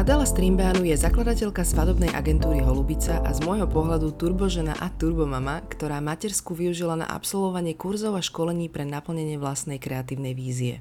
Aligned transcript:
Adela 0.00 0.24
Strimbeanu 0.24 0.88
je 0.88 0.96
zakladateľka 0.96 1.60
svadobnej 1.60 2.08
agentúry 2.16 2.64
Holubica 2.64 3.20
a 3.20 3.36
z 3.36 3.44
môjho 3.44 3.68
pohľadu 3.68 4.16
turbožena 4.16 4.72
a 4.80 4.88
turbomama, 4.88 5.60
ktorá 5.68 6.00
matersku 6.00 6.56
využila 6.56 6.96
na 6.96 7.04
absolvovanie 7.04 7.76
kurzov 7.76 8.16
a 8.16 8.24
školení 8.24 8.72
pre 8.72 8.88
naplnenie 8.88 9.36
vlastnej 9.36 9.76
kreatívnej 9.76 10.32
vízie. 10.32 10.80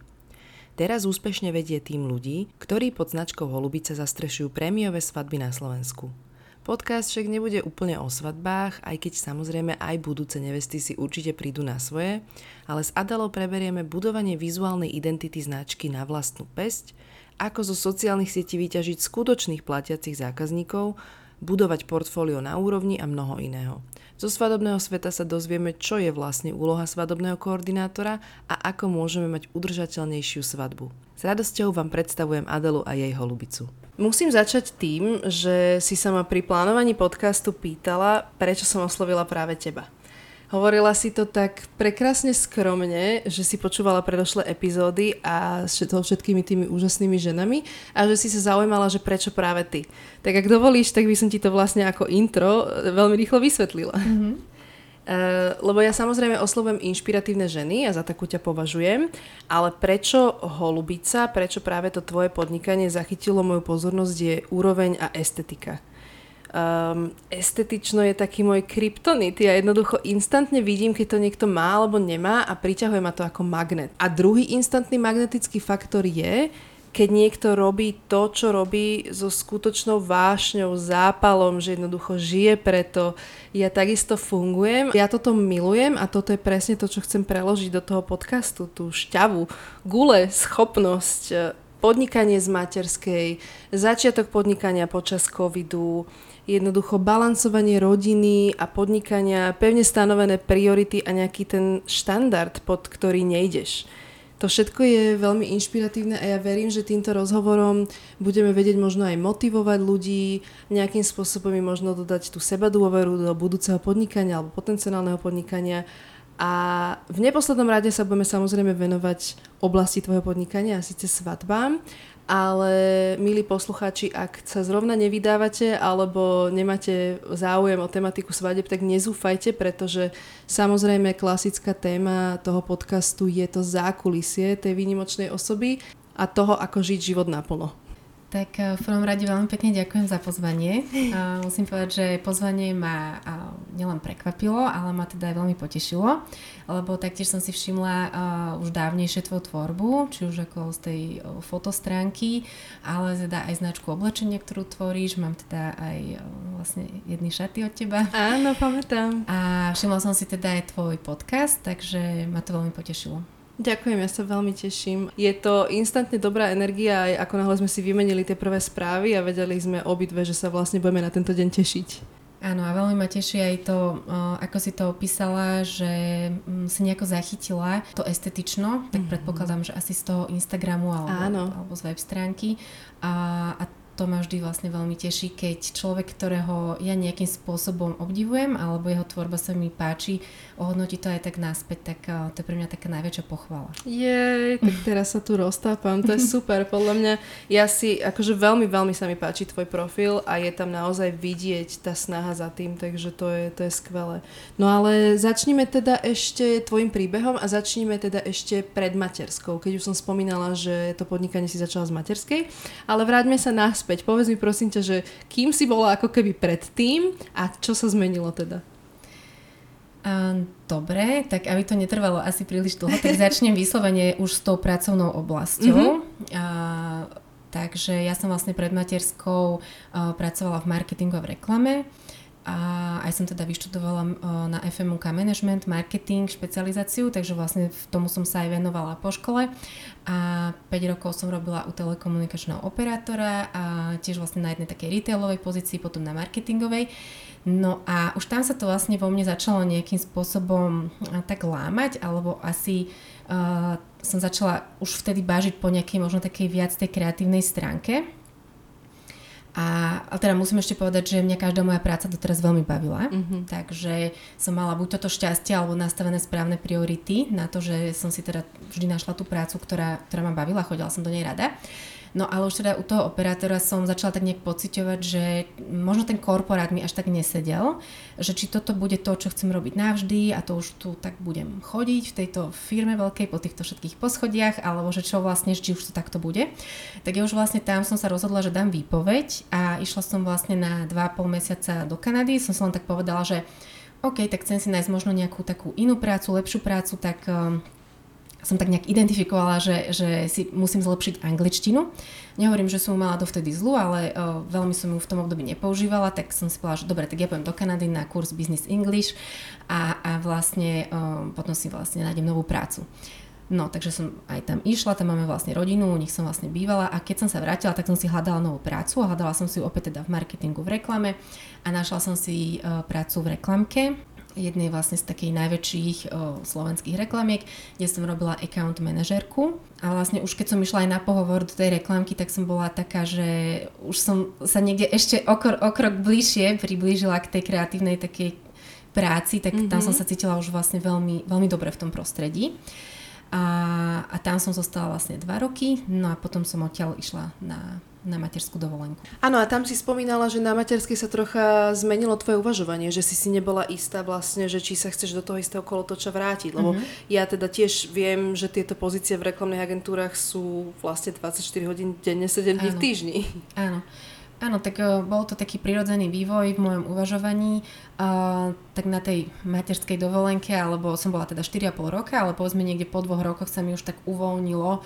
Teraz 0.79 1.03
úspešne 1.03 1.51
vedie 1.51 1.83
tým 1.83 2.07
ľudí, 2.07 2.47
ktorí 2.63 2.95
pod 2.95 3.11
značkou 3.11 3.43
Holubica 3.43 3.91
zastrešujú 3.91 4.55
prémiové 4.55 5.03
svadby 5.03 5.43
na 5.43 5.51
Slovensku. 5.51 6.15
Podcast 6.63 7.11
však 7.11 7.27
nebude 7.27 7.59
úplne 7.59 7.99
o 7.99 8.07
svadbách, 8.07 8.79
aj 8.87 9.03
keď 9.03 9.19
samozrejme 9.19 9.75
aj 9.83 9.99
budúce 9.99 10.39
nevesty 10.39 10.79
si 10.79 10.95
určite 10.95 11.35
prídu 11.35 11.59
na 11.59 11.75
svoje, 11.75 12.23
ale 12.71 12.87
s 12.87 12.95
Adelou 12.95 13.27
preberieme 13.27 13.83
budovanie 13.83 14.39
vizuálnej 14.39 14.87
identity 14.95 15.43
značky 15.43 15.91
na 15.91 16.07
vlastnú 16.07 16.47
pesť, 16.55 16.95
ako 17.39 17.71
zo 17.71 17.75
sociálnych 17.75 18.29
sietí 18.29 18.59
vyťažiť 18.59 18.99
skutočných 18.99 19.63
platiacich 19.63 20.19
zákazníkov, 20.19 20.99
budovať 21.39 21.87
portfólio 21.87 22.43
na 22.43 22.59
úrovni 22.59 22.99
a 22.99 23.07
mnoho 23.07 23.39
iného. 23.39 23.79
Zo 24.19 24.27
svadobného 24.27 24.75
sveta 24.83 25.15
sa 25.15 25.23
dozvieme, 25.23 25.71
čo 25.71 25.95
je 25.95 26.11
vlastne 26.11 26.51
úloha 26.51 26.83
svadobného 26.83 27.39
koordinátora 27.39 28.19
a 28.51 28.55
ako 28.75 28.91
môžeme 28.91 29.31
mať 29.31 29.47
udržateľnejšiu 29.55 30.43
svadbu. 30.43 30.91
S 31.15 31.23
radosťou 31.23 31.71
vám 31.71 31.87
predstavujem 31.87 32.43
Adelu 32.43 32.83
a 32.83 32.99
jej 32.99 33.15
holubicu. 33.15 33.71
Musím 33.95 34.31
začať 34.31 34.75
tým, 34.75 35.23
že 35.27 35.79
si 35.79 35.95
sa 35.95 36.11
ma 36.11 36.27
pri 36.27 36.43
plánovaní 36.43 36.95
podcastu 36.95 37.55
pýtala, 37.55 38.27
prečo 38.35 38.67
som 38.67 38.83
oslovila 38.83 39.23
práve 39.23 39.55
teba. 39.55 39.87
Hovorila 40.49 40.97
si 40.97 41.13
to 41.13 41.29
tak 41.29 41.69
prekrásne 41.77 42.33
skromne, 42.33 43.21
že 43.29 43.45
si 43.45 43.53
počúvala 43.61 44.01
predošlé 44.01 44.49
epizódy 44.49 45.21
a 45.21 45.69
s 45.69 45.77
všetkými 45.77 46.41
tými 46.41 46.65
úžasnými 46.65 47.21
ženami 47.21 47.61
a 47.93 48.09
že 48.09 48.17
si 48.17 48.33
sa 48.33 48.53
zaujímala, 48.53 48.89
že 48.89 48.97
prečo 48.97 49.29
práve 49.29 49.61
ty. 49.61 49.85
Tak 50.25 50.41
ak 50.41 50.49
dovolíš, 50.49 50.89
tak 50.89 51.05
by 51.05 51.13
som 51.13 51.29
ti 51.29 51.37
to 51.37 51.53
vlastne 51.53 51.85
ako 51.85 52.09
intro 52.09 52.65
veľmi 52.81 53.13
rýchlo 53.13 53.37
vysvetlila. 53.37 53.93
Mm-hmm. 53.93 54.33
Uh, 55.05 55.53
lebo 55.69 55.85
ja 55.85 55.93
samozrejme 55.93 56.41
oslovujem 56.41 56.81
inšpiratívne 56.81 57.45
ženy 57.45 57.85
a 57.85 57.93
za 57.93 58.01
takú 58.01 58.25
ťa 58.25 58.41
považujem, 58.41 59.05
ale 59.45 59.69
prečo 59.77 60.33
holubica, 60.41 61.29
prečo 61.29 61.61
práve 61.61 61.93
to 61.93 62.01
tvoje 62.01 62.33
podnikanie 62.33 62.89
zachytilo 62.89 63.45
moju 63.45 63.61
pozornosť 63.61 64.17
je 64.17 64.35
úroveň 64.49 64.97
a 64.97 65.13
estetika 65.13 65.77
um, 66.53 67.13
estetično 67.29 68.01
je 68.05 68.15
taký 68.17 68.41
môj 68.41 68.65
kryptonit. 68.65 69.37
Ja 69.41 69.57
jednoducho 69.57 70.01
instantne 70.05 70.61
vidím, 70.65 70.97
keď 70.97 71.15
to 71.15 71.17
niekto 71.21 71.45
má 71.45 71.77
alebo 71.77 72.01
nemá 72.01 72.45
a 72.45 72.53
priťahuje 72.57 73.01
ma 73.01 73.13
to 73.13 73.25
ako 73.25 73.45
magnet. 73.45 73.93
A 74.01 74.09
druhý 74.09 74.53
instantný 74.57 74.97
magnetický 74.97 75.61
faktor 75.61 76.05
je, 76.05 76.49
keď 76.89 77.09
niekto 77.13 77.47
robí 77.53 78.01
to, 78.09 78.33
čo 78.33 78.49
robí 78.49 79.05
so 79.13 79.29
skutočnou 79.29 80.01
vášňou, 80.01 80.73
zápalom, 80.73 81.61
že 81.61 81.77
jednoducho 81.77 82.17
žije 82.17 82.57
preto, 82.57 83.13
ja 83.53 83.69
takisto 83.69 84.17
fungujem. 84.17 84.89
Ja 84.97 85.05
toto 85.05 85.37
milujem 85.37 85.93
a 86.01 86.09
toto 86.09 86.33
je 86.33 86.41
presne 86.41 86.73
to, 86.73 86.89
čo 86.89 87.05
chcem 87.05 87.21
preložiť 87.21 87.69
do 87.69 87.81
toho 87.85 88.01
podcastu, 88.01 88.65
tú 88.65 88.89
šťavu, 88.89 89.45
gule, 89.85 90.33
schopnosť, 90.33 91.53
podnikanie 91.79 92.41
z 92.41 92.47
materskej, 92.51 93.27
začiatok 93.71 94.27
podnikania 94.33 94.89
počas 94.89 95.29
covidu, 95.29 96.09
jednoducho 96.49 96.97
balancovanie 96.97 97.77
rodiny 97.77 98.57
a 98.57 98.65
podnikania, 98.65 99.53
pevne 99.53 99.85
stanovené 99.85 100.41
priority 100.41 101.05
a 101.05 101.13
nejaký 101.13 101.43
ten 101.45 101.65
štandard, 101.85 102.65
pod 102.65 102.89
ktorý 102.89 103.21
nejdeš. 103.21 103.85
To 104.39 104.47
všetko 104.47 104.81
je 104.87 105.03
veľmi 105.19 105.51
inšpiratívne 105.59 106.15
a 106.15 106.23
ja 106.23 106.37
verím, 106.39 106.71
že 106.71 106.87
týmto 106.87 107.11
rozhovorom 107.11 107.91
budeme 108.23 108.55
vedieť 108.55 108.79
možno 108.79 109.03
aj 109.03 109.19
motivovať 109.19 109.79
ľudí, 109.83 110.47
nejakým 110.71 111.03
spôsobom 111.03 111.51
im 111.51 111.67
možno 111.67 111.91
dodať 111.91 112.31
tú 112.31 112.39
seba 112.39 112.71
dôveru 112.71 113.19
do 113.19 113.35
budúceho 113.35 113.83
podnikania 113.83 114.39
alebo 114.39 114.55
potenciálneho 114.55 115.19
podnikania. 115.19 115.83
A 116.39 116.51
v 117.11 117.19
neposlednom 117.19 117.67
rade 117.67 117.91
sa 117.91 118.07
budeme 118.07 118.23
samozrejme 118.23 118.71
venovať 118.71 119.35
oblasti 119.59 119.99
tvojho 119.99 120.23
podnikania, 120.23 120.79
a 120.79 120.87
síce 120.87 121.11
svadbám 121.11 121.83
ale 122.29 122.73
milí 123.17 123.41
poslucháči, 123.41 124.13
ak 124.13 124.45
sa 124.45 124.61
zrovna 124.61 124.93
nevydávate 124.93 125.73
alebo 125.73 126.53
nemáte 126.53 127.17
záujem 127.33 127.81
o 127.81 127.89
tematiku 127.89 128.29
svadeb, 128.29 128.69
tak 128.69 128.85
nezúfajte, 128.85 129.57
pretože 129.57 130.13
samozrejme 130.45 131.17
klasická 131.17 131.73
téma 131.73 132.37
toho 132.45 132.61
podcastu 132.61 133.25
je 133.25 133.49
to 133.49 133.65
zákulisie 133.65 134.53
tej 134.61 134.77
výnimočnej 134.77 135.33
osoby 135.33 135.81
a 136.13 136.29
toho, 136.29 136.53
ako 136.53 136.85
žiť 136.85 136.99
život 137.01 137.25
naplno. 137.25 137.88
Tak 138.29 138.49
eh, 138.61 138.77
v 138.77 138.81
prvom 138.85 139.01
rade 139.01 139.25
veľmi 139.25 139.49
pekne 139.49 139.73
ďakujem 139.73 140.05
za 140.05 140.21
pozvanie. 140.21 140.85
A 141.13 141.37
musím 141.45 141.65
povedať, 141.65 141.89
že 141.89 142.05
pozvanie 142.21 142.77
ma 142.77 143.17
nielen 143.73 143.97
prekvapilo, 143.97 144.69
ale 144.69 144.93
ma 144.93 145.09
teda 145.09 145.33
aj 145.33 145.35
veľmi 145.39 145.55
potešilo, 145.57 146.21
lebo 146.69 146.99
taktiež 146.99 147.31
som 147.31 147.41
si 147.41 147.49
všimla 147.49 148.11
už 148.59 148.69
dávnejšie 148.75 149.25
tvoju 149.25 149.49
tvorbu, 149.49 150.11
či 150.11 150.27
už 150.27 150.45
ako 150.45 150.75
z 150.75 150.79
tej 150.83 151.01
fotostránky, 151.41 152.43
ale 152.83 153.15
teda 153.15 153.47
aj 153.47 153.63
značku 153.63 153.95
oblečenia, 153.95 154.37
ktorú 154.37 154.67
tvoríš. 154.67 155.17
Mám 155.17 155.39
teda 155.39 155.79
aj 155.79 156.19
vlastne 156.59 156.85
jedny 157.07 157.31
šaty 157.31 157.63
od 157.63 157.73
teba. 157.73 158.05
Áno, 158.11 158.51
pamätám. 158.53 159.23
A 159.31 159.71
všimla 159.73 160.03
som 160.03 160.11
si 160.11 160.27
teda 160.27 160.59
aj 160.59 160.75
tvoj 160.75 160.99
podcast, 160.99 161.63
takže 161.63 162.27
ma 162.27 162.43
to 162.43 162.53
veľmi 162.59 162.75
potešilo. 162.75 163.38
Ďakujem, 163.59 163.99
ja 163.99 164.07
sa 164.07 164.23
veľmi 164.23 164.55
teším. 164.55 165.11
Je 165.19 165.35
to 165.35 165.67
instantne 165.67 166.15
dobrá 166.15 166.47
energia, 166.55 167.11
aj 167.11 167.27
ako 167.27 167.33
náhle 167.43 167.55
sme 167.59 167.67
si 167.67 167.83
vymenili 167.83 168.23
tie 168.23 168.39
prvé 168.39 168.55
správy 168.55 169.19
a 169.19 169.21
vedeli 169.21 169.59
sme 169.59 169.83
obidve, 169.83 170.23
že 170.23 170.31
sa 170.31 170.47
vlastne 170.47 170.79
budeme 170.79 171.03
na 171.03 171.11
tento 171.11 171.35
deň 171.35 171.47
tešiť. 171.51 171.89
Áno, 172.39 172.63
a 172.63 172.71
veľmi 172.71 172.95
ma 172.95 173.03
teší 173.03 173.43
aj 173.43 173.55
to, 173.67 173.99
ako 174.39 174.57
si 174.63 174.71
to 174.71 174.87
opísala, 174.87 175.67
že 175.67 175.91
mm, 176.31 176.71
si 176.71 176.87
nejako 176.87 177.03
zachytila 177.03 177.83
to 177.91 178.07
estetično, 178.07 178.87
tak 178.95 179.03
mm-hmm. 179.03 179.11
predpokladám, 179.11 179.67
že 179.67 179.75
asi 179.75 179.91
z 179.91 180.07
toho 180.07 180.23
Instagramu 180.31 180.87
alebo, 180.95 181.51
alebo 181.51 181.73
z 181.75 181.83
web 181.91 181.99
stránky. 181.99 182.55
A, 183.03 183.11
a 183.59 183.63
to 183.99 184.07
ma 184.07 184.23
vždy 184.23 184.39
vlastne 184.39 184.71
veľmi 184.71 184.95
teší, 184.95 185.35
keď 185.35 185.75
človek, 185.75 186.15
ktorého 186.15 186.79
ja 186.79 186.95
nejakým 186.95 187.27
spôsobom 187.27 187.99
obdivujem, 187.99 188.55
alebo 188.55 188.87
jeho 188.87 189.03
tvorba 189.03 189.35
sa 189.35 189.51
mi 189.51 189.67
páči, 189.67 190.23
ohodnotí 190.55 190.95
to 190.95 191.11
aj 191.11 191.27
tak 191.27 191.35
naspäť, 191.35 191.79
tak 191.83 191.99
uh, 192.07 192.31
to 192.31 192.39
je 192.39 192.47
pre 192.47 192.55
mňa 192.55 192.71
taká 192.71 192.87
najväčšia 192.87 193.23
pochvala. 193.27 193.67
Jej, 193.83 194.63
tak 194.63 194.75
teraz 194.87 195.11
sa 195.11 195.19
tu 195.19 195.35
roztápam, 195.35 195.99
to 195.99 196.15
je 196.15 196.23
super. 196.31 196.63
Podľa 196.63 196.93
mňa, 196.95 197.13
ja 197.51 197.67
si, 197.67 197.99
akože 197.99 198.39
veľmi, 198.39 198.71
veľmi 198.71 198.95
sa 198.95 199.03
mi 199.03 199.19
páči 199.19 199.43
tvoj 199.51 199.67
profil 199.67 200.23
a 200.23 200.39
je 200.39 200.51
tam 200.55 200.71
naozaj 200.71 201.19
vidieť 201.19 201.83
tá 201.83 201.91
snaha 201.91 202.31
za 202.31 202.47
tým, 202.47 202.79
takže 202.79 203.11
to 203.11 203.27
je, 203.27 203.43
to 203.51 203.67
je 203.67 203.71
skvelé. 203.83 204.23
No 204.55 204.71
ale 204.71 205.19
začnime 205.19 205.67
teda 205.67 205.99
ešte 206.07 206.63
tvojim 206.63 206.87
príbehom 206.87 207.35
a 207.35 207.43
začníme 207.51 207.99
teda 207.99 208.23
ešte 208.23 208.63
pred 208.63 208.95
materskou, 208.95 209.59
keď 209.59 209.83
už 209.83 209.91
som 209.91 209.95
spomínala, 209.97 210.55
že 210.55 210.95
to 210.95 211.03
podnikanie 211.03 211.51
si 211.51 211.59
začala 211.59 211.83
z 211.83 211.91
materskej, 211.91 212.41
ale 212.87 213.03
vráťme 213.03 213.35
sa 213.35 213.51
naspäť 213.51 213.88
naspäť. 213.89 214.05
Povedz 214.05 214.29
mi 214.29 214.37
prosím 214.37 214.69
ťa, 214.69 214.81
že 214.85 214.97
kým 215.33 215.49
si 215.49 215.65
bola 215.65 215.97
ako 215.97 216.13
keby 216.13 216.37
predtým 216.37 217.17
a 217.33 217.49
čo 217.57 217.73
sa 217.73 217.89
zmenilo 217.89 218.29
teda? 218.29 218.61
Uh, 220.05 220.45
dobre, 220.69 221.25
tak 221.25 221.49
aby 221.49 221.65
to 221.65 221.73
netrvalo 221.73 222.21
asi 222.21 222.45
príliš 222.45 222.77
dlho, 222.77 223.01
tak 223.01 223.17
začnem 223.17 223.57
vyslovene 223.57 224.13
už 224.21 224.29
s 224.29 224.41
tou 224.45 224.61
pracovnou 224.61 225.09
oblasťou. 225.11 226.05
Mm-hmm. 226.05 226.37
Uh, 226.37 227.09
takže 227.49 227.97
ja 228.05 228.13
som 228.13 228.29
vlastne 228.29 228.53
pred 228.53 228.69
materskou 228.69 229.57
uh, 229.57 230.13
pracovala 230.13 230.61
v 230.61 230.69
marketingu 230.69 231.17
a 231.17 231.25
v 231.25 231.33
reklame. 231.33 231.73
A 232.49 232.57
aj 233.05 233.13
som 233.13 233.29
teda 233.29 233.45
vyštudovala 233.45 234.01
na 234.49 234.57
FMUK 234.65 235.13
Management, 235.13 235.69
Marketing, 235.69 236.25
špecializáciu, 236.25 237.13
takže 237.13 237.37
vlastne 237.37 237.69
v 237.69 237.83
tomu 237.93 238.09
som 238.09 238.25
sa 238.25 238.41
aj 238.41 238.57
venovala 238.57 238.97
po 238.97 239.13
škole. 239.13 239.53
A 240.09 240.17
5 240.73 240.91
rokov 240.97 241.13
som 241.13 241.29
robila 241.29 241.69
u 241.69 241.71
telekomunikačného 241.77 242.65
operátora 242.65 243.53
a 243.53 243.63
tiež 244.01 244.17
vlastne 244.17 244.41
na 244.41 244.57
jednej 244.57 244.65
takej 244.65 244.89
retailovej 244.89 245.37
pozícii, 245.45 245.77
potom 245.77 246.01
na 246.01 246.17
marketingovej. 246.17 246.89
No 247.45 247.85
a 247.85 248.17
už 248.17 248.25
tam 248.25 248.41
sa 248.41 248.57
to 248.57 248.65
vlastne 248.65 248.97
vo 248.97 249.07
mne 249.13 249.23
začalo 249.23 249.63
nejakým 249.63 250.01
spôsobom 250.01 250.91
tak 251.29 251.45
lámať, 251.45 252.01
alebo 252.01 252.41
asi 252.43 252.91
uh, 253.29 253.79
som 254.01 254.19
začala 254.19 254.67
už 254.83 255.05
vtedy 255.05 255.23
bážiť 255.23 255.61
po 255.61 255.71
nejakej 255.71 256.03
možno 256.03 256.19
takej 256.19 256.47
viac 256.51 256.73
tej 256.75 256.91
kreatívnej 256.91 257.45
stránke. 257.45 258.18
A, 259.59 259.99
a 260.07 260.15
teda 260.15 260.39
musím 260.39 260.63
ešte 260.63 260.71
povedať, 260.71 261.19
že 261.19 261.25
mňa 261.25 261.35
každá 261.35 261.67
moja 261.67 261.83
práca 261.83 262.07
doteraz 262.07 262.39
veľmi 262.39 262.63
bavila, 262.63 263.11
mm-hmm. 263.11 263.51
takže 263.51 264.15
som 264.39 264.55
mala 264.55 264.71
buď 264.79 264.95
toto 264.95 265.11
šťastie 265.11 265.51
alebo 265.51 265.75
nastavené 265.75 266.15
správne 266.15 266.55
priority 266.55 267.27
na 267.27 267.51
to, 267.51 267.59
že 267.59 267.91
som 267.91 268.07
si 268.07 268.23
teda 268.23 268.47
vždy 268.71 268.87
našla 268.87 269.19
tú 269.19 269.27
prácu, 269.27 269.59
ktorá, 269.59 269.99
ktorá 270.07 270.23
ma 270.23 270.31
bavila, 270.31 270.63
chodila 270.63 270.87
som 270.87 271.03
do 271.03 271.11
nej 271.11 271.27
rada. 271.27 271.51
No 272.17 272.25
ale 272.25 272.49
už 272.49 272.65
teda 272.65 272.73
u 272.73 272.83
toho 272.83 273.05
operátora 273.05 273.61
som 273.61 273.85
začala 273.85 274.17
tak 274.17 274.25
nejak 274.25 274.41
pociťovať, 274.41 274.99
že 274.99 275.23
možno 275.69 276.09
ten 276.09 276.17
korporát 276.17 276.73
mi 276.73 276.81
až 276.81 276.97
tak 276.97 277.05
nesedel, 277.05 277.77
že 278.17 278.33
či 278.33 278.49
toto 278.49 278.73
bude 278.73 278.97
to, 278.97 279.13
čo 279.13 279.29
chcem 279.29 279.53
robiť 279.53 279.77
navždy 279.77 280.33
a 280.33 280.41
to 280.41 280.57
už 280.57 280.81
tu 280.81 280.97
tak 280.97 281.21
budem 281.21 281.61
chodiť 281.61 282.03
v 282.09 282.17
tejto 282.25 282.41
firme 282.49 282.97
veľkej 282.97 283.29
po 283.29 283.37
týchto 283.37 283.61
všetkých 283.61 284.01
poschodiach, 284.01 284.65
alebo 284.65 284.89
že 284.89 285.05
čo 285.05 285.21
vlastne, 285.21 285.53
či 285.53 285.77
už 285.77 285.89
to 285.89 285.93
takto 285.93 286.17
bude. 286.17 286.49
Tak 287.05 287.13
ja 287.13 287.21
už 287.21 287.37
vlastne 287.37 287.61
tam 287.61 287.85
som 287.85 287.95
sa 287.95 288.09
rozhodla, 288.09 288.41
že 288.41 288.49
dám 288.49 288.73
výpoveď 288.73 289.45
a 289.53 289.77
išla 289.77 290.01
som 290.01 290.25
vlastne 290.25 290.57
na 290.57 290.89
2,5 290.89 291.29
mesiaca 291.29 291.73
do 291.85 291.93
Kanady. 291.93 292.41
Som 292.41 292.57
sa 292.57 292.65
len 292.65 292.73
tak 292.73 292.89
povedala, 292.89 293.21
že 293.21 293.45
OK, 293.99 294.31
tak 294.31 294.47
chcem 294.47 294.63
si 294.63 294.71
nájsť 294.71 294.89
možno 294.89 295.11
nejakú 295.11 295.43
takú 295.43 295.75
inú 295.75 295.99
prácu, 295.99 296.31
lepšiu 296.31 296.63
prácu, 296.63 296.95
tak 296.95 297.19
um, 297.27 297.59
som 298.39 298.55
tak 298.55 298.71
nejak 298.71 298.87
identifikovala, 298.87 299.59
že, 299.59 299.91
že 299.91 300.31
si 300.31 300.47
musím 300.55 300.79
zlepšiť 300.79 301.19
angličtinu. 301.27 301.91
Nehovorím, 302.39 302.71
že 302.71 302.79
som 302.79 302.95
ju 302.95 302.99
mala 303.03 303.19
dovtedy 303.19 303.51
zlu, 303.51 303.75
ale 303.75 304.15
uh, 304.15 304.39
veľmi 304.47 304.71
som 304.71 304.95
ju 304.95 304.99
v 304.99 305.09
tom 305.11 305.19
období 305.19 305.43
nepoužívala, 305.43 306.15
tak 306.15 306.31
som 306.31 306.47
si 306.47 306.55
povedala, 306.55 306.79
že 306.79 306.87
dobre, 306.87 307.03
tak 307.03 307.19
ja 307.19 307.27
pôjdem 307.27 307.43
do 307.43 307.51
Kanady 307.51 307.91
na 307.91 308.07
kurz 308.07 308.31
Business 308.31 308.63
English 308.71 309.11
a, 309.67 309.99
a 309.99 310.11
vlastne 310.23 310.87
uh, 310.87 311.27
potom 311.35 311.51
si 311.51 311.67
vlastne 311.67 312.07
nájdem 312.07 312.23
novú 312.23 312.47
prácu. 312.47 312.87
No, 313.49 313.65
takže 313.65 313.89
som 313.89 314.05
aj 314.29 314.45
tam 314.45 314.59
išla, 314.61 314.93
tam 314.93 315.09
máme 315.09 315.25
vlastne 315.25 315.57
rodinu, 315.57 315.89
u 315.89 315.97
nich 315.97 316.13
som 316.13 316.21
vlastne 316.21 316.53
bývala 316.53 316.85
a 316.85 317.01
keď 317.01 317.25
som 317.25 317.29
sa 317.33 317.41
vrátila, 317.41 317.73
tak 317.73 317.89
som 317.89 317.97
si 317.97 318.05
hľadala 318.05 318.37
novú 318.37 318.61
prácu 318.61 319.01
a 319.01 319.09
hľadala 319.09 319.33
som 319.33 319.49
si 319.49 319.57
ju 319.57 319.65
opäť 319.65 319.89
teda 319.89 320.05
v 320.05 320.13
marketingu, 320.13 320.61
v 320.61 320.77
reklame 320.77 321.17
a 321.65 321.73
našla 321.73 321.97
som 321.97 322.13
si 322.13 322.61
prácu 322.61 323.25
v 323.25 323.27
reklamke 323.33 323.83
jednej 324.39 324.71
vlastne 324.71 324.95
z 324.95 325.03
takých 325.03 325.35
najväčších 325.35 325.97
o, 326.09 326.41
slovenských 326.47 326.95
reklamiek, 326.95 327.43
kde 327.75 327.87
som 327.91 328.07
robila 328.07 328.39
account 328.39 328.79
manažerku. 328.79 329.59
A 329.83 329.91
vlastne 329.91 330.23
už 330.23 330.39
keď 330.39 330.55
som 330.55 330.63
išla 330.63 330.87
aj 330.87 330.89
na 330.89 330.99
pohovor 331.03 331.43
do 331.43 331.51
tej 331.51 331.83
reklamky, 331.83 332.15
tak 332.15 332.31
som 332.31 332.47
bola 332.47 332.71
taká, 332.71 333.03
že 333.03 333.67
už 333.83 333.97
som 333.99 334.17
sa 334.47 334.63
niekde 334.63 334.87
ešte 334.87 335.19
okor, 335.27 335.59
okrok 335.59 335.99
bližšie 335.99 336.57
priblížila 336.57 337.19
k 337.19 337.39
tej 337.39 337.43
kreatívnej 337.43 337.99
takej 337.99 338.39
práci, 338.95 339.43
tak 339.43 339.53
mm-hmm. 339.53 339.71
tam 339.71 339.83
som 339.83 339.93
mhm. 339.93 339.99
sa 339.99 340.07
cítila 340.07 340.39
už 340.39 340.49
vlastne 340.49 340.81
veľmi, 340.81 341.27
veľmi 341.27 341.47
dobre 341.51 341.69
v 341.69 341.79
tom 341.87 341.91
prostredí. 341.91 342.55
A, 343.29 343.43
a 344.09 344.17
tam 344.17 344.41
som 344.41 344.57
zostala 344.57 344.89
vlastne 344.89 345.21
dva 345.21 345.37
roky, 345.37 345.85
no 345.85 346.09
a 346.09 346.17
potom 346.17 346.41
som 346.41 346.65
odtiaľ 346.65 346.97
išla 346.97 347.29
na 347.45 347.77
na 348.07 348.15
materskú 348.15 348.55
dovolenku. 348.55 348.99
Áno, 349.19 349.43
a 349.43 349.45
tam 349.45 349.67
si 349.67 349.75
spomínala, 349.75 350.31
že 350.31 350.39
na 350.39 350.55
materskej 350.55 350.95
sa 350.95 351.11
trocha 351.11 351.75
zmenilo 351.75 352.15
tvoje 352.15 352.39
uvažovanie, 352.39 352.95
že 352.95 353.03
si 353.03 353.11
si 353.11 353.27
nebola 353.27 353.67
istá 353.67 354.07
vlastne, 354.07 354.47
že 354.47 354.63
či 354.63 354.79
sa 354.79 354.87
chceš 354.87 355.11
do 355.11 355.23
toho 355.23 355.35
istého 355.43 355.59
kolotoča 355.59 356.15
vrátiť, 356.15 356.55
lebo 356.55 356.79
mm-hmm. 356.79 357.11
ja 357.11 357.27
teda 357.27 357.51
tiež 357.51 357.91
viem, 357.91 358.39
že 358.39 358.47
tieto 358.47 358.71
pozície 358.71 359.19
v 359.19 359.35
reklamných 359.35 359.67
agentúrach 359.67 360.15
sú 360.15 360.71
vlastne 360.79 361.11
24 361.11 361.43
hodín 361.67 361.99
denne, 361.99 362.31
7 362.31 362.55
dní 362.55 362.69
v 362.71 362.79
týždni. 362.79 363.17
Áno. 363.59 363.83
Áno, 364.39 364.63
tak 364.63 364.79
uh, 364.79 365.03
bol 365.03 365.27
to 365.27 365.35
taký 365.35 365.59
prirodzený 365.59 366.07
vývoj 366.07 366.55
v 366.55 366.63
mojom 366.63 366.83
uvažovaní. 366.87 367.59
Uh, 367.99 368.55
tak 368.71 368.87
na 368.87 369.03
tej 369.03 369.27
materskej 369.43 369.99
dovolenke, 369.99 370.55
alebo 370.55 370.95
som 370.95 371.11
bola 371.11 371.27
teda 371.27 371.43
4,5 371.43 371.75
roka, 371.91 372.15
ale 372.23 372.31
povedzme 372.31 372.63
niekde 372.63 372.87
po 372.87 373.03
dvoch 373.03 373.19
rokoch 373.19 373.51
sa 373.51 373.59
mi 373.59 373.75
už 373.75 373.83
tak 373.83 373.99
uvoľnilo 374.07 374.79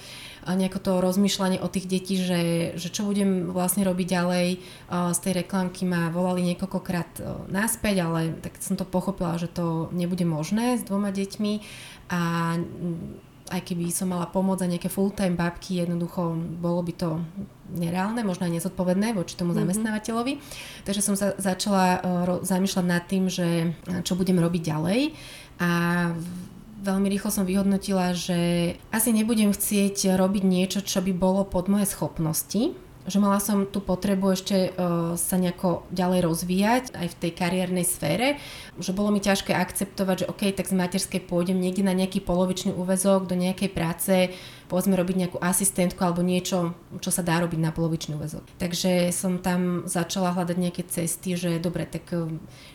nejako 0.43 0.79
to 0.83 0.91
rozmýšľanie 0.99 1.63
o 1.63 1.71
tých 1.71 1.87
detí, 1.87 2.19
že, 2.19 2.75
že 2.75 2.91
čo 2.91 3.07
budem 3.07 3.53
vlastne 3.55 3.87
robiť 3.87 4.07
ďalej. 4.09 4.47
Uh, 4.89 5.15
z 5.15 5.19
tej 5.21 5.33
reklamky 5.45 5.85
ma 5.85 6.09
volali 6.09 6.41
niekoľkokrát 6.53 7.11
uh, 7.21 7.45
naspäť, 7.47 8.09
ale 8.09 8.33
tak 8.41 8.57
som 8.59 8.73
to 8.75 8.83
pochopila, 8.83 9.37
že 9.39 9.47
to 9.47 9.93
nebude 9.93 10.25
možné 10.25 10.81
s 10.81 10.83
dvoma 10.83 11.13
deťmi 11.13 11.53
a 12.09 12.57
aj 13.53 13.61
keby 13.61 13.93
som 13.93 14.09
mala 14.09 14.25
pomôcť 14.25 14.65
za 14.65 14.71
nejaké 14.73 14.89
full-time 14.89 15.37
babky, 15.37 15.85
jednoducho 15.85 16.33
bolo 16.57 16.81
by 16.81 16.93
to 16.97 17.09
nereálne, 17.77 18.25
možno 18.25 18.49
aj 18.49 18.57
nezodpovedné 18.57 19.13
voči 19.13 19.37
tomu 19.37 19.53
mm-hmm. 19.53 19.69
zamestnávateľovi. 19.69 20.33
Takže 20.89 21.01
som 21.05 21.13
sa 21.13 21.37
začala 21.37 21.85
uh, 22.01 22.01
zamýšľať 22.41 22.85
nad 22.85 23.05
tým, 23.05 23.29
že 23.29 23.77
čo 24.01 24.17
budem 24.17 24.41
robiť 24.41 24.61
ďalej 24.73 24.99
a 25.61 25.69
veľmi 26.83 27.07
rýchlo 27.07 27.31
som 27.31 27.47
vyhodnotila, 27.47 28.11
že 28.11 28.73
asi 28.91 29.15
nebudem 29.15 29.55
chcieť 29.55 30.19
robiť 30.19 30.43
niečo, 30.43 30.79
čo 30.83 30.99
by 30.99 31.15
bolo 31.15 31.47
pod 31.47 31.71
moje 31.71 31.87
schopnosti, 31.87 32.75
že 33.03 33.19
mala 33.19 33.43
som 33.43 33.67
tú 33.67 33.83
potrebu 33.83 34.31
ešte 34.31 34.71
uh, 34.71 35.13
sa 35.19 35.35
nejako 35.35 35.83
ďalej 35.91 36.19
rozvíjať 36.23 36.83
aj 36.95 37.07
v 37.11 37.19
tej 37.19 37.31
kariérnej 37.35 37.83
sfére, 37.83 38.39
že 38.79 38.95
bolo 38.95 39.11
mi 39.11 39.19
ťažké 39.19 39.51
akceptovať, 39.51 40.23
že 40.23 40.29
OK, 40.31 40.41
tak 40.55 40.71
z 40.71 40.75
materskej 40.79 41.21
pôjdem 41.27 41.59
niekde 41.59 41.83
na 41.83 41.91
nejaký 41.91 42.23
polovičný 42.23 42.71
úvezok 42.71 43.27
do 43.27 43.35
nejakej 43.35 43.69
práce, 43.75 44.31
povedzme 44.73 44.97
robiť 44.97 45.15
nejakú 45.21 45.37
asistentku 45.37 46.01
alebo 46.01 46.25
niečo, 46.25 46.73
čo 46.97 47.13
sa 47.13 47.21
dá 47.21 47.37
robiť 47.45 47.61
na 47.61 47.69
polovičný 47.69 48.17
úvezok. 48.17 48.41
Takže 48.57 49.13
som 49.13 49.37
tam 49.37 49.85
začala 49.85 50.33
hľadať 50.33 50.57
nejaké 50.57 50.81
cesty, 50.89 51.37
že 51.37 51.61
dobre, 51.61 51.85
tak 51.85 52.09
eh, 52.09 52.25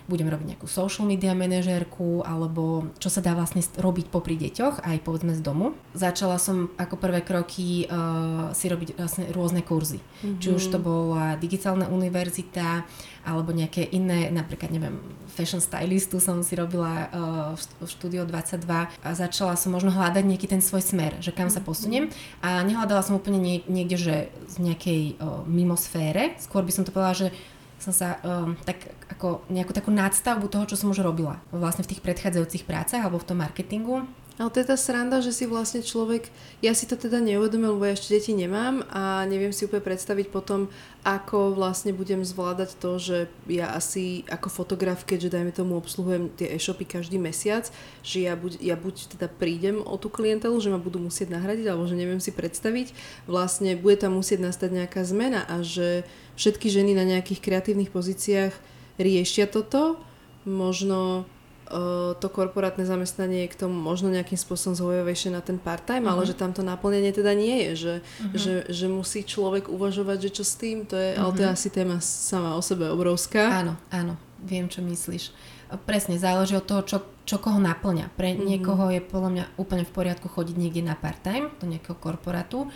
budem 0.06 0.30
robiť 0.30 0.54
nejakú 0.54 0.70
social 0.70 1.10
media 1.10 1.34
manažérku 1.34 2.22
alebo 2.22 2.94
čo 3.02 3.10
sa 3.10 3.18
dá 3.18 3.34
vlastne 3.34 3.66
robiť 3.66 4.14
popri 4.14 4.38
deťoch 4.38 4.86
aj 4.86 5.02
povedzme 5.02 5.34
z 5.34 5.42
domu. 5.42 5.74
Začala 5.98 6.38
som 6.38 6.70
ako 6.78 6.94
prvé 7.02 7.26
kroky 7.26 7.90
uh, 7.90 8.54
si 8.54 8.70
robiť 8.70 8.94
vlastne 8.96 9.28
rôzne 9.34 9.60
kurzy. 9.60 9.98
Mm-hmm. 9.98 10.38
Či 10.40 10.48
už 10.54 10.64
to 10.72 10.78
bola 10.80 11.34
digitálna 11.36 11.90
univerzita 11.90 12.86
alebo 13.28 13.52
nejaké 13.52 13.84
iné, 13.92 14.32
napríklad 14.32 14.72
neviem, 14.72 14.96
fashion 15.38 15.62
stylistu 15.62 16.18
som 16.18 16.42
si 16.42 16.58
robila 16.58 17.06
uh, 17.14 17.54
v 17.54 17.86
štúdiu 17.86 18.26
22 18.26 18.66
a 18.90 19.08
začala 19.14 19.54
som 19.54 19.70
možno 19.70 19.94
hľadať 19.94 20.26
nejaký 20.26 20.50
ten 20.50 20.58
svoj 20.58 20.82
smer, 20.82 21.14
že 21.22 21.30
kam 21.30 21.46
sa 21.46 21.62
posuniem. 21.62 22.10
A 22.42 22.66
nehľadala 22.66 23.06
som 23.06 23.14
úplne 23.14 23.38
nie, 23.38 23.56
niekde, 23.70 23.94
že 23.94 24.16
z 24.50 24.56
nejakej 24.58 25.22
uh, 25.22 25.46
mimosfére, 25.46 26.34
skôr 26.42 26.66
by 26.66 26.74
som 26.74 26.82
to 26.82 26.90
povedala, 26.90 27.14
že 27.14 27.28
som 27.78 27.94
sa 27.94 28.18
um, 28.26 28.58
tak 28.66 28.90
ako 29.14 29.46
nejakú 29.46 29.70
takú 29.70 29.94
nadstavbu 29.94 30.50
toho, 30.50 30.66
čo 30.66 30.74
som 30.74 30.90
už 30.90 31.06
robila. 31.06 31.38
Vlastne 31.54 31.86
v 31.86 31.94
tých 31.94 32.02
predchádzajúcich 32.02 32.66
prácach 32.66 33.06
alebo 33.06 33.22
v 33.22 33.28
tom 33.30 33.38
marketingu 33.38 34.02
ale 34.38 34.54
to 34.54 34.62
je 34.62 34.70
tá 34.70 34.78
sranda, 34.78 35.18
že 35.18 35.34
si 35.34 35.50
vlastne 35.50 35.82
človek, 35.82 36.30
ja 36.62 36.70
si 36.70 36.86
to 36.86 36.94
teda 36.94 37.18
neuvedomil, 37.18 37.74
lebo 37.74 37.90
ja 37.90 37.98
ešte 37.98 38.14
deti 38.14 38.30
nemám 38.38 38.86
a 38.86 39.26
neviem 39.26 39.50
si 39.50 39.66
úplne 39.66 39.82
predstaviť 39.82 40.30
potom, 40.30 40.70
ako 41.02 41.58
vlastne 41.58 41.90
budem 41.90 42.22
zvládať 42.22 42.78
to, 42.78 43.02
že 43.02 43.18
ja 43.50 43.74
asi 43.74 44.22
ako 44.30 44.46
fotograf, 44.46 45.02
keďže 45.02 45.34
dajme 45.34 45.50
tomu 45.50 45.74
obsluhujem 45.74 46.30
tie 46.38 46.54
e-shopy 46.54 46.86
každý 46.86 47.18
mesiac, 47.18 47.66
že 48.06 48.30
ja 48.30 48.38
buď, 48.38 48.62
ja 48.62 48.78
buď 48.78 49.18
teda 49.18 49.26
prídem 49.26 49.82
o 49.82 49.98
tú 49.98 50.06
klientelu, 50.06 50.54
že 50.62 50.70
ma 50.70 50.78
budú 50.78 51.02
musieť 51.02 51.34
nahradiť, 51.34 51.66
alebo 51.66 51.90
že 51.90 51.98
neviem 51.98 52.22
si 52.22 52.30
predstaviť, 52.30 52.94
vlastne 53.26 53.74
bude 53.74 53.98
tam 53.98 54.14
musieť 54.14 54.38
nastať 54.46 54.70
nejaká 54.70 55.02
zmena 55.02 55.42
a 55.50 55.66
že 55.66 56.06
všetky 56.38 56.70
ženy 56.70 56.94
na 56.94 57.02
nejakých 57.02 57.42
kreatívnych 57.42 57.90
pozíciách 57.90 58.54
riešia 59.02 59.50
toto, 59.50 59.98
možno 60.46 61.26
to 62.16 62.26
korporátne 62.32 62.88
zamestnanie 62.88 63.44
je 63.44 63.52
k 63.52 63.60
tomu 63.68 63.76
možno 63.76 64.08
nejakým 64.08 64.40
spôsobom 64.40 64.72
zhojovejšie 64.72 65.36
na 65.36 65.44
ten 65.44 65.60
part-time, 65.60 66.08
uh-huh. 66.08 66.16
ale 66.16 66.22
mhm. 66.24 66.28
že 66.32 66.34
tam 66.40 66.50
to 66.56 66.64
naplnenie 66.64 67.12
teda 67.12 67.36
nie 67.36 67.68
je, 67.68 67.70
že, 67.76 67.94
uh-huh. 68.00 68.36
že, 68.36 68.54
že 68.72 68.86
musí 68.88 69.20
človek 69.20 69.68
uvažovať, 69.68 70.28
že 70.28 70.30
čo 70.40 70.44
s 70.48 70.56
tým, 70.56 70.88
to 70.88 70.96
je, 70.96 71.14
uh-huh. 71.14 71.28
ale 71.28 71.30
to 71.36 71.40
je 71.44 71.50
asi 71.52 71.68
téma 71.68 72.00
sama 72.00 72.56
o 72.56 72.62
sebe 72.64 72.88
obrovská. 72.88 73.60
Áno, 73.60 73.76
áno, 73.92 74.16
viem, 74.40 74.64
čo 74.66 74.80
myslíš. 74.80 75.30
Presne, 75.84 76.16
záleží 76.16 76.56
od 76.56 76.64
toho, 76.64 76.80
čo, 76.88 76.98
čo 77.28 77.36
koho 77.36 77.60
naplňa. 77.60 78.16
Pre 78.16 78.28
uh-huh. 78.32 78.48
niekoho 78.48 78.88
je 78.88 79.04
podľa 79.04 79.30
mňa 79.36 79.44
úplne 79.60 79.84
v 79.84 79.92
poriadku 79.92 80.32
chodiť 80.32 80.56
niekde 80.56 80.80
na 80.88 80.96
part-time, 80.96 81.52
do 81.60 81.68
nejakého 81.68 82.00
korporátu, 82.00 82.72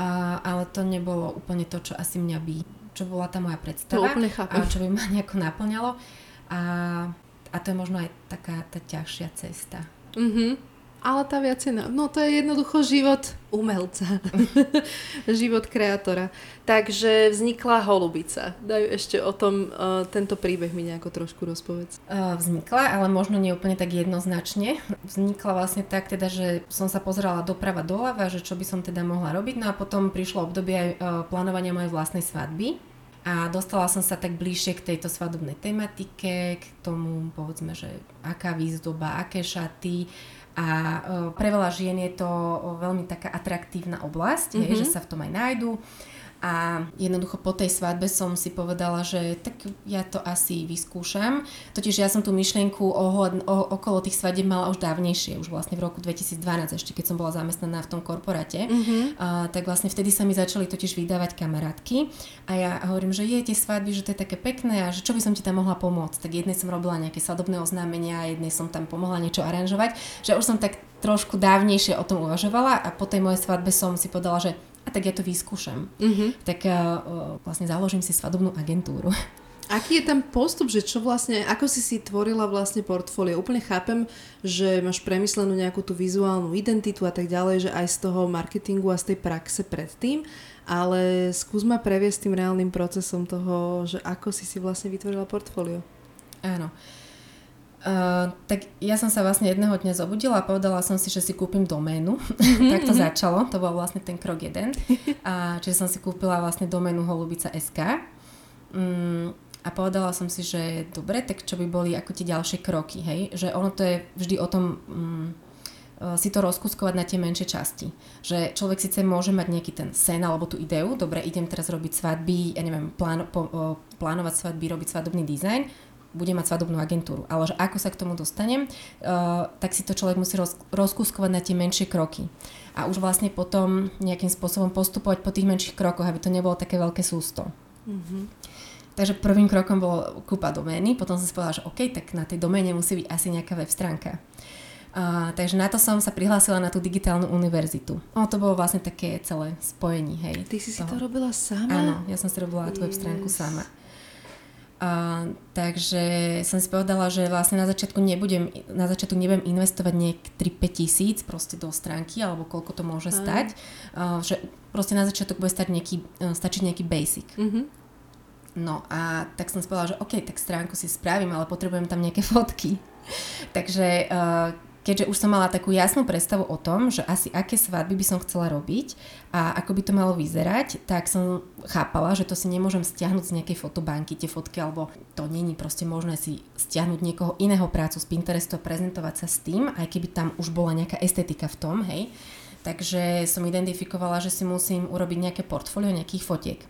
a, 0.00 0.40
ale 0.40 0.64
to 0.72 0.80
nebolo 0.80 1.28
úplne 1.36 1.68
to, 1.68 1.76
čo 1.84 1.92
asi 1.92 2.16
mňa 2.16 2.38
by, 2.40 2.56
čo 2.96 3.04
bola 3.04 3.28
tá 3.28 3.36
moja 3.36 3.60
predstava. 3.60 4.00
To 4.00 4.08
úplne 4.08 4.32
chápem. 4.32 4.64
A 4.64 4.64
čo 4.64 4.80
by 4.80 4.88
ma 4.88 5.04
nejako 5.12 5.34
naplňalo. 5.36 5.90
A 6.50 6.60
a 7.52 7.56
to 7.58 7.70
je 7.70 7.76
možno 7.76 8.02
aj 8.02 8.08
taká 8.30 8.62
tá 8.70 8.78
ťažšia 8.78 9.28
cesta. 9.34 9.82
Mhm. 10.16 10.70
Ale 11.00 11.24
tá 11.24 11.40
viacej, 11.40 11.88
no 11.88 12.12
to 12.12 12.20
je 12.20 12.44
jednoducho 12.44 12.84
život 12.84 13.32
umelca, 13.48 14.20
život 15.40 15.64
kreatora. 15.64 16.28
Takže 16.68 17.32
vznikla 17.32 17.88
holubica. 17.88 18.52
Daj 18.60 19.00
ešte 19.00 19.16
o 19.16 19.32
tom, 19.32 19.72
uh, 19.72 20.04
tento 20.12 20.36
príbeh 20.36 20.68
mi 20.76 20.84
nejako 20.84 21.08
trošku 21.08 21.48
rozpovedz. 21.48 22.04
Uh, 22.04 22.36
vznikla, 22.36 23.00
ale 23.00 23.08
možno 23.08 23.40
nie 23.40 23.56
úplne 23.56 23.80
tak 23.80 23.96
jednoznačne. 23.96 24.76
Vznikla 25.00 25.56
vlastne 25.56 25.88
tak 25.88 26.12
teda, 26.12 26.28
že 26.28 26.68
som 26.68 26.92
sa 26.92 27.00
pozerala 27.00 27.48
doprava 27.48 27.80
doľava, 27.80 28.28
že 28.28 28.44
čo 28.44 28.52
by 28.52 28.64
som 28.68 28.84
teda 28.84 29.00
mohla 29.00 29.32
robiť, 29.32 29.56
no 29.56 29.72
a 29.72 29.74
potom 29.74 30.12
prišlo 30.12 30.52
obdobie 30.52 30.76
aj 30.76 30.90
uh, 31.00 31.24
plánovania 31.32 31.72
mojej 31.72 31.88
vlastnej 31.88 32.20
svadby 32.20 32.89
a 33.20 33.52
dostala 33.52 33.84
som 33.84 34.00
sa 34.00 34.16
tak 34.16 34.40
bližšie 34.40 34.80
k 34.80 34.86
tejto 34.94 35.12
svadobnej 35.12 35.52
tematike, 35.60 36.56
k 36.56 36.64
tomu 36.80 37.28
povedzme, 37.36 37.76
že 37.76 37.92
aká 38.24 38.56
výzdoba, 38.56 39.20
aké 39.20 39.44
šaty 39.44 40.08
a 40.56 40.66
uh, 40.66 41.28
pre 41.36 41.52
veľa 41.52 41.68
žien 41.68 42.00
je 42.00 42.16
to 42.16 42.30
veľmi 42.80 43.04
taká 43.04 43.28
atraktívna 43.28 44.00
oblasť, 44.02 44.56
mm-hmm. 44.56 44.68
je, 44.72 44.80
že 44.82 44.86
sa 44.88 45.04
v 45.04 45.08
tom 45.12 45.20
aj 45.20 45.30
nájdu 45.30 45.70
A 46.40 46.84
jednoducho 46.96 47.36
po 47.36 47.52
tej 47.52 47.68
svadbe 47.68 48.08
som 48.08 48.32
si 48.32 48.48
povedala, 48.48 49.04
že 49.04 49.36
tak 49.36 49.60
ja 49.84 50.00
to 50.08 50.16
asi 50.24 50.64
vyskúšam. 50.64 51.44
Totiž 51.76 52.00
ja 52.00 52.08
som 52.08 52.24
tú 52.24 52.32
myšlienku 52.32 52.80
ohľad, 52.80 53.44
o, 53.44 53.56
okolo 53.76 54.00
tých 54.00 54.16
svadieb 54.16 54.48
mala 54.48 54.72
už 54.72 54.80
dávnejšie, 54.80 55.36
už 55.36 55.52
vlastne 55.52 55.76
v 55.76 55.84
roku 55.84 56.00
2012, 56.00 56.40
ešte 56.80 56.96
keď 56.96 57.12
som 57.12 57.20
bola 57.20 57.28
zamestnaná 57.36 57.84
v 57.84 57.90
tom 57.92 58.00
korporáte. 58.00 58.64
Mm-hmm. 58.64 59.02
A, 59.20 59.52
tak 59.52 59.68
vlastne 59.68 59.92
vtedy 59.92 60.08
sa 60.08 60.24
mi 60.24 60.32
začali 60.32 60.64
totiž 60.64 60.96
vydávať 60.96 61.36
kamarátky 61.36 62.08
a 62.48 62.52
ja 62.56 62.70
hovorím, 62.88 63.12
že 63.12 63.28
je 63.28 63.52
tie 63.52 63.56
svadby, 63.56 63.92
že 63.92 64.08
to 64.08 64.16
je 64.16 64.22
také 64.24 64.40
pekné 64.40 64.88
a 64.88 64.94
že 64.96 65.04
čo 65.04 65.12
by 65.12 65.20
som 65.20 65.36
ti 65.36 65.44
tam 65.44 65.60
mohla 65.60 65.76
pomôcť. 65.76 66.24
Tak 66.24 66.32
jednej 66.32 66.56
som 66.56 66.72
robila 66.72 66.96
nejaké 66.96 67.20
svadobné 67.20 67.60
oznámenia, 67.60 68.32
jednej 68.32 68.48
som 68.48 68.72
tam 68.72 68.88
pomohla 68.88 69.20
niečo 69.20 69.44
aranžovať, 69.44 69.92
že 70.24 70.40
už 70.40 70.44
som 70.44 70.56
tak 70.56 70.80
trošku 71.00 71.40
dávnejšie 71.40 71.96
o 71.96 72.04
tom 72.04 72.28
uvažovala 72.28 72.76
a 72.76 72.88
po 72.92 73.08
tej 73.08 73.24
mojej 73.24 73.40
svadbe 73.40 73.72
som 73.72 73.96
si 73.96 74.12
povedala, 74.12 74.40
že 74.40 74.52
a 74.84 74.88
tak 74.88 75.06
ja 75.06 75.14
to 75.14 75.22
vyskúšam. 75.22 75.88
Mm-hmm. 76.00 76.44
Tak 76.44 76.58
uh, 76.66 77.38
vlastne 77.44 77.68
založím 77.68 78.00
si 78.00 78.16
svadobnú 78.16 78.52
agentúru. 78.56 79.12
Aký 79.70 80.02
je 80.02 80.08
tam 80.10 80.18
postup, 80.18 80.66
že 80.66 80.82
čo 80.82 80.98
vlastne, 80.98 81.46
ako 81.46 81.70
si 81.70 81.78
si 81.78 82.02
tvorila 82.02 82.50
vlastne 82.50 82.82
portfólio? 82.82 83.38
Úplne 83.38 83.62
chápem, 83.62 84.02
že 84.42 84.82
máš 84.82 84.98
premyslenú 84.98 85.54
nejakú 85.54 85.78
tú 85.86 85.94
vizuálnu 85.94 86.58
identitu 86.58 87.06
a 87.06 87.14
tak 87.14 87.30
ďalej, 87.30 87.70
že 87.70 87.70
aj 87.70 87.86
z 87.86 87.96
toho 88.02 88.26
marketingu 88.26 88.90
a 88.90 88.98
z 88.98 89.14
tej 89.14 89.18
praxe 89.22 89.62
predtým, 89.62 90.26
ale 90.66 91.30
skús 91.30 91.62
ma 91.62 91.78
previesť 91.78 92.26
tým 92.26 92.34
reálnym 92.34 92.74
procesom 92.74 93.30
toho, 93.30 93.86
že 93.86 94.02
ako 94.02 94.34
si 94.34 94.42
si 94.42 94.58
vlastne 94.58 94.90
vytvorila 94.90 95.22
portfólio. 95.22 95.86
Áno. 96.42 96.66
Uh, 96.66 96.99
Uh, 97.80 98.28
tak 98.44 98.68
ja 98.76 99.00
som 99.00 99.08
sa 99.08 99.24
vlastne 99.24 99.48
jedného 99.48 99.72
dňa 99.72 99.96
zobudila 99.96 100.44
a 100.44 100.44
povedala 100.44 100.84
som 100.84 101.00
si, 101.00 101.08
že 101.08 101.24
si 101.24 101.32
kúpim 101.32 101.64
doménu. 101.64 102.20
tak 102.76 102.84
to 102.84 102.92
začalo, 102.92 103.48
to 103.48 103.56
bol 103.56 103.72
vlastne 103.72 104.04
ten 104.04 104.20
krok 104.20 104.44
jeden. 104.44 104.76
A, 105.28 105.56
čiže 105.64 105.80
som 105.80 105.88
si 105.88 105.96
kúpila 105.96 106.44
vlastne 106.44 106.68
doménu 106.68 107.08
holubica.sk. 107.08 108.04
Um, 108.76 109.32
a 109.64 109.68
povedala 109.72 110.12
som 110.12 110.28
si, 110.28 110.44
že 110.44 110.92
dobre, 110.92 111.24
tak 111.24 111.44
čo 111.44 111.56
by 111.56 111.66
boli 111.68 111.92
ako 111.96 112.12
tie 112.16 112.28
ďalšie 112.28 112.58
kroky, 112.60 113.00
hej? 113.00 113.20
Že 113.32 113.48
ono 113.56 113.72
to 113.72 113.82
je 113.84 113.96
vždy 114.16 114.36
o 114.40 114.46
tom 114.48 114.64
um, 114.88 115.28
si 116.16 116.32
to 116.32 116.40
rozkuskovať 116.40 116.94
na 116.96 117.04
tie 117.04 117.20
menšie 117.20 117.44
časti. 117.44 117.92
Že 118.24 118.56
človek 118.56 118.80
síce 118.80 119.04
môže 119.04 119.36
mať 119.36 119.46
nejaký 119.52 119.72
ten 119.76 119.88
sen 119.92 120.24
alebo 120.24 120.48
tú 120.48 120.56
ideu, 120.56 120.96
dobre, 120.96 121.20
idem 121.20 121.44
teraz 121.44 121.68
robiť 121.68 121.92
svadby, 121.92 122.56
ja 122.56 122.64
neviem, 122.64 122.88
plán, 122.96 123.28
po, 123.28 123.76
plánovať 124.00 124.34
svadby, 124.36 124.64
robiť 124.72 124.88
svadobný 124.96 125.28
dizajn, 125.28 125.68
budem 126.10 126.38
mať 126.38 126.50
svadobnú 126.54 126.78
agentúru. 126.82 127.26
Ale 127.30 127.50
že 127.50 127.54
ako 127.54 127.76
sa 127.78 127.88
k 127.90 128.00
tomu 128.00 128.18
dostanem, 128.18 128.66
uh, 128.66 129.46
tak 129.62 129.70
si 129.74 129.86
to 129.86 129.94
človek 129.94 130.18
musí 130.18 130.34
roz, 130.34 130.58
rozkúskovať 130.74 131.30
na 131.30 131.40
tie 131.42 131.54
menšie 131.54 131.86
kroky. 131.86 132.26
A 132.74 132.90
už 132.90 132.98
vlastne 132.98 133.30
potom 133.30 133.90
nejakým 134.02 134.30
spôsobom 134.30 134.74
postupovať 134.74 135.22
po 135.22 135.30
tých 135.30 135.46
menších 135.46 135.74
krokoch, 135.78 136.06
aby 136.06 136.18
to 136.18 136.30
nebolo 136.30 136.58
také 136.58 136.78
veľké 136.78 137.02
sústo. 137.02 137.46
Mm-hmm. 137.86 138.22
Takže 138.98 139.16
prvým 139.22 139.46
krokom 139.46 139.78
bolo 139.78 140.20
kúpa 140.26 140.50
domény, 140.50 140.98
potom 140.98 141.16
som 141.16 141.24
si 141.24 141.32
povedala, 141.32 141.56
že 141.56 141.64
OK, 141.64 141.94
tak 141.94 142.12
na 142.12 142.26
tej 142.26 142.42
doméne 142.42 142.74
musí 142.74 143.00
byť 143.00 143.06
asi 143.08 143.32
nejaká 143.32 143.54
web 143.54 143.70
stránka. 143.70 144.18
Uh, 144.90 145.30
takže 145.38 145.54
na 145.54 145.70
to 145.70 145.78
som 145.78 146.02
sa 146.02 146.10
prihlásila 146.10 146.58
na 146.58 146.66
tú 146.66 146.82
digitálnu 146.82 147.30
univerzitu. 147.30 148.02
O, 148.10 148.26
to 148.26 148.42
bolo 148.42 148.58
vlastne 148.58 148.82
také 148.82 149.22
celé 149.22 149.54
spojení, 149.62 150.18
hej. 150.18 150.42
Ty 150.50 150.58
si 150.58 150.74
toho. 150.74 150.82
si 150.82 150.90
to 150.90 150.96
robila 150.98 151.30
sama? 151.30 151.70
Áno, 151.70 151.94
ja 152.10 152.18
som 152.18 152.26
si 152.26 152.42
robila 152.42 152.66
tú 152.74 152.82
web 152.82 152.90
stránku 152.90 153.30
yes. 153.30 153.38
sama. 153.38 153.62
A, 154.80 155.28
takže 155.52 156.40
som 156.48 156.56
si 156.56 156.72
povedala, 156.72 157.12
že 157.12 157.28
vlastne 157.28 157.60
na 157.60 157.68
začiatku 157.68 158.00
nebudem, 158.00 158.48
na 158.72 158.88
začiatku 158.88 159.12
nebudem 159.12 159.44
investovať 159.44 159.92
nejak 159.92 160.20
3-5 160.40 160.78
tisíc 160.80 161.18
proste 161.20 161.60
do 161.60 161.68
stránky, 161.68 162.24
alebo 162.24 162.48
koľko 162.48 162.80
to 162.80 162.82
môže 162.82 163.12
stať. 163.12 163.52
A, 163.92 164.24
že 164.24 164.40
proste 164.72 164.96
na 164.96 165.04
začiatok 165.04 165.36
bude 165.36 165.52
stať 165.52 165.68
nejaký, 165.68 165.96
e, 166.00 166.32
stačiť 166.32 166.60
nejaký 166.64 166.84
basic. 166.88 167.28
Mm-hmm. 167.36 167.64
No 168.58 168.82
a 168.90 169.30
tak 169.38 169.52
som 169.52 169.62
si 169.62 169.68
povedala, 169.70 169.94
že 169.94 170.00
OK, 170.02 170.26
tak 170.26 170.40
stránku 170.40 170.74
si 170.74 170.90
spravím, 170.90 171.30
ale 171.36 171.46
potrebujem 171.46 171.86
tam 171.86 172.02
nejaké 172.02 172.24
fotky. 172.24 172.80
takže 173.56 174.10
uh, 174.10 174.50
keďže 174.80 175.08
už 175.12 175.16
som 175.16 175.30
mala 175.32 175.52
takú 175.52 175.72
jasnú 175.72 176.08
predstavu 176.08 176.48
o 176.48 176.56
tom, 176.56 176.88
že 176.88 177.04
asi 177.04 177.28
aké 177.30 177.60
svadby 177.60 177.96
by 178.00 178.04
som 178.04 178.22
chcela 178.24 178.48
robiť 178.48 178.96
a 179.30 179.52
ako 179.60 179.76
by 179.76 179.82
to 179.84 179.92
malo 179.92 180.12
vyzerať, 180.16 180.80
tak 180.88 181.06
som 181.06 181.44
chápala, 181.68 182.16
že 182.16 182.24
to 182.24 182.32
si 182.32 182.48
nemôžem 182.48 182.80
stiahnuť 182.80 183.24
z 183.24 183.34
nejakej 183.40 183.56
fotobanky, 183.60 184.16
tie 184.16 184.30
fotky, 184.30 184.64
alebo 184.64 184.88
to 185.12 185.28
není 185.28 185.52
proste 185.52 185.84
možné 185.84 186.16
si 186.16 186.40
stiahnuť 186.56 187.00
niekoho 187.04 187.36
iného 187.36 187.68
prácu 187.68 188.00
z 188.00 188.08
Pinterestu 188.08 188.56
a 188.56 188.64
prezentovať 188.64 189.14
sa 189.24 189.26
s 189.28 189.44
tým, 189.44 189.68
aj 189.68 189.86
keby 189.88 190.08
tam 190.10 190.32
už 190.40 190.52
bola 190.52 190.72
nejaká 190.72 190.96
estetika 191.00 191.46
v 191.48 191.56
tom, 191.60 191.76
hej. 191.84 192.08
Takže 192.60 193.24
som 193.24 193.48
identifikovala, 193.48 194.20
že 194.20 194.28
si 194.28 194.44
musím 194.44 194.84
urobiť 194.92 195.18
nejaké 195.18 195.42
portfólio 195.48 195.96
nejakých 195.96 196.24
fotiek. 196.24 196.60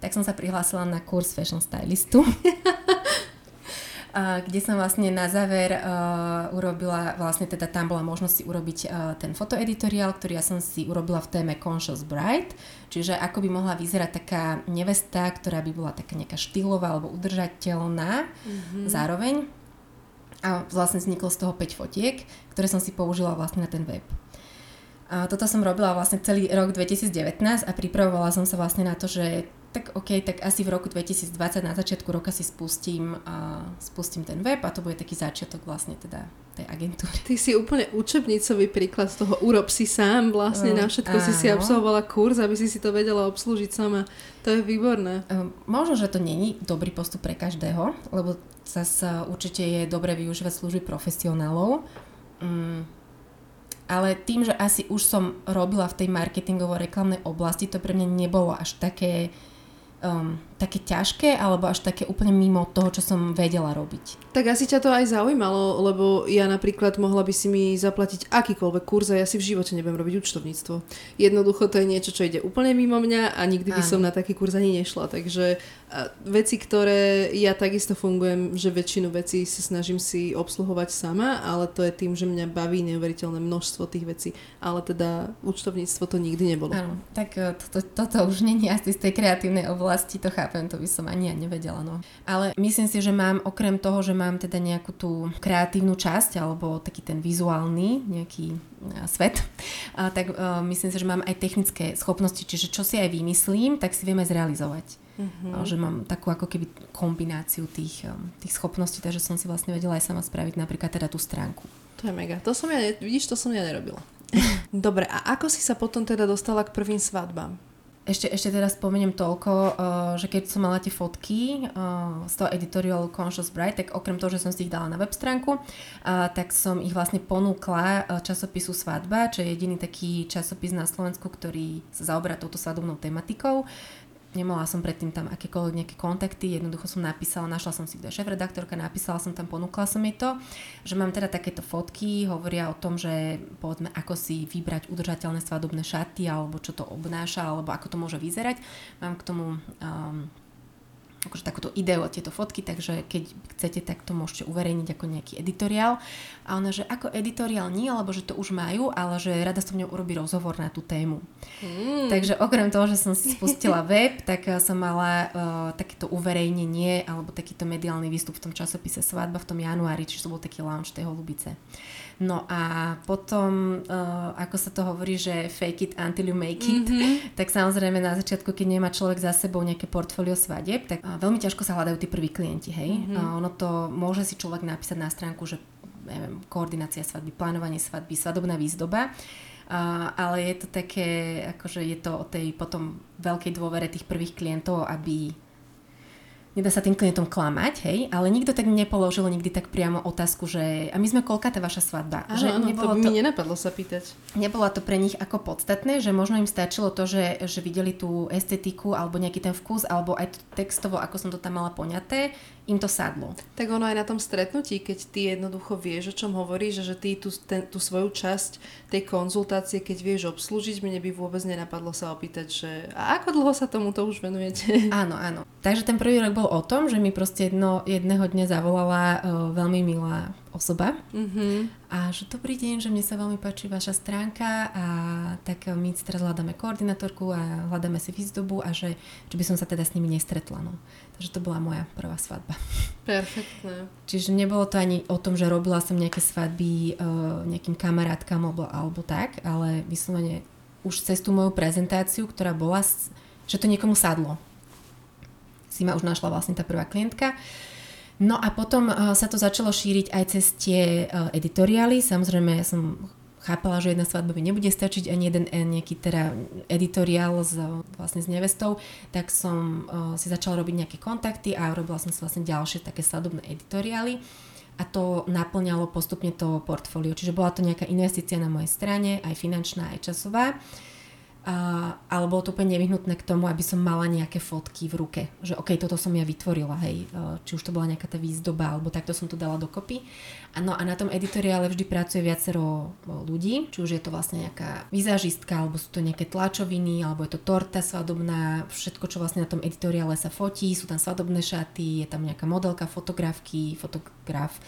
Tak 0.00 0.12
som 0.12 0.24
sa 0.24 0.36
prihlásila 0.36 0.84
na 0.84 1.00
kurz 1.00 1.32
fashion 1.32 1.64
stylistu. 1.64 2.24
kde 4.14 4.58
som 4.58 4.74
vlastne 4.74 5.06
na 5.14 5.30
záver 5.30 5.70
uh, 5.70 6.50
urobila, 6.50 7.14
vlastne 7.14 7.46
teda 7.46 7.70
tam 7.70 7.86
bola 7.86 8.02
možnosť 8.02 8.34
si 8.34 8.42
urobiť 8.42 8.78
uh, 8.86 9.14
ten 9.14 9.32
fotoeditoriál, 9.38 10.10
ktorý 10.14 10.38
ja 10.38 10.44
som 10.44 10.58
si 10.58 10.86
urobila 10.90 11.22
v 11.22 11.30
téme 11.30 11.54
Conscious 11.58 12.02
Bride, 12.02 12.50
čiže 12.90 13.14
ako 13.14 13.38
by 13.46 13.48
mohla 13.48 13.74
vyzerať 13.78 14.10
taká 14.22 14.44
nevesta, 14.66 15.30
ktorá 15.30 15.62
by 15.62 15.70
bola 15.70 15.92
taká 15.94 16.18
nejaká 16.18 16.34
štýlová 16.34 16.98
alebo 16.98 17.12
udržateľná 17.14 18.26
mm-hmm. 18.26 18.84
zároveň. 18.90 19.46
A 20.40 20.64
vlastne 20.72 20.98
vzniklo 20.98 21.28
z 21.28 21.38
toho 21.46 21.52
5 21.52 21.78
fotiek, 21.78 22.16
ktoré 22.56 22.66
som 22.66 22.80
si 22.80 22.96
použila 22.96 23.36
vlastne 23.36 23.62
na 23.62 23.70
ten 23.70 23.84
web. 23.84 24.02
A 25.10 25.26
toto 25.26 25.44
som 25.50 25.60
robila 25.60 25.90
vlastne 25.92 26.22
celý 26.22 26.46
rok 26.48 26.70
2019 26.70 27.42
a 27.42 27.70
pripravovala 27.74 28.30
som 28.30 28.46
sa 28.46 28.54
vlastne 28.54 28.86
na 28.86 28.94
to, 28.94 29.10
že 29.10 29.50
tak 29.70 29.94
OK, 29.94 30.18
tak 30.26 30.42
asi 30.42 30.66
v 30.66 30.74
roku 30.74 30.90
2020 30.90 31.30
na 31.62 31.78
začiatku 31.78 32.10
roka 32.10 32.34
si 32.34 32.42
spustím, 32.42 33.14
uh, 33.14 33.62
spustím 33.78 34.26
ten 34.26 34.42
web 34.42 34.58
a 34.66 34.74
to 34.74 34.82
bude 34.82 34.98
taký 34.98 35.14
začiatok 35.14 35.62
vlastne 35.62 35.94
teda 35.94 36.26
tej 36.58 36.66
agentúry. 36.66 37.14
Ty 37.22 37.34
si 37.38 37.54
úplne 37.54 37.86
učebnicový 37.94 38.66
príklad 38.66 39.14
z 39.14 39.22
toho 39.22 39.38
urob 39.46 39.70
si 39.70 39.86
sám 39.86 40.34
vlastne, 40.34 40.74
uh, 40.74 40.82
na 40.82 40.86
všetko 40.90 41.14
áno. 41.14 41.22
si 41.22 41.32
si 41.38 41.46
absolvovala 41.46 42.02
kurz, 42.02 42.42
aby 42.42 42.58
si 42.58 42.66
si 42.66 42.82
to 42.82 42.90
vedela 42.90 43.30
obslúžiť 43.30 43.70
sama. 43.70 44.10
To 44.42 44.58
je 44.58 44.66
výborné. 44.66 45.22
Uh, 45.30 45.54
možno, 45.70 45.94
že 45.94 46.10
to 46.10 46.18
není 46.18 46.58
dobrý 46.66 46.90
postup 46.90 47.22
pre 47.22 47.38
každého, 47.38 47.94
lebo 48.10 48.42
zase 48.66 49.06
určite 49.30 49.62
je 49.62 49.86
dobre 49.86 50.18
využívať 50.18 50.50
služby 50.50 50.82
profesionálov. 50.82 51.86
Um, 52.42 52.82
ale 53.90 54.14
tým, 54.14 54.46
že 54.46 54.54
asi 54.54 54.86
už 54.86 55.02
som 55.02 55.42
robila 55.50 55.86
v 55.90 55.98
tej 55.98 56.08
marketingovo-reklamnej 56.10 57.26
oblasti, 57.26 57.66
to 57.66 57.82
pre 57.82 57.90
mňa 57.90 58.06
nebolo 58.06 58.54
až 58.54 58.78
také 58.78 59.34
um, 60.02 60.40
také 60.60 60.76
ťažké 60.84 61.40
alebo 61.40 61.72
až 61.72 61.80
také 61.80 62.04
úplne 62.04 62.36
mimo 62.36 62.68
toho, 62.68 62.92
čo 62.92 63.00
som 63.00 63.32
vedela 63.32 63.72
robiť. 63.72 64.30
Tak 64.36 64.44
asi 64.44 64.68
ťa 64.68 64.84
to 64.84 64.92
aj 64.92 65.16
zaujímalo, 65.16 65.80
lebo 65.80 66.04
ja 66.28 66.44
napríklad 66.44 67.00
mohla 67.00 67.24
by 67.24 67.32
si 67.32 67.48
mi 67.48 67.72
zaplatiť 67.80 68.28
akýkoľvek 68.28 68.84
kurz 68.84 69.08
a 69.08 69.16
ja 69.16 69.24
si 69.24 69.40
v 69.40 69.56
živote 69.56 69.72
nebudem 69.72 69.96
robiť 69.96 70.14
účtovníctvo. 70.20 70.84
Jednoducho 71.16 71.72
to 71.72 71.80
je 71.80 71.86
niečo, 71.88 72.12
čo 72.12 72.28
ide 72.28 72.44
úplne 72.44 72.76
mimo 72.76 73.00
mňa 73.00 73.40
a 73.40 73.42
nikdy 73.48 73.72
by 73.72 73.82
Áno. 73.82 73.88
som 73.88 74.00
na 74.04 74.12
taký 74.12 74.36
kurz 74.36 74.52
ani 74.52 74.76
nešla. 74.84 75.08
Takže 75.08 75.56
veci, 76.22 76.56
ktoré 76.58 77.30
ja 77.34 77.56
takisto 77.56 77.98
fungujem, 77.98 78.54
že 78.54 78.70
väčšinu 78.70 79.10
vecí 79.10 79.42
sa 79.42 79.62
snažím 79.62 79.98
si 79.98 80.36
obsluhovať 80.36 80.88
sama, 80.90 81.42
ale 81.42 81.66
to 81.66 81.82
je 81.82 81.92
tým, 81.92 82.14
že 82.14 82.30
mňa 82.30 82.46
baví 82.50 82.82
neuveriteľné 82.86 83.42
množstvo 83.42 83.90
tých 83.90 84.04
vecí. 84.06 84.30
Ale 84.62 84.82
teda 84.86 85.34
účtovníctvo 85.42 86.04
to 86.06 86.16
nikdy 86.22 86.54
nebolo. 86.54 86.72
Áno, 86.74 87.02
tak 87.10 87.34
e, 87.34 87.54
to, 87.58 87.66
to, 87.74 88.06
toto 88.06 88.30
už 88.30 88.42
je 88.46 88.70
asi 88.70 88.94
z 88.94 89.02
tej 89.02 89.12
kreatívnej 89.14 89.66
oblasti, 89.66 90.22
to 90.22 90.30
chápem 90.30 90.49
nechápem, 90.50 90.68
to 90.68 90.82
by 90.82 90.88
som 90.90 91.06
ani 91.06 91.30
ja 91.30 91.34
nevedela. 91.38 91.80
No. 91.86 92.02
Ale 92.26 92.52
myslím 92.58 92.90
si, 92.90 92.98
že 92.98 93.14
mám 93.14 93.38
okrem 93.46 93.78
toho, 93.78 94.02
že 94.02 94.10
mám 94.10 94.42
teda 94.42 94.58
nejakú 94.58 94.90
tú 94.90 95.30
kreatívnu 95.38 95.94
časť 95.94 96.42
alebo 96.42 96.82
taký 96.82 97.06
ten 97.06 97.22
vizuálny 97.22 98.02
nejaký 98.10 98.58
svet, 99.06 99.44
a, 99.92 100.08
tak 100.10 100.32
uh, 100.32 100.64
myslím 100.64 100.90
si, 100.90 100.98
že 100.98 101.06
mám 101.06 101.22
aj 101.22 101.36
technické 101.36 101.92
schopnosti, 101.94 102.40
čiže 102.42 102.72
čo 102.72 102.80
si 102.80 102.96
aj 102.96 103.12
vymyslím, 103.12 103.76
tak 103.76 103.92
si 103.92 104.08
vieme 104.08 104.24
zrealizovať. 104.24 104.98
A, 105.52 105.68
že 105.68 105.76
mám 105.76 106.08
takú 106.08 106.32
ako 106.32 106.48
keby 106.48 106.64
kombináciu 106.96 107.68
tých, 107.68 108.08
um, 108.08 108.32
tých 108.40 108.56
schopností, 108.56 109.04
takže 109.04 109.20
som 109.20 109.36
si 109.36 109.44
vlastne 109.44 109.76
vedela 109.76 110.00
aj 110.00 110.08
sama 110.08 110.24
spraviť 110.24 110.56
napríklad 110.56 110.88
teda 110.88 111.12
tú 111.12 111.20
stránku. 111.20 111.68
To 112.00 112.08
je 112.08 112.14
mega. 112.16 112.40
To 112.40 112.56
som 112.56 112.72
ja, 112.72 112.80
vidíš, 112.96 113.28
to 113.28 113.36
som 113.36 113.52
ja 113.52 113.60
nerobila. 113.60 114.00
Dobre, 114.72 115.04
a 115.04 115.36
ako 115.36 115.52
si 115.52 115.60
sa 115.60 115.76
potom 115.76 116.08
teda 116.08 116.24
dostala 116.24 116.64
k 116.64 116.72
prvým 116.72 116.96
svadbám? 116.96 117.60
Ešte, 118.00 118.32
ešte 118.32 118.48
teraz 118.48 118.80
spomeniem 118.80 119.12
toľko, 119.12 119.52
uh, 119.52 119.70
že 120.16 120.24
keď 120.24 120.48
som 120.48 120.64
mala 120.64 120.80
tie 120.80 120.88
fotky 120.88 121.68
uh, 121.68 122.24
z 122.24 122.34
toho 122.40 122.48
editoriálu 122.48 123.12
Conscious 123.12 123.52
Bright, 123.52 123.76
tak 123.76 123.92
okrem 123.92 124.16
toho, 124.16 124.32
že 124.32 124.40
som 124.40 124.48
si 124.50 124.66
ich 124.66 124.72
dala 124.72 124.88
na 124.88 124.96
web 124.96 125.12
stránku, 125.12 125.60
uh, 125.60 126.26
tak 126.32 126.48
som 126.56 126.80
ich 126.80 126.96
vlastne 126.96 127.20
ponúkla 127.20 128.08
časopisu 128.24 128.72
Svadba, 128.72 129.28
čo 129.28 129.44
je 129.44 129.52
jediný 129.52 129.76
taký 129.76 130.24
časopis 130.24 130.72
na 130.72 130.88
Slovensku, 130.88 131.28
ktorý 131.28 131.84
sa 131.92 132.16
zaoberá 132.16 132.40
touto 132.40 132.56
svadobnou 132.56 132.96
tematikou. 132.96 133.68
Nemala 134.34 134.62
som 134.66 134.78
predtým 134.78 135.10
tam 135.10 135.26
akékoľvek 135.26 135.74
nejaké 135.74 135.96
kontakty, 135.98 136.54
jednoducho 136.54 136.86
som 136.86 137.02
napísala, 137.02 137.50
našla 137.50 137.74
som 137.74 137.86
si, 137.90 137.98
kto 137.98 138.10
je 138.10 138.22
šéf-redaktorka, 138.22 138.78
napísala 138.78 139.18
som 139.18 139.34
tam, 139.34 139.50
ponúkla 139.50 139.90
som 139.90 140.02
jej 140.06 140.14
to, 140.14 140.38
že 140.86 140.94
mám 140.94 141.10
teda 141.10 141.26
takéto 141.26 141.60
fotky, 141.60 142.30
hovoria 142.30 142.70
o 142.70 142.78
tom, 142.78 142.94
že 142.94 143.42
povedzme, 143.58 143.90
ako 143.90 144.14
si 144.14 144.46
vybrať 144.46 144.86
udržateľné 144.86 145.42
svadobné 145.42 145.82
šaty, 145.82 146.30
alebo 146.30 146.62
čo 146.62 146.70
to 146.70 146.86
obnáša, 146.86 147.50
alebo 147.50 147.74
ako 147.74 147.86
to 147.90 147.96
môže 147.98 148.18
vyzerať. 148.22 148.62
Mám 149.02 149.18
k 149.18 149.26
tomu 149.26 149.58
um, 149.58 150.30
akože 151.20 151.44
takúto 151.44 151.68
ideu 151.76 152.00
tieto 152.08 152.32
fotky, 152.32 152.64
takže 152.64 153.04
keď 153.04 153.22
chcete, 153.56 153.80
tak 153.84 154.00
to 154.08 154.16
môžete 154.16 154.48
uverejniť 154.48 154.88
ako 154.96 155.04
nejaký 155.04 155.34
editoriál. 155.36 156.00
A 156.48 156.56
ona, 156.56 156.72
že 156.72 156.88
ako 156.88 157.12
editoriál 157.12 157.68
nie, 157.68 157.92
alebo 157.92 158.08
že 158.16 158.24
to 158.24 158.32
už 158.32 158.56
majú, 158.56 158.88
ale 158.88 159.20
že 159.20 159.36
rada 159.44 159.60
som 159.60 159.76
mňou 159.76 159.92
urobí 159.92 160.16
rozhovor 160.16 160.56
na 160.56 160.72
tú 160.72 160.80
tému. 160.80 161.20
Mm. 161.60 162.08
Takže 162.08 162.40
okrem 162.40 162.72
toho, 162.72 162.88
že 162.88 162.96
som 162.96 163.12
si 163.12 163.36
spustila 163.36 163.84
web, 163.92 164.24
tak 164.24 164.48
som 164.64 164.80
mala 164.80 165.12
uh, 165.12 165.28
takéto 165.76 166.08
uverejnenie 166.08 167.04
alebo 167.04 167.36
takýto 167.36 167.68
mediálny 167.68 168.08
výstup 168.08 168.40
v 168.40 168.48
tom 168.48 168.52
časopise 168.56 169.04
Svadba 169.04 169.36
v 169.36 169.48
tom 169.52 169.58
januári, 169.60 170.08
čiže 170.08 170.24
to 170.24 170.32
bol 170.32 170.40
taký 170.40 170.64
launch 170.64 170.96
tej 170.96 171.04
holubice. 171.04 171.52
No 172.20 172.44
a 172.52 172.94
potom, 173.08 173.80
uh, 173.80 174.36
ako 174.36 174.56
sa 174.60 174.68
to 174.68 174.84
hovorí, 174.84 175.16
že 175.16 175.48
fake 175.48 175.80
it 175.80 175.92
until 175.96 176.28
you 176.28 176.36
make 176.36 176.60
it, 176.60 176.84
mm-hmm. 176.84 177.32
tak 177.32 177.48
samozrejme 177.48 177.96
na 177.96 178.12
začiatku, 178.12 178.52
keď 178.52 178.66
nemá 178.76 178.92
človek 178.92 179.24
za 179.24 179.32
sebou 179.32 179.64
nejaké 179.64 179.88
portfólio 179.88 180.36
svadieb, 180.36 180.84
tak 180.84 181.00
uh, 181.00 181.16
veľmi 181.16 181.40
ťažko 181.40 181.64
sa 181.64 181.80
hľadajú 181.80 181.96
tí 181.96 182.12
prví 182.12 182.28
klienti, 182.28 182.76
hej. 182.76 183.08
Mm-hmm. 183.08 183.16
Uh, 183.16 183.40
ono 183.40 183.48
to 183.56 183.88
môže 183.88 184.28
si 184.28 184.36
človek 184.36 184.68
napísať 184.68 185.00
na 185.00 185.08
stránku, 185.08 185.48
že 185.48 185.56
neviem, 186.04 186.44
koordinácia 186.52 187.00
svadby, 187.00 187.32
plánovanie 187.32 187.80
svadby, 187.80 188.12
svadobná 188.12 188.60
výzdoba. 188.60 189.16
Uh, 189.70 190.12
ale 190.12 190.44
je 190.44 190.54
to 190.60 190.66
také, 190.68 191.40
akože 191.56 191.80
je 191.80 191.96
to 192.04 192.20
o 192.20 192.24
tej 192.28 192.52
potom 192.52 193.00
veľkej 193.16 193.56
dôvere 193.56 193.88
tých 193.88 194.04
prvých 194.04 194.36
klientov, 194.36 194.84
aby 194.84 195.32
nedá 196.58 196.70
sa 196.70 196.82
tým 196.82 196.98
klientom 196.98 197.30
klamať, 197.30 197.74
hej, 197.86 197.98
ale 198.10 198.26
nikto 198.26 198.50
tak 198.50 198.66
nepoložil 198.66 199.22
nikdy 199.30 199.54
tak 199.54 199.70
priamo 199.70 200.02
otázku, 200.02 200.50
že 200.50 200.90
a 200.90 200.96
my 200.98 201.06
sme 201.06 201.20
koľká 201.22 201.54
tá 201.54 201.62
vaša 201.62 201.82
svadba. 201.82 202.26
Áno, 202.26 202.38
že 202.38 202.48
áno, 202.50 202.66
nebolo 202.66 202.94
to 202.94 202.96
by 202.98 203.02
to, 203.02 203.06
mi 203.06 203.18
nenapadlo 203.22 203.54
sa 203.54 203.70
pýtať. 203.70 204.04
Nebolo 204.34 204.66
to 204.74 204.82
pre 204.82 204.98
nich 204.98 205.14
ako 205.14 205.46
podstatné, 205.46 206.02
že 206.02 206.10
možno 206.10 206.42
im 206.42 206.50
stačilo 206.50 206.90
to, 206.90 207.06
že, 207.06 207.38
že 207.46 207.62
videli 207.62 207.94
tú 207.94 208.26
estetiku 208.34 208.98
alebo 208.98 209.22
nejaký 209.22 209.38
ten 209.46 209.54
vkus, 209.54 209.86
alebo 209.86 210.18
aj 210.18 210.42
textovo, 210.58 210.98
ako 210.98 211.16
som 211.22 211.30
to 211.30 211.38
tam 211.38 211.62
mala 211.62 211.70
poňaté, 211.70 212.34
im 212.70 212.78
to 212.78 212.86
sadlo. 212.86 213.34
Tak 213.58 213.66
ono 213.66 213.90
aj 213.90 213.98
na 213.98 214.06
tom 214.06 214.22
stretnutí, 214.22 214.78
keď 214.78 214.98
ty 215.10 215.20
jednoducho 215.34 215.74
vieš, 215.74 216.14
o 216.14 216.18
čom 216.22 216.38
hovoríš, 216.38 216.86
že 216.86 216.94
ty 216.94 217.18
tú, 217.18 217.34
ten, 217.34 217.66
tú 217.66 217.82
svoju 217.82 218.14
časť 218.14 218.62
tej 218.94 219.02
konzultácie, 219.10 219.82
keď 219.82 219.98
vieš 219.98 220.22
obslúžiť, 220.30 220.78
mne 220.86 221.02
by 221.02 221.10
vôbec 221.10 221.42
nenapadlo 221.42 221.90
sa 221.90 222.14
opýtať, 222.14 222.46
že 222.46 222.70
a 222.94 223.18
ako 223.18 223.34
dlho 223.34 223.50
sa 223.50 223.66
tomuto 223.66 224.06
už 224.06 224.22
venujete? 224.22 224.70
Áno, 225.00 225.18
áno. 225.18 225.42
Takže 225.60 225.84
ten 225.84 226.00
prvý 226.00 226.20
rok 226.24 226.32
bol 226.32 226.48
o 226.48 226.60
tom, 226.64 226.88
že 226.88 226.96
mi 226.96 227.12
proste 227.12 227.52
jedno, 227.52 227.84
jedného 227.84 228.24
dňa 228.24 228.46
zavolala 228.48 229.04
uh, 229.20 229.20
veľmi 229.52 229.80
milá 229.84 230.32
osoba 230.50 230.98
mm-hmm. 231.14 231.88
a 231.94 232.10
že 232.10 232.26
dobrý 232.26 232.58
deň, 232.58 232.82
že 232.82 232.90
mne 232.90 233.04
sa 233.06 233.14
veľmi 233.14 233.38
páči 233.38 233.70
vaša 233.70 233.94
stránka 233.94 234.74
a 234.74 234.84
tak 235.46 235.70
my 235.70 235.94
teraz 235.94 236.24
hľadáme 236.26 236.58
koordinátorku 236.58 237.30
a 237.30 237.70
hľadáme 237.70 238.02
si 238.02 238.10
výzdobu 238.10 238.58
a 238.66 238.74
že, 238.74 238.98
že 239.30 239.36
by 239.38 239.44
som 239.46 239.54
sa 239.54 239.68
teda 239.68 239.86
s 239.86 239.94
nimi 239.94 240.10
nestretla. 240.10 240.58
No. 240.58 240.74
Takže 241.20 241.36
to 241.36 241.44
bola 241.44 241.60
moja 241.60 241.84
prvá 242.00 242.16
svadba. 242.16 242.56
Perfektné. 243.04 243.92
Čiže 244.08 244.32
nebolo 244.32 244.64
to 244.64 244.80
ani 244.80 245.04
o 245.04 245.20
tom, 245.20 245.36
že 245.36 245.52
robila 245.52 245.76
som 245.84 246.00
nejaké 246.00 246.16
svadby 246.16 246.96
uh, 246.96 247.44
nejakým 247.44 247.76
kamarátkam 247.76 248.40
alebo, 248.40 248.64
alebo 248.64 249.04
tak, 249.04 249.36
ale 249.44 249.84
vyslovene 249.84 250.40
už 250.80 251.04
cez 251.04 251.20
tú 251.20 251.28
moju 251.36 251.52
prezentáciu, 251.52 252.24
ktorá 252.24 252.56
bola, 252.56 252.80
že 253.44 253.60
to 253.60 253.68
niekomu 253.68 253.92
sadlo. 253.92 254.40
Si 255.68 255.84
ma 255.84 255.92
už 255.92 256.08
našla 256.08 256.32
vlastne 256.32 256.56
tá 256.56 256.64
prvá 256.64 256.88
klientka. 256.88 257.36
No 258.16 258.40
a 258.40 258.48
potom 258.48 258.88
uh, 258.88 259.12
sa 259.12 259.28
to 259.28 259.36
začalo 259.36 259.76
šíriť 259.76 260.16
aj 260.16 260.24
cez 260.24 260.56
tie 260.56 261.04
uh, 261.04 261.28
editoriály. 261.36 262.00
Samozrejme, 262.00 262.56
ja 262.56 262.64
som 262.64 263.12
chápala, 263.50 263.82
že 263.82 263.90
jedna 263.90 264.06
svadba 264.06 264.30
by 264.30 264.42
nebude 264.46 264.70
stačiť 264.70 265.10
ani 265.10 265.24
jeden 265.26 265.44
eh, 265.50 265.66
nejaký 265.66 265.98
teda 265.98 266.38
editoriál 266.70 267.42
s, 267.42 267.58
vlastne 267.98 268.22
s 268.22 268.30
nevestou, 268.30 268.78
tak 269.10 269.34
som 269.34 269.90
uh, 269.90 270.14
si 270.14 270.30
začala 270.30 270.62
robiť 270.62 270.86
nejaké 270.86 270.96
kontakty 271.02 271.58
a 271.58 271.74
robila 271.74 271.98
som 271.98 272.14
si 272.14 272.22
vlastne 272.22 272.46
ďalšie 272.46 272.86
také 272.86 273.02
svadobné 273.02 273.42
editoriály 273.50 274.22
a 274.80 274.82
to 274.88 275.28
naplňalo 275.28 275.92
postupne 275.92 276.32
to 276.32 276.64
portfólio. 276.64 277.12
Čiže 277.12 277.36
bola 277.36 277.52
to 277.52 277.60
nejaká 277.60 277.84
investícia 277.90 278.40
na 278.40 278.48
mojej 278.48 278.70
strane, 278.70 279.20
aj 279.20 279.34
finančná, 279.36 279.92
aj 279.92 280.08
časová. 280.08 280.56
Ale 281.40 282.28
bolo 282.28 282.44
to 282.44 282.52
úplne 282.52 282.76
nevyhnutné 282.76 283.16
k 283.16 283.24
tomu, 283.24 283.48
aby 283.48 283.64
som 283.64 283.80
mala 283.80 284.04
nejaké 284.04 284.36
fotky 284.36 284.92
v 284.92 284.94
ruke. 285.00 285.22
Že 285.40 285.56
OK, 285.56 285.72
toto 285.80 285.96
som 285.96 286.12
ja 286.12 286.20
vytvorila, 286.20 286.76
hej. 286.84 287.08
Uh, 287.16 287.40
či 287.48 287.56
už 287.56 287.64
to 287.64 287.72
bola 287.72 287.88
nejaká 287.88 288.04
tá 288.04 288.20
výzdoba, 288.20 288.76
alebo 288.76 288.92
takto 288.92 289.16
som 289.16 289.24
to 289.24 289.40
dala 289.40 289.56
dokopy. 289.56 290.04
Ano, 290.52 290.76
a 290.76 290.82
na 290.84 291.00
tom 291.00 291.08
editoriále 291.08 291.72
vždy 291.72 291.84
pracuje 291.88 292.20
viacero 292.20 292.92
ľudí, 293.08 293.72
či 293.72 293.78
už 293.80 293.96
je 293.96 294.02
to 294.04 294.12
vlastne 294.12 294.44
nejaká 294.44 294.84
vizážistka, 294.92 295.64
alebo 295.64 295.80
sú 295.80 295.88
to 295.88 296.04
nejaké 296.04 296.28
tlačoviny, 296.28 297.00
alebo 297.00 297.24
je 297.24 297.32
to 297.32 297.40
torta 297.40 297.80
svadobná, 297.80 298.68
všetko, 298.68 299.08
čo 299.08 299.16
vlastne 299.16 299.40
na 299.40 299.48
tom 299.48 299.64
editoriále 299.64 300.20
sa 300.20 300.28
fotí, 300.28 300.76
sú 300.76 300.84
tam 300.84 301.00
svadobné 301.00 301.40
šaty, 301.40 302.04
je 302.04 302.06
tam 302.10 302.20
nejaká 302.20 302.44
modelka, 302.44 302.84
fotografky, 302.84 303.80
fotograf. 303.80 304.60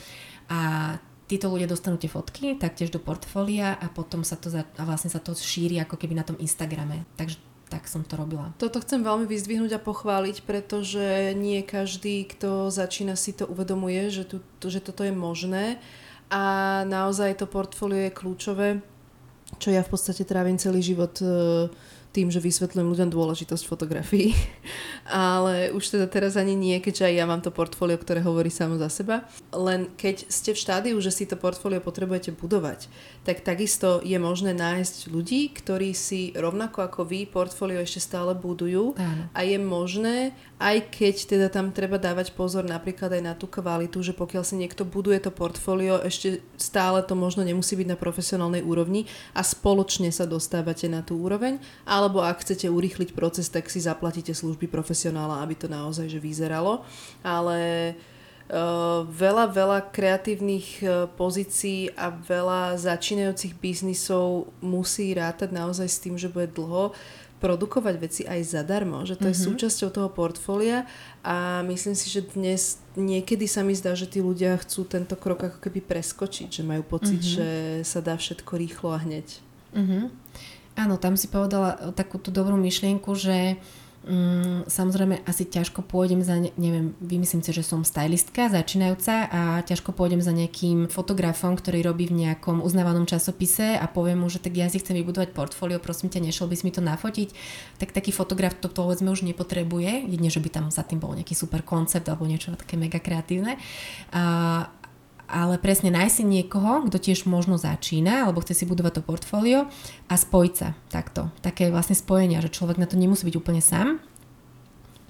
A 0.49 0.97
títo 1.33 1.49
ľudia 1.49 1.65
dostanú 1.65 1.97
tie 1.97 2.13
fotky 2.13 2.61
taktiež 2.61 2.93
do 2.93 3.01
portfólia 3.01 3.73
a 3.81 3.89
potom 3.89 4.21
sa 4.21 4.37
to 4.37 4.53
za, 4.53 4.69
a 4.77 4.83
vlastne 4.85 5.09
sa 5.09 5.17
to 5.17 5.33
šíri 5.33 5.81
ako 5.81 5.97
keby 5.97 6.13
na 6.13 6.29
tom 6.29 6.37
Instagrame. 6.37 7.09
Takže 7.17 7.41
tak 7.73 7.89
som 7.89 8.05
to 8.05 8.21
robila. 8.21 8.53
Toto 8.61 8.85
chcem 8.85 9.01
veľmi 9.01 9.25
vyzdvihnúť 9.25 9.81
a 9.81 9.81
pochváliť, 9.81 10.45
pretože 10.45 11.33
nie 11.33 11.65
každý, 11.65 12.29
kto 12.29 12.69
začína, 12.69 13.17
si 13.17 13.33
to 13.33 13.49
uvedomuje, 13.49 14.13
že, 14.13 14.29
tu, 14.29 14.45
že 14.61 14.85
toto 14.85 15.09
je 15.09 15.15
možné 15.17 15.81
a 16.29 16.85
naozaj 16.85 17.41
to 17.41 17.49
portfólio 17.49 18.13
je 18.13 18.13
kľúčové, 18.13 18.69
čo 19.57 19.73
ja 19.73 19.81
v 19.81 19.89
podstate 19.89 20.29
trávim 20.29 20.61
celý 20.61 20.85
život 20.85 21.17
uh, 21.25 21.73
tým, 22.13 22.29
že 22.29 22.45
vysvetľujem 22.45 22.87
ľuďom 22.87 23.09
dôležitosť 23.09 23.65
fotografií. 23.65 24.37
Ale 25.09 25.73
už 25.73 25.97
teda 25.99 26.07
teraz 26.07 26.37
ani 26.37 26.53
nie, 26.53 26.77
keďže 26.79 27.09
aj 27.09 27.15
ja 27.17 27.25
mám 27.25 27.41
to 27.41 27.51
portfólio, 27.51 27.97
ktoré 27.97 28.21
hovorí 28.21 28.53
samo 28.53 28.77
za 28.77 28.93
seba. 28.93 29.25
Len 29.51 29.89
keď 29.97 30.29
ste 30.29 30.53
v 30.53 30.63
štádiu, 30.63 30.97
že 31.01 31.11
si 31.11 31.25
to 31.25 31.41
portfólio 31.41 31.81
potrebujete 31.81 32.37
budovať, 32.37 32.87
tak 33.25 33.41
takisto 33.41 34.05
je 34.05 34.19
možné 34.21 34.53
nájsť 34.53 35.09
ľudí, 35.09 35.51
ktorí 35.57 35.97
si 35.97 36.37
rovnako 36.37 36.85
ako 36.87 37.01
vy 37.09 37.27
portfólio 37.27 37.81
ešte 37.83 38.05
stále 38.05 38.37
budujú. 38.37 38.95
Áno. 39.01 39.33
A 39.33 39.41
je 39.47 39.57
možné, 39.57 40.37
aj 40.63 40.95
keď 40.95 41.15
teda 41.27 41.47
tam 41.51 41.75
treba 41.75 41.99
dávať 41.99 42.35
pozor 42.35 42.63
napríklad 42.63 43.11
aj 43.15 43.23
na 43.23 43.35
tú 43.35 43.51
kvalitu, 43.51 43.99
že 44.03 44.15
pokiaľ 44.15 44.43
si 44.47 44.55
niekto 44.59 44.87
buduje 44.87 45.19
to 45.19 45.35
portfólio, 45.35 45.99
ešte 46.03 46.43
stále 46.59 47.03
to 47.03 47.19
možno 47.19 47.43
nemusí 47.43 47.75
byť 47.75 47.89
na 47.91 47.99
profesionálnej 47.99 48.63
úrovni 48.63 49.11
a 49.35 49.43
spoločne 49.43 50.11
sa 50.15 50.27
dostávate 50.27 50.87
na 50.87 51.03
tú 51.03 51.19
úroveň, 51.19 51.59
ale 51.87 52.02
alebo 52.03 52.21
ak 52.27 52.43
chcete 52.43 52.67
urýchliť 52.67 53.15
proces, 53.15 53.47
tak 53.47 53.71
si 53.71 53.79
zaplatíte 53.79 54.35
služby 54.35 54.67
profesionála, 54.67 55.41
aby 55.41 55.55
to 55.55 55.71
naozaj 55.71 56.11
že 56.11 56.19
vyzeralo. 56.19 56.83
Ale 57.23 57.95
Uh, 58.53 59.09
veľa, 59.09 59.49
veľa 59.49 59.79
kreatívnych 59.97 60.85
uh, 60.85 61.09
pozícií 61.09 61.89
a 61.97 62.13
veľa 62.13 62.77
začínajúcich 62.77 63.57
biznisov 63.57 64.53
musí 64.61 65.15
rátať 65.17 65.57
naozaj 65.57 65.89
s 65.89 66.03
tým, 66.03 66.21
že 66.21 66.29
bude 66.29 66.53
dlho 66.53 66.93
produkovať 67.43 67.95
veci 67.99 68.23
aj 68.23 68.55
zadarmo, 68.55 69.03
že 69.03 69.19
to 69.19 69.27
mm-hmm. 69.27 69.35
je 69.35 69.43
mhm. 69.43 69.47
súčasťou 69.51 69.89
toho 69.91 70.09
portfólia 70.15 70.87
a 71.27 71.67
myslím 71.67 71.99
si, 71.99 72.07
že 72.07 72.23
dnes 72.23 72.79
niekedy 72.95 73.51
sa 73.51 73.67
mi 73.67 73.75
zdá, 73.75 73.99
že 73.99 74.07
tí 74.07 74.23
ľudia 74.23 74.55
chcú 74.63 74.87
tento 74.87 75.19
krok 75.19 75.51
ako 75.51 75.59
keby 75.59 75.83
preskočiť, 75.83 76.63
že 76.63 76.63
majú 76.63 76.87
pocit, 76.87 77.19
mm-hmm. 77.19 77.37
že 77.43 77.49
sa 77.83 77.99
dá 77.99 78.15
všetko 78.15 78.53
rýchlo 78.55 78.95
a 78.95 79.03
hneď. 79.03 79.43
Mm-hmm. 79.75 80.03
Áno, 80.73 80.97
tam 80.97 81.21
si 81.21 81.29
povedala 81.29 81.93
takú 81.93 82.17
tú 82.17 82.33
dobrú 82.33 82.57
myšlienku, 82.57 83.13
že 83.13 83.61
um, 84.09 84.65
samozrejme 84.67 85.23
asi 85.29 85.47
ťažko 85.47 85.85
pôjdem 85.85 86.25
za, 86.25 86.39
neviem, 86.57 86.97
vymyslím 86.99 87.45
si, 87.45 87.53
že 87.53 87.61
som 87.61 87.85
stylistka 87.85 88.49
začínajúca 88.49 89.29
a 89.29 89.41
ťažko 89.63 89.93
pôjdem 89.93 90.25
za 90.25 90.33
nejakým 90.33 90.89
fotografom, 90.89 91.55
ktorý 91.55 91.85
robí 91.85 92.09
v 92.09 92.25
nejakom 92.27 92.65
uznávanom 92.65 93.07
časopise 93.07 93.77
a 93.77 93.85
poviem 93.85 94.25
mu, 94.25 94.33
že 94.33 94.41
tak 94.41 94.57
ja 94.57 94.67
si 94.73 94.81
chcem 94.81 94.97
vybudovať 94.97 95.37
portfólio, 95.37 95.79
prosím 95.79 96.11
ťa, 96.11 96.25
nešiel 96.25 96.49
by 96.49 96.55
si 96.57 96.65
mi 96.67 96.73
to 96.73 96.83
nafotiť, 96.83 97.29
tak 97.79 97.93
taký 97.93 98.11
fotograf 98.11 98.57
to 98.59 98.73
povedzme 98.73 99.13
už 99.13 99.29
nepotrebuje, 99.29 100.09
jedne, 100.09 100.31
že 100.33 100.43
by 100.43 100.49
tam 100.51 100.65
za 100.73 100.83
tým 100.83 100.99
bol 100.99 101.15
nejaký 101.15 101.37
super 101.37 101.63
koncept 101.63 102.09
alebo 102.09 102.27
niečo 102.27 102.55
také 102.57 102.81
mega 102.81 102.99
kreatívne. 102.99 103.61
A, 104.17 104.73
ale 105.33 105.57
presne 105.57 105.89
nájsť 105.89 106.15
si 106.21 106.25
niekoho, 106.29 106.85
kto 106.87 107.01
tiež 107.01 107.25
možno 107.25 107.57
začína, 107.57 108.29
alebo 108.29 108.45
chce 108.45 108.53
si 108.53 108.65
budovať 108.69 109.01
to 109.01 109.03
portfólio 109.03 109.61
a 110.07 110.15
spojiť 110.15 110.53
sa 110.53 110.77
takto. 110.93 111.33
Také 111.41 111.73
vlastne 111.73 111.97
spojenia, 111.97 112.45
že 112.45 112.53
človek 112.53 112.77
na 112.77 112.85
to 112.85 113.01
nemusí 113.01 113.25
byť 113.25 113.37
úplne 113.41 113.65
sám 113.65 113.97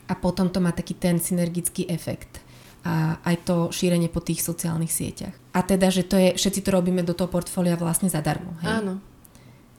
a 0.06 0.14
potom 0.14 0.46
to 0.46 0.62
má 0.62 0.70
taký 0.70 0.94
ten 0.94 1.18
synergický 1.18 1.90
efekt 1.90 2.38
a 2.82 3.18
aj 3.22 3.36
to 3.46 3.56
šírenie 3.70 4.10
po 4.10 4.18
tých 4.22 4.42
sociálnych 4.42 4.90
sieťach. 4.90 5.34
A 5.54 5.62
teda, 5.62 5.90
že 5.90 6.02
to 6.02 6.18
je, 6.18 6.34
všetci 6.34 6.66
to 6.66 6.70
robíme 6.74 7.02
do 7.06 7.14
toho 7.14 7.30
portfólia 7.30 7.78
vlastne 7.78 8.10
zadarmo. 8.10 8.58
Hej? 8.62 8.82
Áno. 8.82 8.94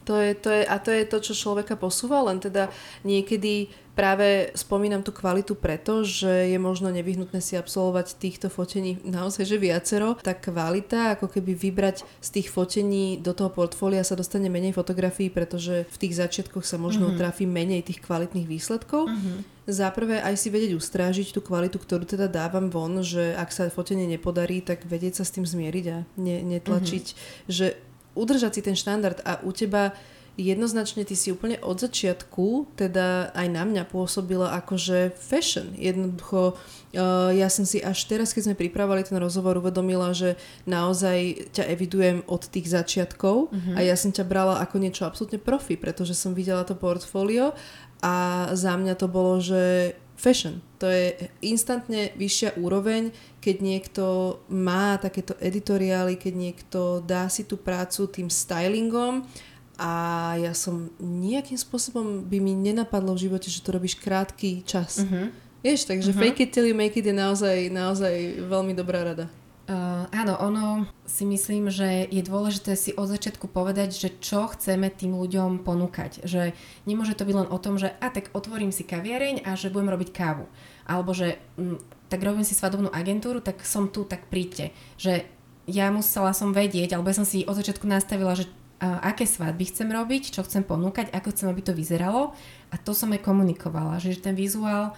To 0.03 0.19
je, 0.19 0.35
to 0.35 0.49
je, 0.51 0.61
a 0.67 0.75
to 0.83 0.91
je 0.91 1.03
to, 1.07 1.17
čo 1.23 1.33
človeka 1.33 1.79
posúva, 1.79 2.19
len 2.27 2.43
teda 2.43 2.67
niekedy 3.07 3.71
práve 3.93 4.49
spomínam 4.57 5.05
tú 5.05 5.13
kvalitu 5.13 5.53
preto, 5.53 6.01
že 6.01 6.49
je 6.49 6.57
možno 6.57 6.89
nevyhnutné 6.89 7.39
si 7.39 7.53
absolvovať 7.53 8.17
týchto 8.17 8.49
fotení 8.49 8.97
naozaj, 9.05 9.45
že 9.45 9.61
viacero. 9.61 10.17
Tá 10.19 10.33
kvalita, 10.33 11.15
ako 11.15 11.29
keby 11.29 11.53
vybrať 11.53 12.01
z 12.19 12.29
tých 12.41 12.49
fotení 12.49 13.21
do 13.21 13.37
toho 13.37 13.53
portfólia 13.53 14.01
sa 14.01 14.17
dostane 14.17 14.49
menej 14.49 14.73
fotografií, 14.73 15.29
pretože 15.29 15.85
v 15.87 15.97
tých 16.01 16.17
začiatkoch 16.17 16.65
sa 16.65 16.81
možno 16.81 17.13
mm-hmm. 17.13 17.21
trafí 17.21 17.45
menej 17.45 17.85
tých 17.85 18.01
kvalitných 18.01 18.49
výsledkov. 18.49 19.07
Mm-hmm. 19.07 19.37
Za 19.63 19.95
prvé 19.95 20.19
aj 20.19 20.35
si 20.35 20.51
vedieť 20.51 20.75
ustrážiť 20.75 21.31
tú 21.31 21.39
kvalitu, 21.39 21.79
ktorú 21.79 22.03
teda 22.03 22.27
dávam 22.27 22.67
von, 22.67 22.99
že 22.99 23.31
ak 23.37 23.53
sa 23.53 23.71
fotenie 23.71 24.09
nepodarí, 24.09 24.59
tak 24.59 24.83
vedieť 24.83 25.21
sa 25.21 25.23
s 25.23 25.31
tým 25.37 25.47
zmieriť 25.47 25.85
a 25.93 25.97
ne, 26.19 26.37
netlačiť, 26.43 27.05
mm-hmm. 27.13 27.47
že 27.47 27.92
udržať 28.13 28.59
si 28.59 28.61
ten 28.61 28.77
štandard 28.77 29.21
a 29.25 29.41
u 29.41 29.51
teba 29.53 29.93
jednoznačne 30.33 31.05
ty 31.05 31.13
si 31.13 31.29
úplne 31.29 31.61
od 31.61 31.77
začiatku, 31.77 32.73
teda 32.73 33.29
aj 33.37 33.47
na 33.53 33.63
mňa 33.69 33.83
pôsobila 33.85 34.57
akože 34.57 35.13
fashion. 35.13 35.77
Jednoducho, 35.77 36.57
uh, 36.57 37.29
ja 37.29 37.53
som 37.53 37.69
si 37.69 37.77
až 37.85 38.09
teraz, 38.09 38.33
keď 38.33 38.49
sme 38.49 38.55
pripravovali 38.57 39.05
ten 39.05 39.21
rozhovor, 39.21 39.61
uvedomila, 39.61 40.09
že 40.17 40.33
naozaj 40.65 41.53
ťa 41.53 41.69
evidujem 41.69 42.25
od 42.25 42.49
tých 42.49 42.65
začiatkov 42.73 43.53
uh-huh. 43.53 43.77
a 43.77 43.85
ja 43.85 43.93
som 43.93 44.09
ťa 44.09 44.25
brala 44.25 44.57
ako 44.57 44.81
niečo 44.81 45.05
absolútne 45.05 45.37
profi, 45.37 45.77
pretože 45.77 46.17
som 46.17 46.33
videla 46.33 46.65
to 46.65 46.73
portfólio 46.73 47.53
a 48.01 48.49
za 48.57 48.73
mňa 48.73 48.97
to 48.97 49.05
bolo, 49.05 49.37
že 49.37 49.93
fashion. 50.17 50.65
To 50.81 50.89
je 50.89 51.29
instantne 51.45 52.09
vyššia 52.17 52.57
úroveň, 52.57 53.13
keď 53.43 53.57
niekto 53.59 54.05
má 54.47 54.95
takéto 54.95 55.35
editoriály, 55.43 56.15
keď 56.15 56.33
niekto 56.33 56.79
dá 57.03 57.27
si 57.27 57.43
tú 57.43 57.59
prácu 57.59 58.07
tým 58.07 58.31
stylingom 58.31 59.27
a 59.75 59.91
ja 60.39 60.55
som 60.55 60.87
nejakým 61.03 61.59
spôsobom 61.59 62.23
by 62.23 62.39
mi 62.39 62.55
nenapadlo 62.55 63.11
v 63.19 63.27
živote, 63.27 63.51
že 63.51 63.59
to 63.59 63.75
robíš 63.75 63.99
krátky 63.99 64.63
čas. 64.63 65.03
Uh-huh. 65.03 65.27
Vieš, 65.59 65.91
takže 65.91 66.15
uh-huh. 66.15 66.23
fake 66.23 66.47
it 66.47 66.49
till 66.55 66.63
you 66.63 66.71
make 66.71 66.95
it 66.95 67.03
je 67.03 67.11
naozaj, 67.11 67.67
naozaj 67.67 68.47
veľmi 68.47 68.71
dobrá 68.71 69.03
rada. 69.03 69.27
Uh, 69.63 70.11
áno, 70.11 70.35
ono 70.43 70.91
si 71.07 71.23
myslím, 71.23 71.71
že 71.71 72.03
je 72.11 72.19
dôležité 72.19 72.75
si 72.75 72.91
od 72.99 73.07
začiatku 73.07 73.47
povedať, 73.47 73.95
že 73.95 74.09
čo 74.19 74.51
chceme 74.51 74.91
tým 74.91 75.15
ľuďom 75.15 75.63
ponúkať. 75.63 76.27
Že 76.27 76.51
nemôže 76.83 77.15
to 77.15 77.23
byť 77.23 77.35
len 77.35 77.47
o 77.47 77.57
tom, 77.63 77.79
že 77.79 77.95
a 78.03 78.11
tak 78.11 78.27
otvorím 78.35 78.75
si 78.75 78.83
kaviareň 78.83 79.47
a 79.47 79.55
že 79.55 79.71
budem 79.71 79.95
robiť 79.95 80.11
kávu. 80.11 80.51
Alebo 80.83 81.15
že 81.15 81.39
m, 81.55 81.79
mm, 81.79 82.02
tak 82.09 82.19
robím 82.21 82.45
si 82.45 82.53
svadobnú 82.53 82.91
agentúru, 82.91 83.39
tak 83.39 83.63
som 83.67 83.89
tu, 83.89 84.03
tak 84.07 84.27
príďte. 84.27 84.75
Že 84.99 85.25
ja 85.67 85.87
musela 85.89 86.35
som 86.35 86.51
vedieť, 86.51 86.93
alebo 86.93 87.09
ja 87.09 87.19
som 87.19 87.27
si 87.27 87.47
od 87.47 87.55
začiatku 87.55 87.87
nastavila, 87.87 88.35
že 88.35 88.51
aké 88.83 89.23
svadby 89.23 89.71
chcem 89.71 89.87
robiť, 89.87 90.35
čo 90.35 90.43
chcem 90.43 90.67
ponúkať, 90.67 91.07
ako 91.15 91.31
chcem, 91.31 91.47
aby 91.47 91.61
to 91.63 91.71
vyzeralo. 91.71 92.35
A 92.67 92.75
to 92.75 92.91
som 92.91 93.15
aj 93.15 93.23
komunikovala, 93.23 93.95
že 94.03 94.19
ten 94.19 94.35
vizuál 94.35 94.91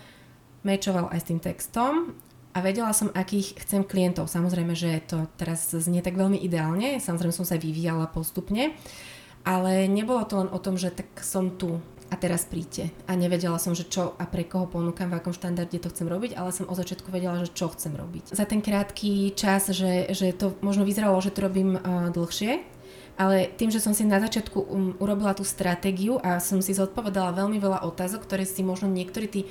mečoval 0.65 1.13
aj 1.13 1.19
s 1.21 1.27
tým 1.29 1.37
textom 1.37 2.17
a 2.55 2.57
vedela 2.65 2.89
som, 2.97 3.13
akých 3.13 3.61
chcem 3.61 3.85
klientov. 3.85 4.25
Samozrejme, 4.25 4.73
že 4.73 5.05
to 5.05 5.29
teraz 5.37 5.69
znie 5.69 6.01
tak 6.01 6.17
veľmi 6.17 6.41
ideálne, 6.41 6.97
samozrejme 6.97 7.35
som 7.35 7.45
sa 7.45 7.61
vyvíjala 7.61 8.09
postupne, 8.09 8.73
ale 9.45 9.85
nebolo 9.85 10.25
to 10.25 10.41
len 10.41 10.49
o 10.49 10.57
tom, 10.57 10.73
že 10.73 10.89
tak 10.89 11.21
som 11.21 11.53
tu 11.53 11.77
a 12.11 12.15
teraz 12.15 12.45
príďte. 12.45 12.93
A 13.09 13.17
nevedela 13.17 13.57
som, 13.57 13.73
že 13.73 13.89
čo 13.89 14.13
a 14.21 14.23
pre 14.29 14.45
koho 14.45 14.69
ponúkam, 14.69 15.09
v 15.09 15.17
akom 15.17 15.33
štandarde 15.33 15.81
to 15.81 15.89
chcem 15.89 16.05
robiť, 16.05 16.37
ale 16.37 16.53
som 16.53 16.69
od 16.69 16.77
začiatku 16.77 17.09
vedela, 17.09 17.41
že 17.41 17.49
čo 17.49 17.73
chcem 17.73 17.97
robiť. 17.97 18.37
Za 18.37 18.45
ten 18.45 18.61
krátky 18.61 19.33
čas, 19.33 19.73
že, 19.73 20.13
že 20.13 20.29
to 20.33 20.53
možno 20.61 20.85
vyzeralo, 20.85 21.17
že 21.17 21.33
to 21.33 21.45
robím 21.49 21.81
uh, 21.81 22.13
dlhšie, 22.13 22.61
ale 23.17 23.49
tým, 23.57 23.71
že 23.71 23.81
som 23.81 23.95
si 23.95 24.05
na 24.05 24.21
začiatku 24.21 24.59
um, 24.59 24.93
urobila 25.01 25.33
tú 25.33 25.47
stratégiu 25.47 26.21
a 26.21 26.37
som 26.37 26.61
si 26.61 26.77
zodpovedala 26.77 27.33
veľmi 27.33 27.57
veľa 27.57 27.81
otázok, 27.87 28.27
ktoré 28.27 28.45
si 28.45 28.61
možno 28.61 28.91
niektorí 28.91 29.27
tí 29.27 29.41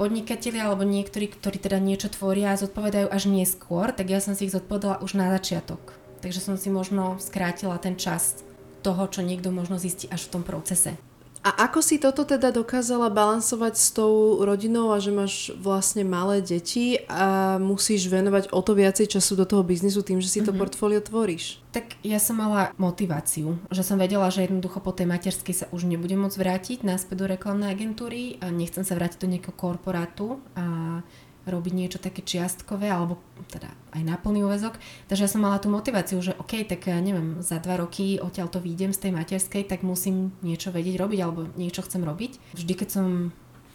podnikatelia 0.00 0.66
alebo 0.66 0.82
niektorí, 0.82 1.30
ktorí 1.30 1.58
teda 1.62 1.78
niečo 1.78 2.10
tvoria, 2.10 2.58
zodpovedajú 2.58 3.10
až 3.10 3.30
neskôr, 3.30 3.94
tak 3.94 4.10
ja 4.10 4.18
som 4.18 4.34
si 4.34 4.50
ich 4.50 4.54
zodpovedala 4.54 5.02
už 5.04 5.14
na 5.18 5.30
začiatok. 5.34 5.94
Takže 6.22 6.40
som 6.40 6.56
si 6.56 6.72
možno 6.72 7.20
skrátila 7.20 7.76
ten 7.78 8.00
čas 8.00 8.42
toho, 8.80 9.06
čo 9.06 9.20
niekto 9.20 9.52
možno 9.52 9.76
zistí 9.76 10.08
až 10.10 10.26
v 10.28 10.32
tom 10.40 10.42
procese. 10.42 10.96
A 11.44 11.68
ako 11.68 11.84
si 11.84 12.00
toto 12.00 12.24
teda 12.24 12.48
dokázala 12.48 13.12
balansovať 13.12 13.74
s 13.76 13.92
tou 13.92 14.40
rodinou 14.40 14.96
a 14.96 14.98
že 14.98 15.12
máš 15.12 15.52
vlastne 15.60 16.00
malé 16.00 16.40
deti 16.40 16.96
a 17.04 17.60
musíš 17.60 18.08
venovať 18.08 18.48
o 18.48 18.64
to 18.64 18.72
viacej 18.72 19.12
času 19.12 19.36
do 19.36 19.44
toho 19.44 19.60
biznisu 19.60 20.00
tým, 20.00 20.24
že 20.24 20.32
si 20.32 20.40
to 20.40 20.56
mm-hmm. 20.56 20.64
portfólio 20.64 21.04
tvoríš? 21.04 21.60
Tak 21.76 22.00
ja 22.00 22.16
som 22.16 22.40
mala 22.40 22.72
motiváciu, 22.80 23.60
že 23.68 23.84
som 23.84 24.00
vedela, 24.00 24.32
že 24.32 24.48
jednoducho 24.48 24.80
po 24.80 24.96
tej 24.96 25.04
materskej 25.04 25.52
sa 25.52 25.66
už 25.68 25.84
nebudem 25.84 26.24
môcť 26.24 26.40
vrátiť 26.40 26.78
naspäť 26.80 27.16
do 27.20 27.26
reklamnej 27.28 27.76
agentúry 27.76 28.40
a 28.40 28.48
nechcem 28.48 28.80
sa 28.80 28.96
vrátiť 28.96 29.20
do 29.20 29.28
nejakého 29.28 29.52
korporátu 29.52 30.40
a 30.56 31.04
robiť 31.44 31.72
niečo 31.72 31.98
také 32.00 32.24
čiastkové 32.24 32.88
alebo 32.88 33.20
teda 33.52 33.68
aj 33.92 34.02
na 34.04 34.16
plný 34.16 34.44
úvezok. 34.44 34.80
Takže 35.08 35.24
ja 35.24 35.30
som 35.30 35.44
mala 35.44 35.60
tú 35.60 35.68
motiváciu, 35.68 36.20
že 36.24 36.36
OK, 36.40 36.64
tak 36.64 36.88
ja 36.88 36.98
neviem, 36.98 37.40
za 37.44 37.60
dva 37.60 37.80
roky 37.80 38.18
odtiaľ 38.20 38.48
to 38.48 38.60
výjdem 38.60 38.92
z 38.96 39.08
tej 39.08 39.12
materskej, 39.12 39.68
tak 39.68 39.84
musím 39.84 40.32
niečo 40.40 40.72
vedieť 40.72 40.96
robiť 41.00 41.18
alebo 41.20 41.48
niečo 41.54 41.84
chcem 41.84 42.02
robiť. 42.02 42.56
Vždy, 42.56 42.72
keď 42.74 42.88
som 42.88 43.06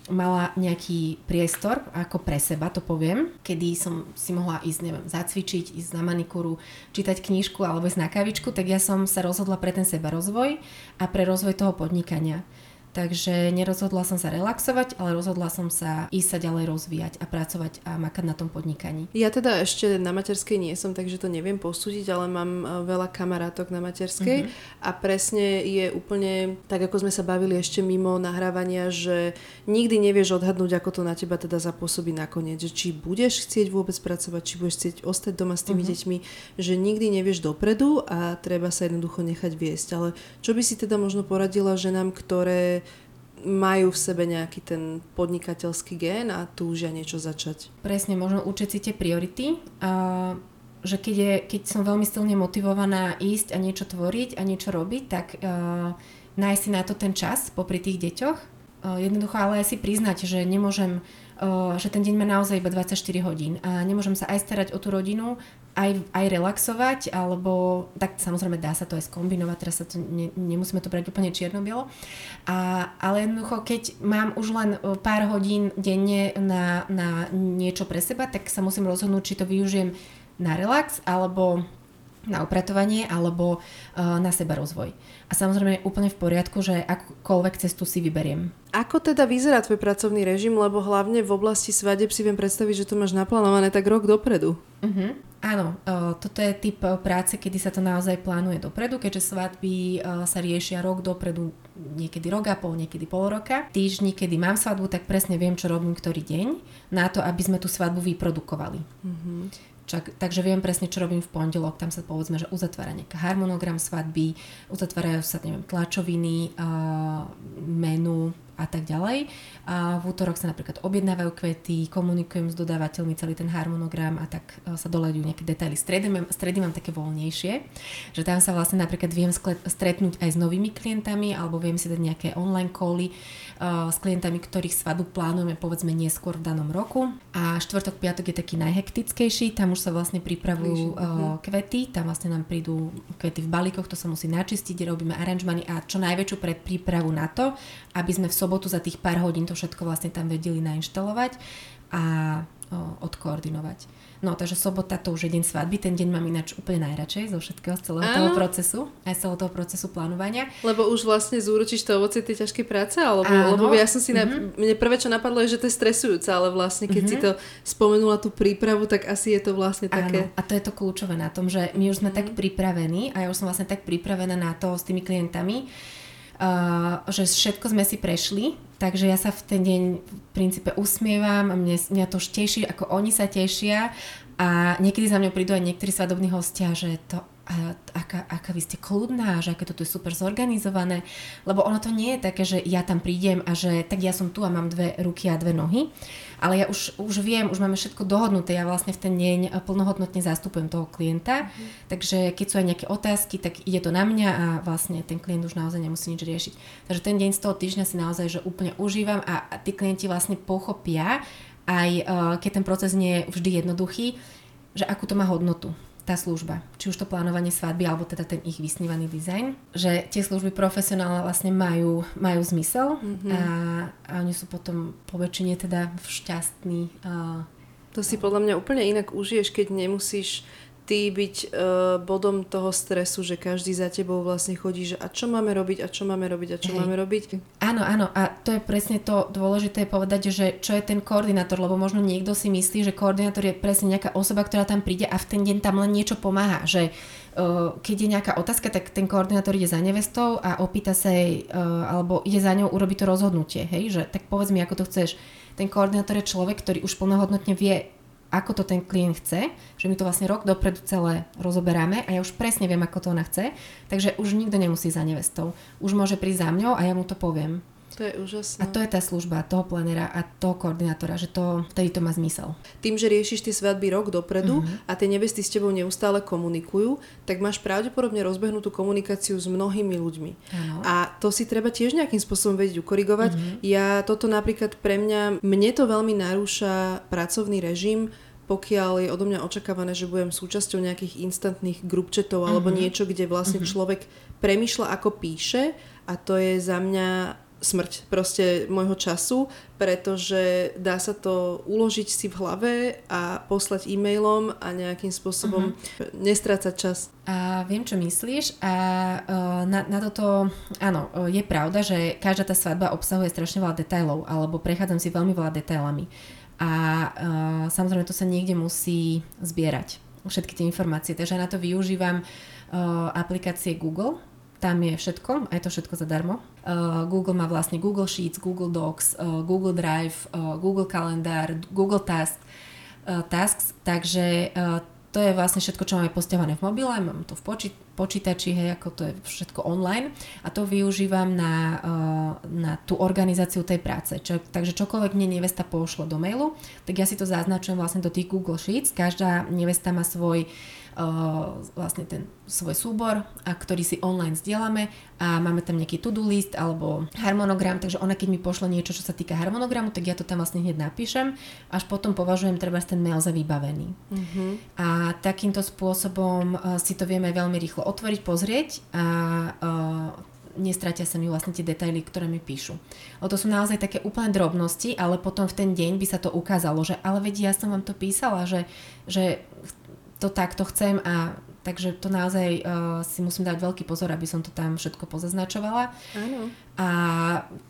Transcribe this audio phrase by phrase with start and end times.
[0.10, 5.78] mala nejaký priestor, ako pre seba to poviem, kedy som si mohla ísť, neviem, zacvičiť,
[5.78, 6.58] ísť na manikúru,
[6.92, 10.58] čítať knižku alebo ísť na kavičku, tak ja som sa rozhodla pre ten seba rozvoj
[10.98, 12.42] a pre rozvoj toho podnikania.
[13.00, 17.80] Takže nerozhodla som sa relaxovať, ale rozhodla som sa ísť sa ďalej rozvíjať a pracovať
[17.88, 19.08] a makať na tom podnikaní.
[19.16, 23.08] Ja teda ešte na materskej nie som, takže to neviem posúdiť, ale mám e, veľa
[23.08, 24.84] kamarátok na materskej mm-hmm.
[24.84, 29.32] a presne je úplne tak, ako sme sa bavili ešte mimo nahrávania, že
[29.64, 32.60] nikdy nevieš odhadnúť, ako to na teba teda zapôsobí nakoniec.
[32.60, 35.96] Že či budeš chcieť vôbec pracovať, či budeš chcieť ostať doma s tými mm-hmm.
[36.04, 36.18] deťmi,
[36.60, 39.88] že nikdy nevieš dopredu a treba sa jednoducho nechať viesť.
[39.96, 40.08] Ale
[40.44, 42.84] čo by si teda možno poradila ženám, ktoré
[43.46, 44.82] majú v sebe nejaký ten
[45.16, 47.72] podnikateľský gén a túžia niečo začať.
[47.84, 49.60] Presne, možno učiť si tie priority.
[49.84, 50.36] A
[50.80, 55.04] že keď, je, keď som veľmi silne motivovaná ísť a niečo tvoriť a niečo robiť,
[55.12, 55.92] tak uh,
[56.40, 58.40] nájsť si na to ten čas popri tých deťoch.
[58.80, 61.04] Uh, jednoducho ale aj si priznať, že nemôžem
[61.80, 64.92] že ten deň má naozaj iba 24 hodín a nemôžem sa aj starať o tú
[64.92, 65.40] rodinu,
[65.80, 70.28] aj, aj relaxovať, alebo tak samozrejme dá sa to aj skombinovať, teraz sa to ne,
[70.36, 71.88] nemusíme to brať úplne čierno-bielo,
[72.44, 72.58] a,
[73.00, 78.52] ale jednoducho keď mám už len pár hodín denne na, na niečo pre seba, tak
[78.52, 79.96] sa musím rozhodnúť, či to využijem
[80.36, 81.64] na relax, alebo
[82.28, 84.92] na upratovanie alebo uh, na seba rozvoj.
[85.32, 88.52] A samozrejme je úplne v poriadku, že akúkoľvek cestu si vyberiem.
[88.76, 92.88] Ako teda vyzerá tvoj pracovný režim, lebo hlavne v oblasti svadeb si viem predstaviť, že
[92.92, 94.60] to máš naplánované tak rok dopredu.
[94.84, 95.16] Uh-huh.
[95.40, 100.28] Áno, uh, toto je typ práce, kedy sa to naozaj plánuje dopredu, keďže svadby uh,
[100.28, 101.56] sa riešia rok dopredu,
[101.96, 103.72] niekedy rok a pol, niekedy pol roka.
[103.72, 106.48] Týždni, kedy mám svadbu, tak presne viem, čo robím ktorý deň,
[106.92, 108.80] na to, aby sme tú svadbu vyprodukovali.
[108.84, 109.48] Uh-huh.
[109.90, 111.80] Čak, takže viem presne, čo robím v pondelok.
[111.80, 114.38] Tam sa povedzme, že uzatvára nejaká harmonogram svadby,
[114.70, 117.26] uzatvárajú sa, neviem, tlačoviny, uh,
[117.64, 119.32] menu a tak ďalej.
[119.66, 124.60] A v útorok sa napríklad objednávajú kvety, komunikujem s dodávateľmi celý ten harmonogram a tak
[124.76, 125.80] sa doľadujú nejaké detaily.
[125.80, 127.54] Stredy, stredy mám také voľnejšie,
[128.12, 132.02] že tam sa vlastne napríklad viem stretnúť aj s novými klientami alebo viem si dať
[132.02, 133.16] nejaké online cally
[133.62, 137.14] uh, s klientami, ktorých svadbu plánujeme povedzme neskôr v danom roku.
[137.38, 142.34] A štvrtok, piatok je taký najhektickejší, tam už sa vlastne pripravujú uh, kvety, tam vlastne
[142.34, 142.90] nám prídu
[143.22, 147.54] kvety v balíkoch, to sa musí načistiť, robíme aranžmany a čo najväčšiu predprípravu na to,
[147.94, 151.38] aby sme v sobotu za tých pár hodín to všetko vlastne tam vedeli nainštalovať
[151.94, 152.02] a
[153.02, 154.02] odkoordinovať.
[154.20, 157.40] No, takže sobota to už je deň svadby, ten deň mám ináč úplne najradšej zo
[157.40, 158.16] všetkého, z celého Áno.
[158.20, 160.52] toho procesu, aj z celého toho procesu plánovania.
[160.60, 163.56] Lebo už vlastne zúročíš to ovocie tej ťažkej práce, alebo, Áno.
[163.56, 164.60] lebo ja som si, mm-hmm.
[164.60, 167.22] na, mne prvé čo napadlo je, že to je stresujúce, ale vlastne keď mm-hmm.
[167.24, 167.32] si to
[167.64, 170.28] spomenula tú prípravu, tak asi je to vlastne také.
[170.28, 170.36] Áno.
[170.36, 172.20] A to je to kľúčové na tom, že my už sme mm-hmm.
[172.20, 175.72] tak pripravení a ja už som vlastne tak pripravená na to s tými klientami,
[176.40, 181.52] uh, že všetko sme si prešli, takže ja sa v ten deň v princípe usmievam
[181.52, 183.92] mne, mňa to teší, ako oni sa tešia.
[184.40, 188.62] A niekedy za mňou prídu aj niektorí svadobní hostia, že to a aká, aká vy
[188.62, 191.02] ste kľudná, že aké to tu je super zorganizované,
[191.50, 194.30] lebo ono to nie je také, že ja tam prídem a že tak ja som
[194.30, 195.90] tu a mám dve ruky a dve nohy,
[196.38, 200.22] ale ja už, už viem, už máme všetko dohodnuté, ja vlastne v ten deň plnohodnotne
[200.22, 201.90] zastupujem toho klienta, mm.
[201.90, 205.50] takže keď sú aj nejaké otázky, tak ide to na mňa a vlastne ten klient
[205.50, 206.54] už naozaj nemusí nič riešiť.
[206.86, 210.06] Takže ten deň z toho týždňa si naozaj že úplne užívam a, a tí klienti
[210.06, 211.26] vlastne pochopia,
[211.66, 214.18] aj uh, keď ten proces nie je vždy jednoduchý,
[214.78, 215.74] že akú to má hodnotu
[216.10, 220.26] tá služba, či už to plánovanie svadby, alebo teda ten ich vysnívaný dizajn, že tie
[220.26, 223.30] služby profesionálne vlastne majú, majú zmysel mm-hmm.
[223.30, 223.42] a,
[224.10, 226.90] a oni sú potom po väčšine teda šťastní.
[227.06, 227.46] A,
[227.94, 230.42] to si podľa mňa úplne inak užiješ, keď nemusíš
[230.90, 231.50] ty byť uh,
[232.02, 235.88] bodom toho stresu, že každý za tebou vlastne chodí, že a čo máme robiť, a
[235.88, 236.78] čo máme robiť, a čo Hej.
[236.82, 237.24] máme robiť.
[237.62, 241.78] Áno, áno, a to je presne to dôležité povedať, že čo je ten koordinátor, lebo
[241.78, 245.30] možno niekto si myslí, že koordinátor je presne nejaká osoba, ktorá tam príde a v
[245.30, 249.54] ten deň tam len niečo pomáha, že uh, keď je nejaká otázka, tak ten koordinátor
[249.54, 253.62] ide za nevestou a opýta sa jej, uh, alebo ide za ňou urobiť to rozhodnutie,
[253.70, 255.22] hej, že tak povedz mi, ako to chceš.
[255.54, 257.99] Ten koordinátor je človek, ktorý už plnohodnotne vie
[258.30, 262.22] ako to ten klient chce, že my to vlastne rok dopredu celé rozoberáme a ja
[262.22, 263.54] už presne viem, ako to ona chce,
[263.90, 265.58] takže už nikto nemusí za nevestou.
[265.82, 267.66] Už môže prísť za mňou a ja mu to poviem.
[268.00, 268.64] To je úžasné.
[268.64, 272.16] A to je tá služba toho planera a toho koordinátora, že to, vtedy to má
[272.16, 272.56] zmysel.
[272.80, 274.88] Tým, že riešiš tie svadby rok dopredu uh-huh.
[274.88, 280.32] a tie nevesty s tebou neustále komunikujú, tak máš pravdepodobne rozbehnutú komunikáciu s mnohými ľuďmi.
[280.32, 280.80] Uh-huh.
[280.88, 283.36] A to si treba tiež nejakým spôsobom vedieť ukorigovať.
[283.36, 283.68] Uh-huh.
[283.68, 288.16] Ja toto napríklad pre mňa, mne to veľmi narúša pracovný režim,
[288.48, 292.80] pokiaľ je odo mňa očakávané, že budem súčasťou nejakých instantných grupčetov alebo uh-huh.
[292.80, 293.68] niečo, kde vlastne uh-huh.
[293.68, 294.08] človek
[294.40, 295.76] premyšľa ako píše
[296.08, 297.10] a to je za mňa
[297.60, 302.74] smrť proste môjho času, pretože dá sa to uložiť si v hlave
[303.12, 306.12] a poslať e-mailom a nejakým spôsobom uh-huh.
[306.16, 307.12] nestrácať čas.
[307.28, 308.74] A viem, čo myslíš a
[309.22, 314.26] uh, na, na toto, áno, je pravda, že každá tá svadba obsahuje strašne veľa detailov,
[314.26, 316.08] alebo prechádzam si veľmi veľa detailami.
[316.60, 322.20] A uh, samozrejme to sa niekde musí zbierať, všetky tie informácie, takže na to využívam
[322.20, 324.20] uh, aplikácie Google,
[324.60, 326.44] tam je všetko a je to všetko zadarmo.
[326.68, 332.04] Uh, Google má vlastne Google Sheets, Google Docs, uh, Google Drive, uh, Google Kalendár, Google
[332.04, 332.36] Task,
[333.08, 337.34] uh, Tasks, takže uh, to je vlastne všetko, čo máme postavené v mobile, mám to
[337.34, 340.14] v poči- počítači, hej, ako to je všetko online
[340.46, 341.82] a to využívam na,
[342.46, 344.22] na tú organizáciu tej práce.
[344.22, 346.54] Čo, takže čokoľvek mne nevesta pošlo do mailu,
[346.86, 348.94] tak ja si to zaznačujem vlastne do tých Google Sheets.
[348.94, 350.79] Každá nevesta má svoj uh,
[351.80, 356.60] vlastne ten svoj súbor, a ktorý si online zdieľame a máme tam nejaký to-do list
[356.60, 360.28] alebo harmonogram, takže ona keď mi pošle niečo, čo sa týka harmonogramu, tak ja to
[360.28, 361.40] tam vlastne hneď napíšem,
[361.72, 363.96] až potom považujem treba ten mail za vybavený.
[364.12, 364.52] Uh-huh.
[364.76, 369.06] A takýmto spôsobom uh, si to vieme veľmi rýchlo otvoriť, pozrieť a
[369.56, 370.12] uh,
[370.60, 372.76] nestratia sa mi vlastne tie detaily, ktoré mi píšu.
[373.24, 376.34] O to sú naozaj také úplne drobnosti, ale potom v ten deň by sa to
[376.34, 378.68] ukázalo, že ale veď ja som vám to písala, že,
[379.08, 379.46] že
[380.20, 384.40] to takto chcem a takže to naozaj uh, si musím dať veľký pozor, aby som
[384.44, 385.92] to tam všetko pozaznačovala.
[386.16, 386.52] Áno.
[386.80, 386.88] A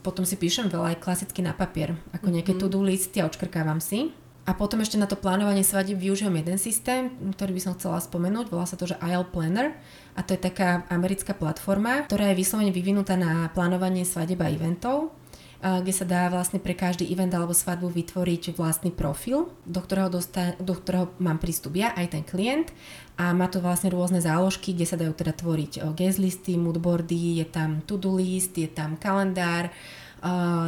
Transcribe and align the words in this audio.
potom 0.05 0.25
si 0.25 0.37
píšem 0.37 0.69
veľa 0.69 0.97
aj 0.97 1.01
klasicky 1.01 1.41
na 1.41 1.53
papier, 1.53 1.97
ako 2.13 2.29
nejaké 2.29 2.53
mm-hmm. 2.53 2.69
to-do 2.69 2.81
listy 2.85 3.21
a 3.21 3.27
odškrkávam 3.29 3.81
si. 3.81 4.13
A 4.49 4.57
potom 4.57 4.81
ešte 4.81 4.97
na 4.97 5.05
to 5.05 5.13
plánovanie 5.13 5.61
svadieb 5.61 6.01
využívam 6.01 6.33
jeden 6.41 6.57
systém, 6.57 7.13
ktorý 7.37 7.53
by 7.53 7.61
som 7.61 7.73
chcela 7.77 8.01
spomenúť, 8.01 8.49
volá 8.49 8.65
sa 8.65 8.81
to, 8.81 8.89
že 8.89 8.97
IL 8.97 9.21
Planner 9.29 9.77
a 10.17 10.25
to 10.25 10.33
je 10.33 10.41
taká 10.41 10.89
americká 10.89 11.37
platforma, 11.37 12.09
ktorá 12.09 12.33
je 12.33 12.39
vyslovene 12.41 12.73
vyvinutá 12.73 13.13
na 13.13 13.53
plánovanie 13.53 14.01
svadieb 14.09 14.41
a 14.41 14.49
eventov 14.49 15.13
kde 15.59 15.91
sa 15.91 16.07
dá 16.07 16.31
vlastne 16.31 16.55
pre 16.55 16.71
každý 16.71 17.03
event 17.11 17.35
alebo 17.35 17.51
svadbu 17.51 17.91
vytvoriť 17.91 18.55
vlastný 18.55 18.95
profil, 18.95 19.51
do 19.67 19.83
ktorého, 19.83 20.07
dosta- 20.07 20.55
do 20.55 20.71
ktorého 20.71 21.11
mám 21.19 21.35
prístup 21.35 21.75
ja 21.75 21.91
aj 21.91 22.15
ten 22.15 22.23
klient. 22.23 22.71
A 23.19 23.35
má 23.35 23.51
to 23.51 23.59
vlastne 23.59 23.91
rôzne 23.91 24.23
záložky, 24.23 24.71
kde 24.71 24.87
sa 24.87 24.95
dajú 24.95 25.11
teda 25.11 25.35
tvoriť 25.35 25.83
guest 25.91 26.23
listy, 26.23 26.55
moodboardy, 26.55 27.43
je 27.43 27.45
tam 27.51 27.83
to-do 27.83 28.15
list, 28.15 28.55
je 28.55 28.71
tam 28.71 28.95
kalendár, 28.95 29.67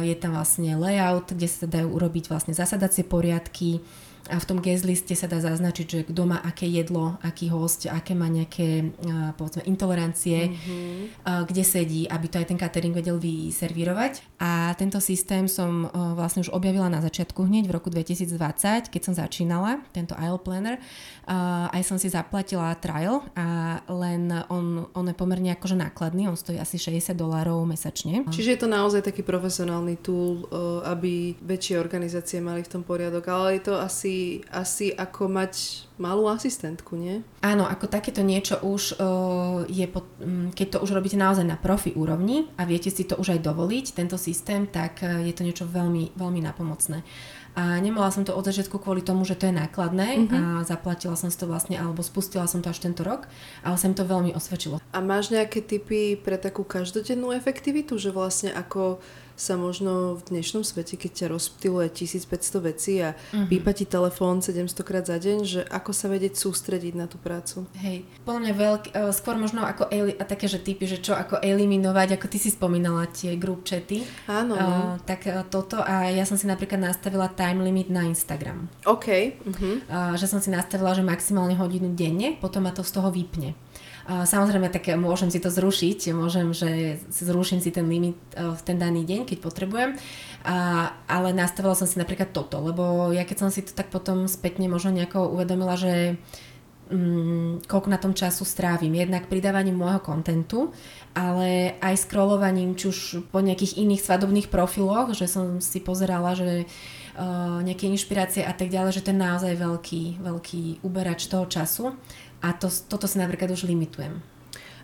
je 0.04 0.12
tam 0.20 0.36
vlastne 0.36 0.76
layout, 0.76 1.32
kde 1.32 1.48
sa 1.48 1.64
dajú 1.64 1.88
urobiť 1.88 2.28
vlastne 2.28 2.52
zasadacie 2.52 3.08
poriadky, 3.08 3.80
a 4.30 4.38
v 4.38 4.46
tom 4.46 4.62
guest 4.62 4.86
liste 4.86 5.18
sa 5.18 5.26
dá 5.26 5.42
zaznačiť, 5.42 5.86
že 5.86 6.00
kto 6.06 6.22
má 6.30 6.38
aké 6.38 6.70
jedlo, 6.70 7.18
aký 7.26 7.50
host, 7.50 7.90
aké 7.90 8.14
má 8.14 8.30
nejaké 8.30 8.94
povedzme 9.34 9.66
intolerancie, 9.66 10.52
mm-hmm. 10.54 11.46
kde 11.50 11.62
sedí, 11.66 12.02
aby 12.06 12.26
to 12.30 12.38
aj 12.38 12.46
ten 12.52 12.58
catering 12.60 12.94
vedel 12.94 13.18
vyservírovať. 13.18 14.38
A 14.38 14.78
tento 14.78 15.02
systém 15.02 15.50
som 15.50 15.90
vlastne 16.14 16.46
už 16.46 16.54
objavila 16.54 16.86
na 16.86 17.02
začiatku 17.02 17.48
hneď 17.48 17.66
v 17.66 17.74
roku 17.74 17.90
2020, 17.90 18.92
keď 18.92 19.00
som 19.02 19.14
začínala, 19.16 19.82
tento 19.90 20.14
Isle 20.14 20.38
Planner. 20.38 20.76
Aj 21.72 21.82
som 21.82 21.98
si 21.98 22.06
zaplatila 22.06 22.74
trial, 22.78 23.26
a 23.34 23.78
len 23.90 24.30
on, 24.50 24.86
on 24.94 25.06
je 25.08 25.16
pomerne 25.16 25.50
akože 25.56 25.74
nákladný, 25.74 26.30
on 26.30 26.38
stojí 26.38 26.60
asi 26.62 26.78
60 26.78 27.16
dolárov 27.16 27.64
mesačne. 27.66 28.26
Čiže 28.30 28.54
je 28.54 28.60
to 28.60 28.68
naozaj 28.70 29.02
taký 29.02 29.26
profesionálny 29.26 29.98
tool, 29.98 30.46
aby 30.86 31.34
väčšie 31.42 31.80
organizácie 31.80 32.38
mali 32.38 32.62
v 32.62 32.70
tom 32.70 32.82
poriadok, 32.84 33.24
ale 33.30 33.58
je 33.58 33.62
to 33.66 33.74
asi 33.80 34.11
asi, 34.50 34.90
ako 34.90 35.30
mať 35.30 35.84
malú 35.96 36.26
asistentku, 36.26 36.98
nie? 36.98 37.22
Áno, 37.46 37.64
ako 37.68 37.86
takéto 37.86 38.20
niečo 38.24 38.58
už 38.62 38.96
uh, 38.98 39.62
je, 39.70 39.86
pod, 39.86 40.08
um, 40.18 40.50
keď 40.50 40.76
to 40.76 40.78
už 40.82 40.90
robíte 40.96 41.14
naozaj 41.14 41.46
na 41.46 41.54
profi 41.54 41.94
úrovni 41.94 42.50
a 42.58 42.66
viete 42.66 42.90
si 42.90 43.06
to 43.06 43.14
už 43.18 43.38
aj 43.38 43.40
dovoliť, 43.44 43.94
tento 43.94 44.18
systém, 44.18 44.66
tak 44.66 45.04
uh, 45.04 45.22
je 45.22 45.32
to 45.34 45.46
niečo 45.46 45.64
veľmi, 45.68 46.16
veľmi 46.18 46.40
napomocné. 46.42 47.06
A 47.52 47.76
nemala 47.84 48.08
som 48.08 48.24
to 48.24 48.32
od 48.32 48.48
začiatku 48.48 48.80
kvôli 48.80 49.04
tomu, 49.04 49.28
že 49.28 49.36
to 49.36 49.44
je 49.44 49.52
nákladné 49.52 50.24
mm-hmm. 50.24 50.32
a 50.32 50.42
zaplatila 50.64 51.12
som 51.20 51.28
si 51.28 51.36
to 51.36 51.44
vlastne, 51.44 51.76
alebo 51.76 52.00
spustila 52.00 52.48
som 52.48 52.64
to 52.64 52.72
až 52.72 52.80
tento 52.80 53.04
rok, 53.04 53.28
ale 53.60 53.76
sa 53.76 53.92
mi 53.92 53.94
to 53.94 54.08
veľmi 54.08 54.32
osvedčilo. 54.32 54.80
A 54.80 54.98
máš 55.04 55.28
nejaké 55.28 55.60
typy 55.60 56.16
pre 56.16 56.40
takú 56.40 56.64
každodennú 56.64 57.28
efektivitu, 57.36 58.00
že 58.00 58.08
vlastne 58.08 58.56
ako 58.56 59.04
sa 59.42 59.58
možno 59.58 60.14
v 60.22 60.22
dnešnom 60.30 60.62
svete, 60.62 60.94
keď 60.94 61.10
ťa 61.10 61.26
rozptiluje 61.34 61.90
1500 61.90 62.62
vecí 62.62 63.02
a 63.02 63.18
uh-huh. 63.18 63.50
pípa 63.50 63.74
ti 63.74 63.82
telefón 63.82 64.38
700 64.38 64.86
krát 64.86 65.02
za 65.02 65.18
deň, 65.18 65.38
že 65.42 65.60
ako 65.66 65.90
sa 65.90 66.06
vedieť 66.06 66.38
sústrediť 66.38 66.94
na 66.94 67.10
tú 67.10 67.18
prácu? 67.18 67.66
Hej, 67.82 68.06
podľa 68.22 68.40
mňa 68.46 68.54
veľk, 68.54 68.84
uh, 68.94 69.10
skôr 69.10 69.34
možno 69.34 69.66
ako 69.66 69.90
eli- 69.90 70.14
a 70.14 70.22
také, 70.22 70.46
že 70.46 70.62
typy, 70.62 70.86
že 70.86 71.02
čo 71.02 71.18
ako 71.18 71.42
eliminovať, 71.42 72.14
ako 72.14 72.26
ty 72.30 72.38
si 72.38 72.54
spomínala 72.54 73.10
tie 73.10 73.34
group 73.34 73.66
chaty. 73.66 74.06
Áno. 74.30 74.54
Uh, 74.54 74.94
tak 75.02 75.26
uh, 75.26 75.42
toto 75.42 75.82
a 75.82 76.06
ja 76.14 76.22
som 76.22 76.38
si 76.38 76.46
napríklad 76.46 76.78
nastavila 76.78 77.26
time 77.26 77.66
limit 77.66 77.90
na 77.90 78.06
Instagram. 78.06 78.70
OK. 78.86 79.06
Uh-huh. 79.42 79.82
Uh, 79.90 80.14
že 80.14 80.30
som 80.30 80.38
si 80.38 80.54
nastavila, 80.54 80.94
že 80.94 81.02
maximálne 81.02 81.58
hodinu 81.58 81.90
denne, 81.98 82.38
potom 82.38 82.62
ma 82.62 82.70
to 82.70 82.86
z 82.86 82.94
toho 82.94 83.10
vypne. 83.10 83.58
Samozrejme, 84.02 84.66
tak 84.66 84.90
môžem 84.98 85.30
si 85.30 85.38
to 85.38 85.46
zrušiť, 85.46 86.10
môžem, 86.10 86.50
že 86.50 86.98
zruším 87.06 87.62
si 87.62 87.70
ten 87.70 87.86
limit 87.86 88.18
e, 88.34 88.50
v 88.50 88.60
ten 88.66 88.74
daný 88.74 89.06
deň, 89.06 89.30
keď 89.30 89.38
potrebujem, 89.38 89.94
a, 90.42 90.90
ale 91.06 91.30
nastavila 91.30 91.78
som 91.78 91.86
si 91.86 92.02
napríklad 92.02 92.34
toto, 92.34 92.58
lebo 92.58 93.14
ja 93.14 93.22
keď 93.22 93.46
som 93.46 93.50
si 93.54 93.62
to 93.62 93.70
tak 93.70 93.94
potom 93.94 94.26
spätne 94.26 94.66
možno 94.66 94.90
nejako 94.90 95.30
uvedomila, 95.30 95.78
že 95.78 96.18
mm, 96.90 97.70
koľko 97.70 97.88
na 97.88 97.98
tom 98.02 98.10
času 98.10 98.42
strávim. 98.42 98.90
Jednak 98.90 99.30
pridávaním 99.30 99.78
môjho 99.78 100.02
kontentu, 100.02 100.74
ale 101.14 101.78
aj 101.78 102.02
scrollovaním, 102.02 102.74
či 102.74 102.90
už 102.90 102.98
po 103.30 103.38
nejakých 103.38 103.78
iných 103.80 104.02
svadobných 104.02 104.50
profiloch, 104.50 105.14
že 105.14 105.30
som 105.30 105.62
si 105.62 105.78
pozerala, 105.78 106.34
že 106.34 106.66
uh, 106.66 107.62
nejaké 107.62 107.88
inšpirácie 107.88 108.42
a 108.42 108.52
tak 108.52 108.72
ďalej, 108.72 108.98
že 109.00 109.04
to 109.04 109.10
je 109.14 109.22
naozaj 109.22 109.52
veľký, 109.56 110.02
veľký 110.20 110.62
uberač 110.82 111.28
toho 111.28 111.46
času. 111.46 111.94
A 112.42 112.52
to, 112.52 112.66
toto 112.68 113.06
si 113.06 113.16
napríklad 113.22 113.54
už 113.54 113.64
limitujem. 113.70 114.18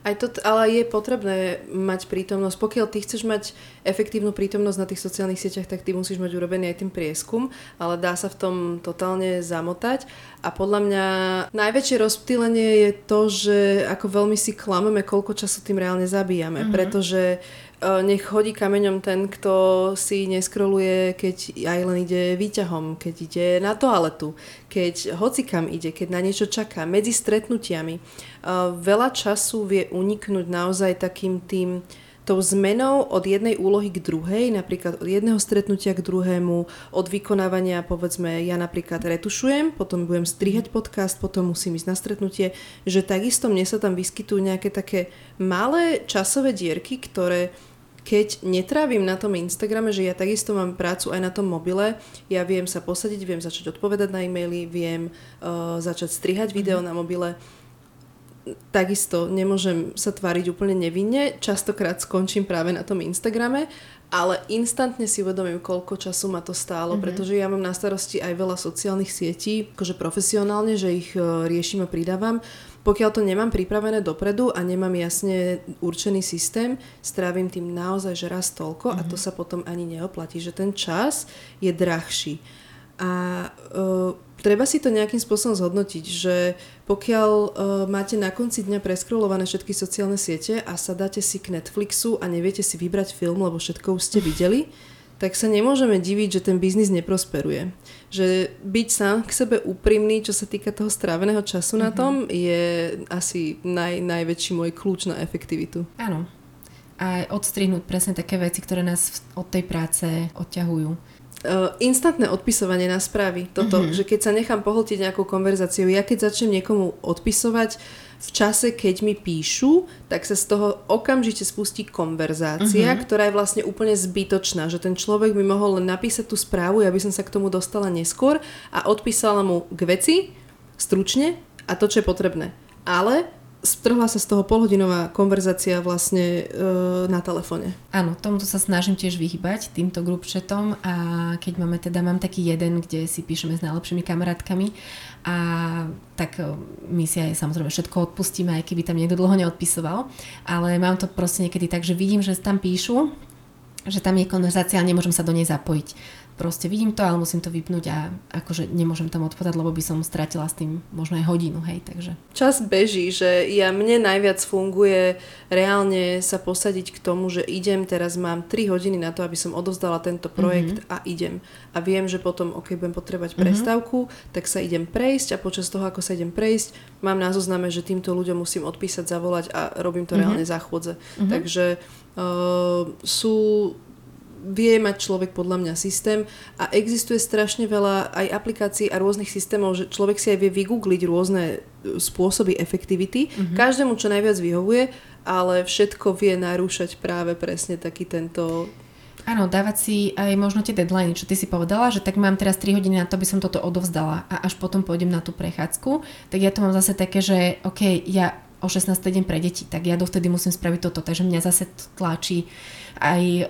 Aj 0.07 0.15
to, 0.15 0.31
ale 0.47 0.71
je 0.71 0.85
potrebné 0.87 1.59
mať 1.69 2.07
prítomnosť. 2.07 2.57
Pokiaľ 2.57 2.87
ty 2.87 3.03
chceš 3.03 3.27
mať 3.27 3.51
efektívnu 3.83 4.31
prítomnosť 4.31 4.79
na 4.79 4.87
tých 4.87 5.03
sociálnych 5.03 5.43
sieťach, 5.43 5.67
tak 5.67 5.83
ty 5.83 5.91
musíš 5.91 6.23
mať 6.23 6.39
urobený 6.39 6.71
aj 6.71 6.87
ten 6.87 6.91
prieskum, 6.91 7.51
ale 7.83 7.99
dá 7.99 8.15
sa 8.15 8.31
v 8.31 8.39
tom 8.39 8.55
totálne 8.79 9.43
zamotať. 9.43 10.07
A 10.39 10.55
podľa 10.55 10.81
mňa 10.87 11.07
najväčšie 11.51 11.97
rozptýlenie 11.99 12.71
je 12.89 12.91
to, 13.11 13.21
že 13.27 13.59
ako 13.91 14.07
veľmi 14.23 14.39
si 14.39 14.55
klameme, 14.55 15.03
koľko 15.03 15.35
času 15.35 15.67
tým 15.67 15.83
reálne 15.83 16.07
zabíjame. 16.07 16.63
Mm-hmm. 16.63 16.75
Pretože 16.75 17.43
E, 17.43 17.68
nech 17.79 18.27
chodí 18.27 18.51
kameňom 18.51 18.99
ten, 18.99 19.31
kto 19.31 19.95
si 19.95 20.27
neskroluje, 20.27 21.15
keď 21.15 21.63
aj 21.63 21.81
len 21.87 21.99
ide 22.03 22.35
výťahom, 22.35 22.99
keď 22.99 23.15
ide 23.23 23.47
na 23.63 23.79
toaletu, 23.79 24.35
keď 24.67 25.15
hoci 25.15 25.47
kam 25.47 25.71
ide, 25.71 25.95
keď 25.95 26.11
na 26.11 26.19
niečo 26.19 26.51
čaká, 26.51 26.83
medzi 26.83 27.15
stretnutiami. 27.15 27.95
E, 27.95 28.01
veľa 28.83 29.15
času 29.15 29.63
vie 29.63 29.87
uniknúť 29.95 30.47
naozaj 30.51 30.99
takým 30.99 31.39
tým 31.39 31.87
tou 32.29 32.37
zmenou 32.45 33.09
od 33.09 33.25
jednej 33.25 33.57
úlohy 33.57 33.89
k 33.89 34.05
druhej, 34.05 34.53
napríklad 34.53 35.01
od 35.01 35.09
jedného 35.09 35.41
stretnutia 35.41 35.97
k 35.97 36.05
druhému, 36.05 36.69
od 36.93 37.07
vykonávania, 37.09 37.81
povedzme, 37.81 38.45
ja 38.45 38.61
napríklad 38.61 39.01
retušujem, 39.01 39.73
potom 39.73 40.05
budem 40.05 40.29
strihať 40.29 40.69
podcast, 40.69 41.17
potom 41.17 41.57
musím 41.57 41.81
ísť 41.81 41.89
na 41.89 41.97
stretnutie, 41.97 42.53
že 42.85 43.01
takisto 43.01 43.49
mne 43.49 43.65
sa 43.65 43.81
tam 43.81 43.97
vyskytujú 43.97 44.45
nejaké 44.45 44.69
také 44.69 45.09
malé 45.41 46.05
časové 46.05 46.53
dierky, 46.53 47.01
ktoré 47.01 47.49
keď 48.09 48.41
netrávim 48.41 49.05
na 49.05 49.21
tom 49.21 49.37
Instagrame, 49.37 49.93
že 49.93 50.09
ja 50.09 50.17
takisto 50.17 50.57
mám 50.57 50.81
prácu 50.81 51.13
aj 51.13 51.21
na 51.21 51.29
tom 51.29 51.45
mobile, 51.45 52.01
ja 52.33 52.41
viem 52.41 52.65
sa 52.65 52.81
posadiť, 52.81 53.21
viem 53.21 53.45
začať 53.45 53.77
odpovedať 53.77 54.09
na 54.09 54.25
e-maily, 54.25 54.65
viem 54.65 55.13
uh, 55.13 55.77
začať 55.77 56.09
strihať 56.17 56.57
video 56.57 56.81
mm-hmm. 56.81 56.89
na 56.89 56.97
mobile, 56.97 57.29
takisto 58.71 59.27
nemôžem 59.27 59.93
sa 59.99 60.15
tváriť 60.15 60.53
úplne 60.53 60.77
nevinne, 60.77 61.37
častokrát 61.43 62.01
skončím 62.01 62.47
práve 62.47 62.73
na 62.73 62.87
tom 62.87 63.03
Instagrame, 63.03 63.67
ale 64.09 64.41
instantne 64.49 65.05
si 65.05 65.21
uvedomím, 65.21 65.61
koľko 65.61 66.01
času 66.01 66.33
ma 66.33 66.41
to 66.41 66.57
stálo, 66.57 66.97
mm-hmm. 66.97 67.05
pretože 67.05 67.37
ja 67.37 67.45
mám 67.45 67.61
na 67.61 67.77
starosti 67.77 68.25
aj 68.25 68.33
veľa 68.33 68.57
sociálnych 68.57 69.13
sietí, 69.13 69.69
akože 69.77 70.01
profesionálne, 70.01 70.81
že 70.81 70.89
ich 70.97 71.13
uh, 71.13 71.45
riešim 71.45 71.85
a 71.85 71.89
pridávam 71.89 72.41
pokiaľ 72.89 73.11
to 73.13 73.21
nemám 73.21 73.53
pripravené 73.53 74.01
dopredu 74.01 74.49
a 74.49 74.65
nemám 74.65 74.97
jasne 74.97 75.61
určený 75.85 76.25
systém, 76.25 76.81
strávim 77.05 77.53
tým 77.53 77.77
naozaj 77.77 78.17
že 78.17 78.33
raz 78.33 78.49
toľko 78.57 78.97
mm-hmm. 78.97 79.05
a 79.05 79.09
to 79.13 79.17
mhm. 79.21 79.23
sa 79.29 79.31
potom 79.37 79.61
ani 79.69 79.85
neoplatí, 79.85 80.41
že 80.41 80.57
ten 80.57 80.73
čas 80.73 81.29
je 81.61 81.69
drahší. 81.69 82.41
A 82.99 83.11
uh, 83.75 84.19
treba 84.43 84.67
si 84.67 84.83
to 84.83 84.91
nejakým 84.91 85.23
spôsobom 85.23 85.55
zhodnotiť, 85.55 86.05
že 86.05 86.37
pokiaľ 86.87 87.31
uh, 87.31 87.51
máte 87.87 88.19
na 88.19 88.31
konci 88.35 88.67
dňa 88.67 88.83
preskrolované 88.83 89.47
všetky 89.47 89.71
sociálne 89.71 90.19
siete 90.19 90.63
a 90.63 90.75
sadáte 90.75 91.23
si 91.23 91.39
k 91.39 91.55
Netflixu 91.55 92.19
a 92.19 92.27
neviete 92.27 92.63
si 92.63 92.75
vybrať 92.75 93.15
film, 93.15 93.43
lebo 93.43 93.59
všetko 93.59 93.99
už 93.99 94.03
ste 94.03 94.19
videli, 94.19 94.71
tak 95.19 95.35
sa 95.35 95.51
nemôžeme 95.51 95.99
diviť, 95.99 96.39
že 96.39 96.45
ten 96.47 96.63
biznis 96.63 96.95
neprosperuje. 96.95 97.75
Že 98.15 98.55
byť 98.63 98.89
sám 98.89 99.27
k 99.27 99.31
sebe 99.35 99.57
úprimný, 99.67 100.23
čo 100.23 100.31
sa 100.31 100.47
týka 100.47 100.71
toho 100.71 100.87
stráveného 100.87 101.43
času 101.43 101.75
mm-hmm. 101.75 101.85
na 101.85 101.91
mhm. 101.91 101.97
tom, 101.99 102.13
je 102.31 102.63
asi 103.11 103.59
naj, 103.67 103.99
najväčší 103.99 104.55
môj 104.55 104.71
kľúč 104.71 105.11
na 105.11 105.19
efektivitu. 105.19 105.83
Áno. 105.99 106.31
A 106.99 107.31
odstrihnúť 107.31 107.87
presne 107.87 108.15
také 108.15 108.39
veci, 108.43 108.59
ktoré 108.59 108.83
nás 108.83 109.23
od 109.39 109.47
tej 109.47 109.63
práce 109.67 110.07
odťahujú. 110.35 110.91
Uh, 111.39 111.71
instantné 111.79 112.27
odpisovanie 112.27 112.91
na 112.91 112.99
správy. 112.99 113.47
Toto, 113.55 113.79
mm-hmm. 113.79 113.95
že 113.95 114.03
keď 114.03 114.21
sa 114.27 114.35
nechám 114.35 114.67
pohltiť 114.67 115.07
nejakou 115.07 115.23
konverzáciou, 115.23 115.87
ja 115.87 116.03
keď 116.03 116.27
začnem 116.27 116.59
niekomu 116.59 116.99
odpisovať, 116.99 117.79
v 118.19 118.31
čase, 118.35 118.75
keď 118.75 119.07
mi 119.07 119.15
píšu, 119.15 119.87
tak 120.11 120.27
sa 120.27 120.35
z 120.35 120.51
toho 120.51 120.83
okamžite 120.91 121.47
spustí 121.47 121.87
konverzácia, 121.87 122.91
uh-huh. 122.91 123.03
ktorá 123.07 123.31
je 123.31 123.37
vlastne 123.39 123.63
úplne 123.63 123.95
zbytočná, 123.95 124.67
že 124.67 124.83
ten 124.83 124.99
človek 124.99 125.39
by 125.39 125.45
mohol 125.47 125.79
len 125.79 125.87
napísať 125.87 126.27
tú 126.27 126.35
správu, 126.35 126.83
aby 126.83 126.99
som 126.99 127.15
sa 127.15 127.23
k 127.23 127.31
tomu 127.31 127.47
dostala 127.47 127.87
neskôr 127.87 128.43
a 128.75 128.91
odpísala 128.91 129.47
mu 129.47 129.71
k 129.71 129.81
veci, 129.87 130.17
stručne 130.75 131.39
a 131.71 131.79
to, 131.79 131.87
čo 131.87 132.03
je 132.03 132.09
potrebné. 132.11 132.51
Ale 132.83 133.31
strhla 133.63 134.07
sa 134.07 134.23
z 134.23 134.31
toho 134.31 134.47
polhodinová 134.47 135.11
konverzácia 135.11 135.83
vlastne 135.83 136.47
e, 136.47 136.65
na 137.11 137.19
telefóne. 137.19 137.75
Áno, 137.91 138.15
tomuto 138.15 138.47
sa 138.47 138.63
snažím 138.63 138.95
tiež 138.95 139.19
vyhybať, 139.19 139.75
týmto 139.75 140.07
group 140.07 140.23
a 140.87 140.95
keď 141.43 141.55
máme 141.59 141.83
teda, 141.83 141.99
mám 141.99 142.23
taký 142.23 142.47
jeden, 142.47 142.79
kde 142.79 143.11
si 143.11 143.27
píšeme 143.27 143.59
s 143.59 143.65
najlepšími 143.67 144.07
kamarátkami. 144.07 144.71
A 145.27 145.37
tak 146.15 146.39
e, 146.39 146.55
my 146.87 147.05
si 147.11 147.19
aj 147.19 147.35
samozrejme 147.35 147.67
všetko 147.67 148.15
odpustíme, 148.15 148.55
aj 148.55 148.63
keby 148.63 148.87
tam 148.87 148.95
niekto 148.95 149.19
dlho 149.19 149.35
neodpisoval, 149.35 150.07
ale 150.47 150.79
mám 150.79 150.95
to 150.95 151.11
proste 151.11 151.43
niekedy 151.43 151.67
tak, 151.67 151.83
že 151.83 151.99
vidím, 151.99 152.23
že 152.23 152.39
tam 152.39 152.63
píšu, 152.63 153.11
že 153.91 153.99
tam 153.99 154.15
je 154.23 154.31
konverzácia, 154.31 154.79
ale 154.79 154.95
nemôžem 154.95 155.11
sa 155.11 155.27
do 155.27 155.35
nej 155.35 155.49
zapojiť 155.49 156.18
proste 156.39 156.71
vidím 156.71 156.95
to, 156.95 157.03
ale 157.03 157.19
musím 157.19 157.43
to 157.43 157.51
vypnúť 157.51 157.85
a 157.91 158.15
akože 158.31 158.71
nemôžem 158.71 159.11
tam 159.11 159.27
odpovedať, 159.27 159.59
lebo 159.59 159.75
by 159.75 159.83
som 159.83 160.07
stratila 160.07 160.47
s 160.47 160.55
tým 160.55 160.79
možno 160.95 161.19
aj 161.19 161.27
hodinu, 161.27 161.59
hej, 161.67 161.83
takže. 161.83 162.15
Čas 162.31 162.63
beží, 162.63 163.11
že 163.11 163.51
ja 163.51 163.75
mne 163.75 164.07
najviac 164.07 164.39
funguje 164.39 165.19
reálne 165.51 166.23
sa 166.23 166.39
posadiť 166.39 166.95
k 166.95 166.99
tomu, 167.03 167.27
že 167.27 167.43
idem, 167.43 167.83
teraz 167.83 168.15
mám 168.15 168.47
3 168.47 168.71
hodiny 168.71 169.03
na 169.03 169.11
to, 169.11 169.27
aby 169.27 169.35
som 169.35 169.51
odovzdala 169.51 169.99
tento 169.99 170.31
projekt 170.31 170.87
mm-hmm. 170.87 170.95
a 170.95 171.03
idem. 171.03 171.43
A 171.75 171.83
viem, 171.83 172.07
že 172.07 172.23
potom, 172.23 172.55
ok, 172.55 172.79
budem 172.79 172.95
potrebať 172.95 173.35
mm-hmm. 173.35 173.43
prestávku, 173.43 174.07
tak 174.31 174.47
sa 174.47 174.63
idem 174.63 174.87
prejsť 174.87 175.35
a 175.35 175.43
počas 175.43 175.67
toho, 175.67 175.83
ako 175.83 175.99
sa 175.99 176.15
idem 176.15 176.31
prejsť, 176.31 177.03
mám 177.03 177.19
na 177.19 177.35
zozname, 177.35 177.67
že 177.75 177.83
týmto 177.83 178.15
ľuďom 178.15 178.39
musím 178.39 178.63
odpísať, 178.63 179.11
zavolať 179.11 179.51
a 179.51 179.83
robím 179.83 180.07
to 180.07 180.15
mm-hmm. 180.15 180.23
reálne 180.23 180.45
za 180.47 180.63
chôdze. 180.63 180.95
Mm-hmm. 180.95 181.31
Takže 181.35 181.67
uh, 182.15 182.83
sú 183.03 183.37
vie 184.39 184.79
mať 184.79 184.97
človek 185.03 185.31
podľa 185.35 185.57
mňa 185.61 185.75
systém 185.75 186.25
a 186.57 186.71
existuje 186.71 187.19
strašne 187.19 187.67
veľa 187.67 188.15
aj 188.15 188.27
aplikácií 188.31 188.87
a 188.89 189.03
rôznych 189.03 189.29
systémov, 189.29 189.75
že 189.75 189.91
človek 189.91 190.17
si 190.19 190.31
aj 190.33 190.39
vie 190.39 190.51
vygoogliť 190.53 191.01
rôzne 191.05 191.45
e, 191.59 191.99
spôsoby 191.99 192.55
efektivity. 192.57 193.29
Mm-hmm. 193.29 193.57
Každému 193.59 193.99
čo 193.99 194.09
najviac 194.09 194.39
vyhovuje, 194.39 194.95
ale 195.29 195.67
všetko 195.67 196.15
vie 196.17 196.39
narúšať 196.39 197.03
práve 197.03 197.35
presne 197.35 197.77
taký 197.77 198.07
tento 198.07 198.71
Áno, 199.29 199.45
dávať 199.45 199.77
si 199.77 199.97
aj 200.17 200.41
možno 200.41 200.65
tie 200.65 200.73
deadliny, 200.73 201.13
čo 201.13 201.29
ty 201.29 201.37
si 201.37 201.45
povedala, 201.45 201.93
že 201.93 202.01
tak 202.01 202.17
mám 202.17 202.41
teraz 202.41 202.57
3 202.57 202.81
hodiny 202.81 202.97
na 202.97 203.05
to, 203.05 203.21
aby 203.21 203.29
som 203.29 203.45
toto 203.45 203.61
odovzdala 203.61 204.25
a 204.25 204.41
až 204.41 204.57
potom 204.57 204.81
pôjdem 204.81 205.13
na 205.13 205.21
tú 205.21 205.37
prechádzku, 205.37 206.01
tak 206.33 206.41
ja 206.41 206.49
to 206.49 206.65
mám 206.65 206.73
zase 206.73 206.97
také, 206.97 207.21
že 207.21 207.61
OK, 207.61 208.09
ja 208.09 208.41
o 208.65 208.67
16. 208.73 208.97
deň 208.97 209.25
pre 209.29 209.37
deti, 209.37 209.69
tak 209.69 209.85
ja 209.85 210.01
dovtedy 210.01 210.33
musím 210.33 210.51
spraviť 210.51 210.81
toto, 210.89 211.05
takže 211.05 211.29
mňa 211.29 211.41
zase 211.45 211.69
tlačí 211.95 212.49
aj 212.99 213.23
e, 213.23 213.45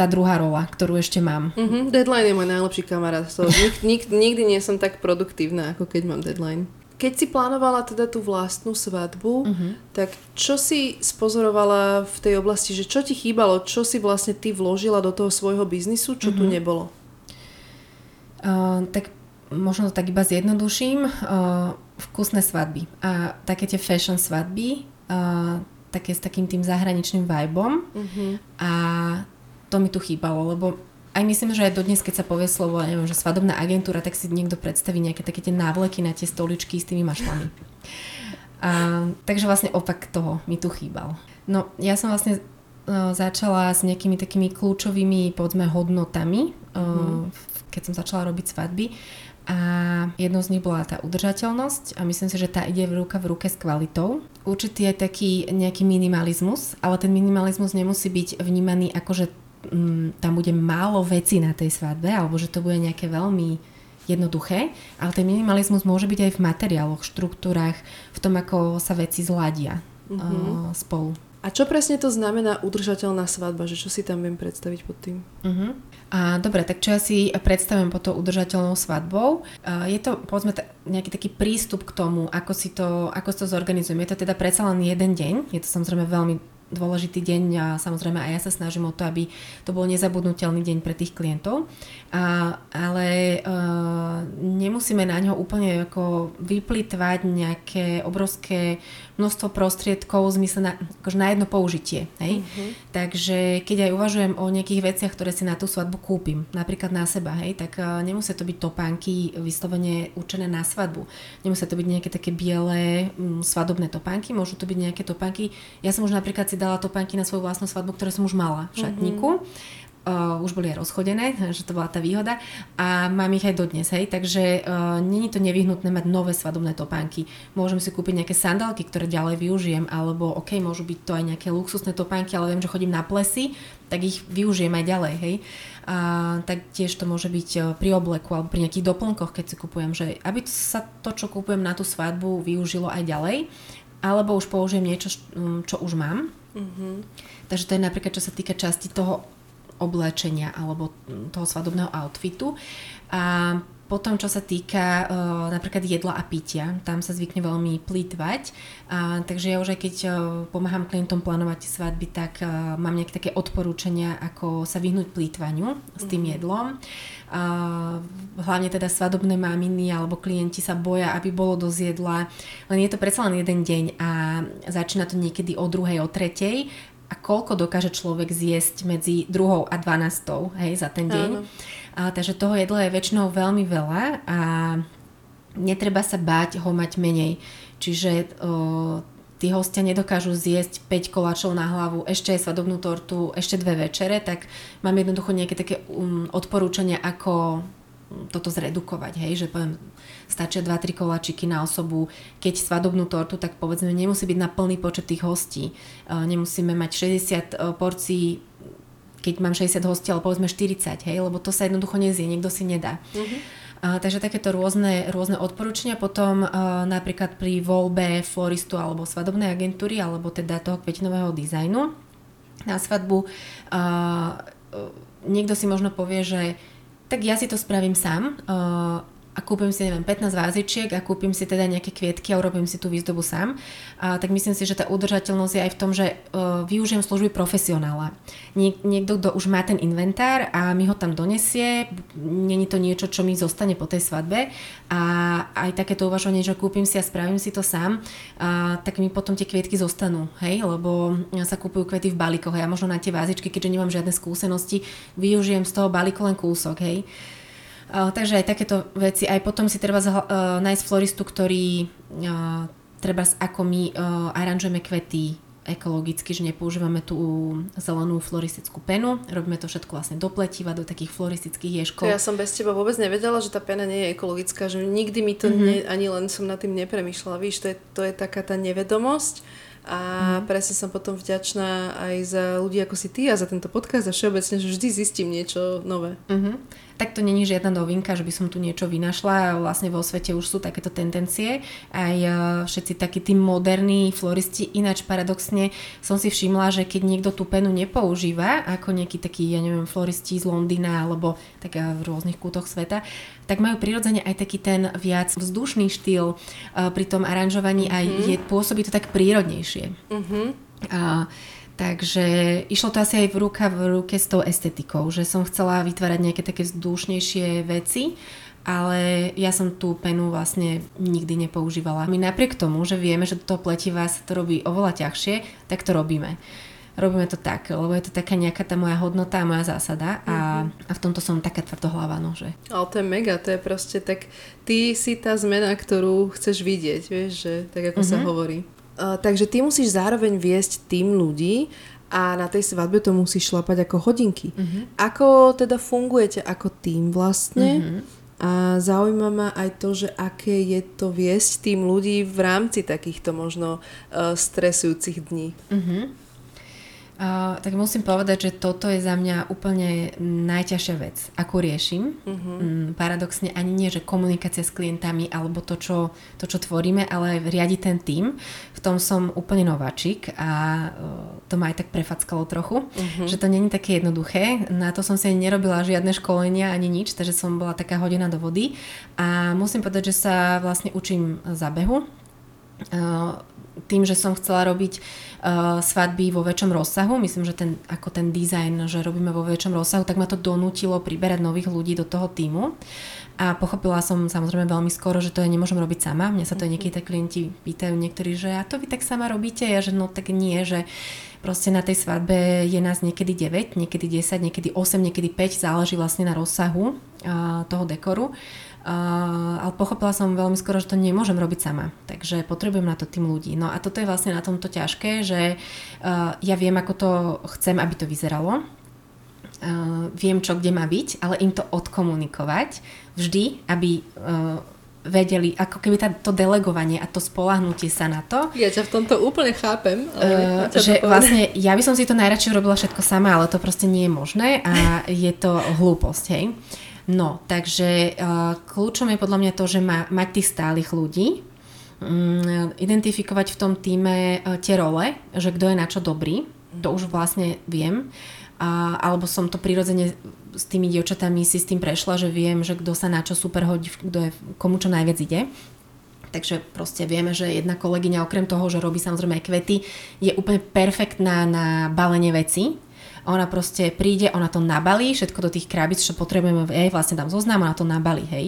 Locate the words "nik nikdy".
3.84-4.48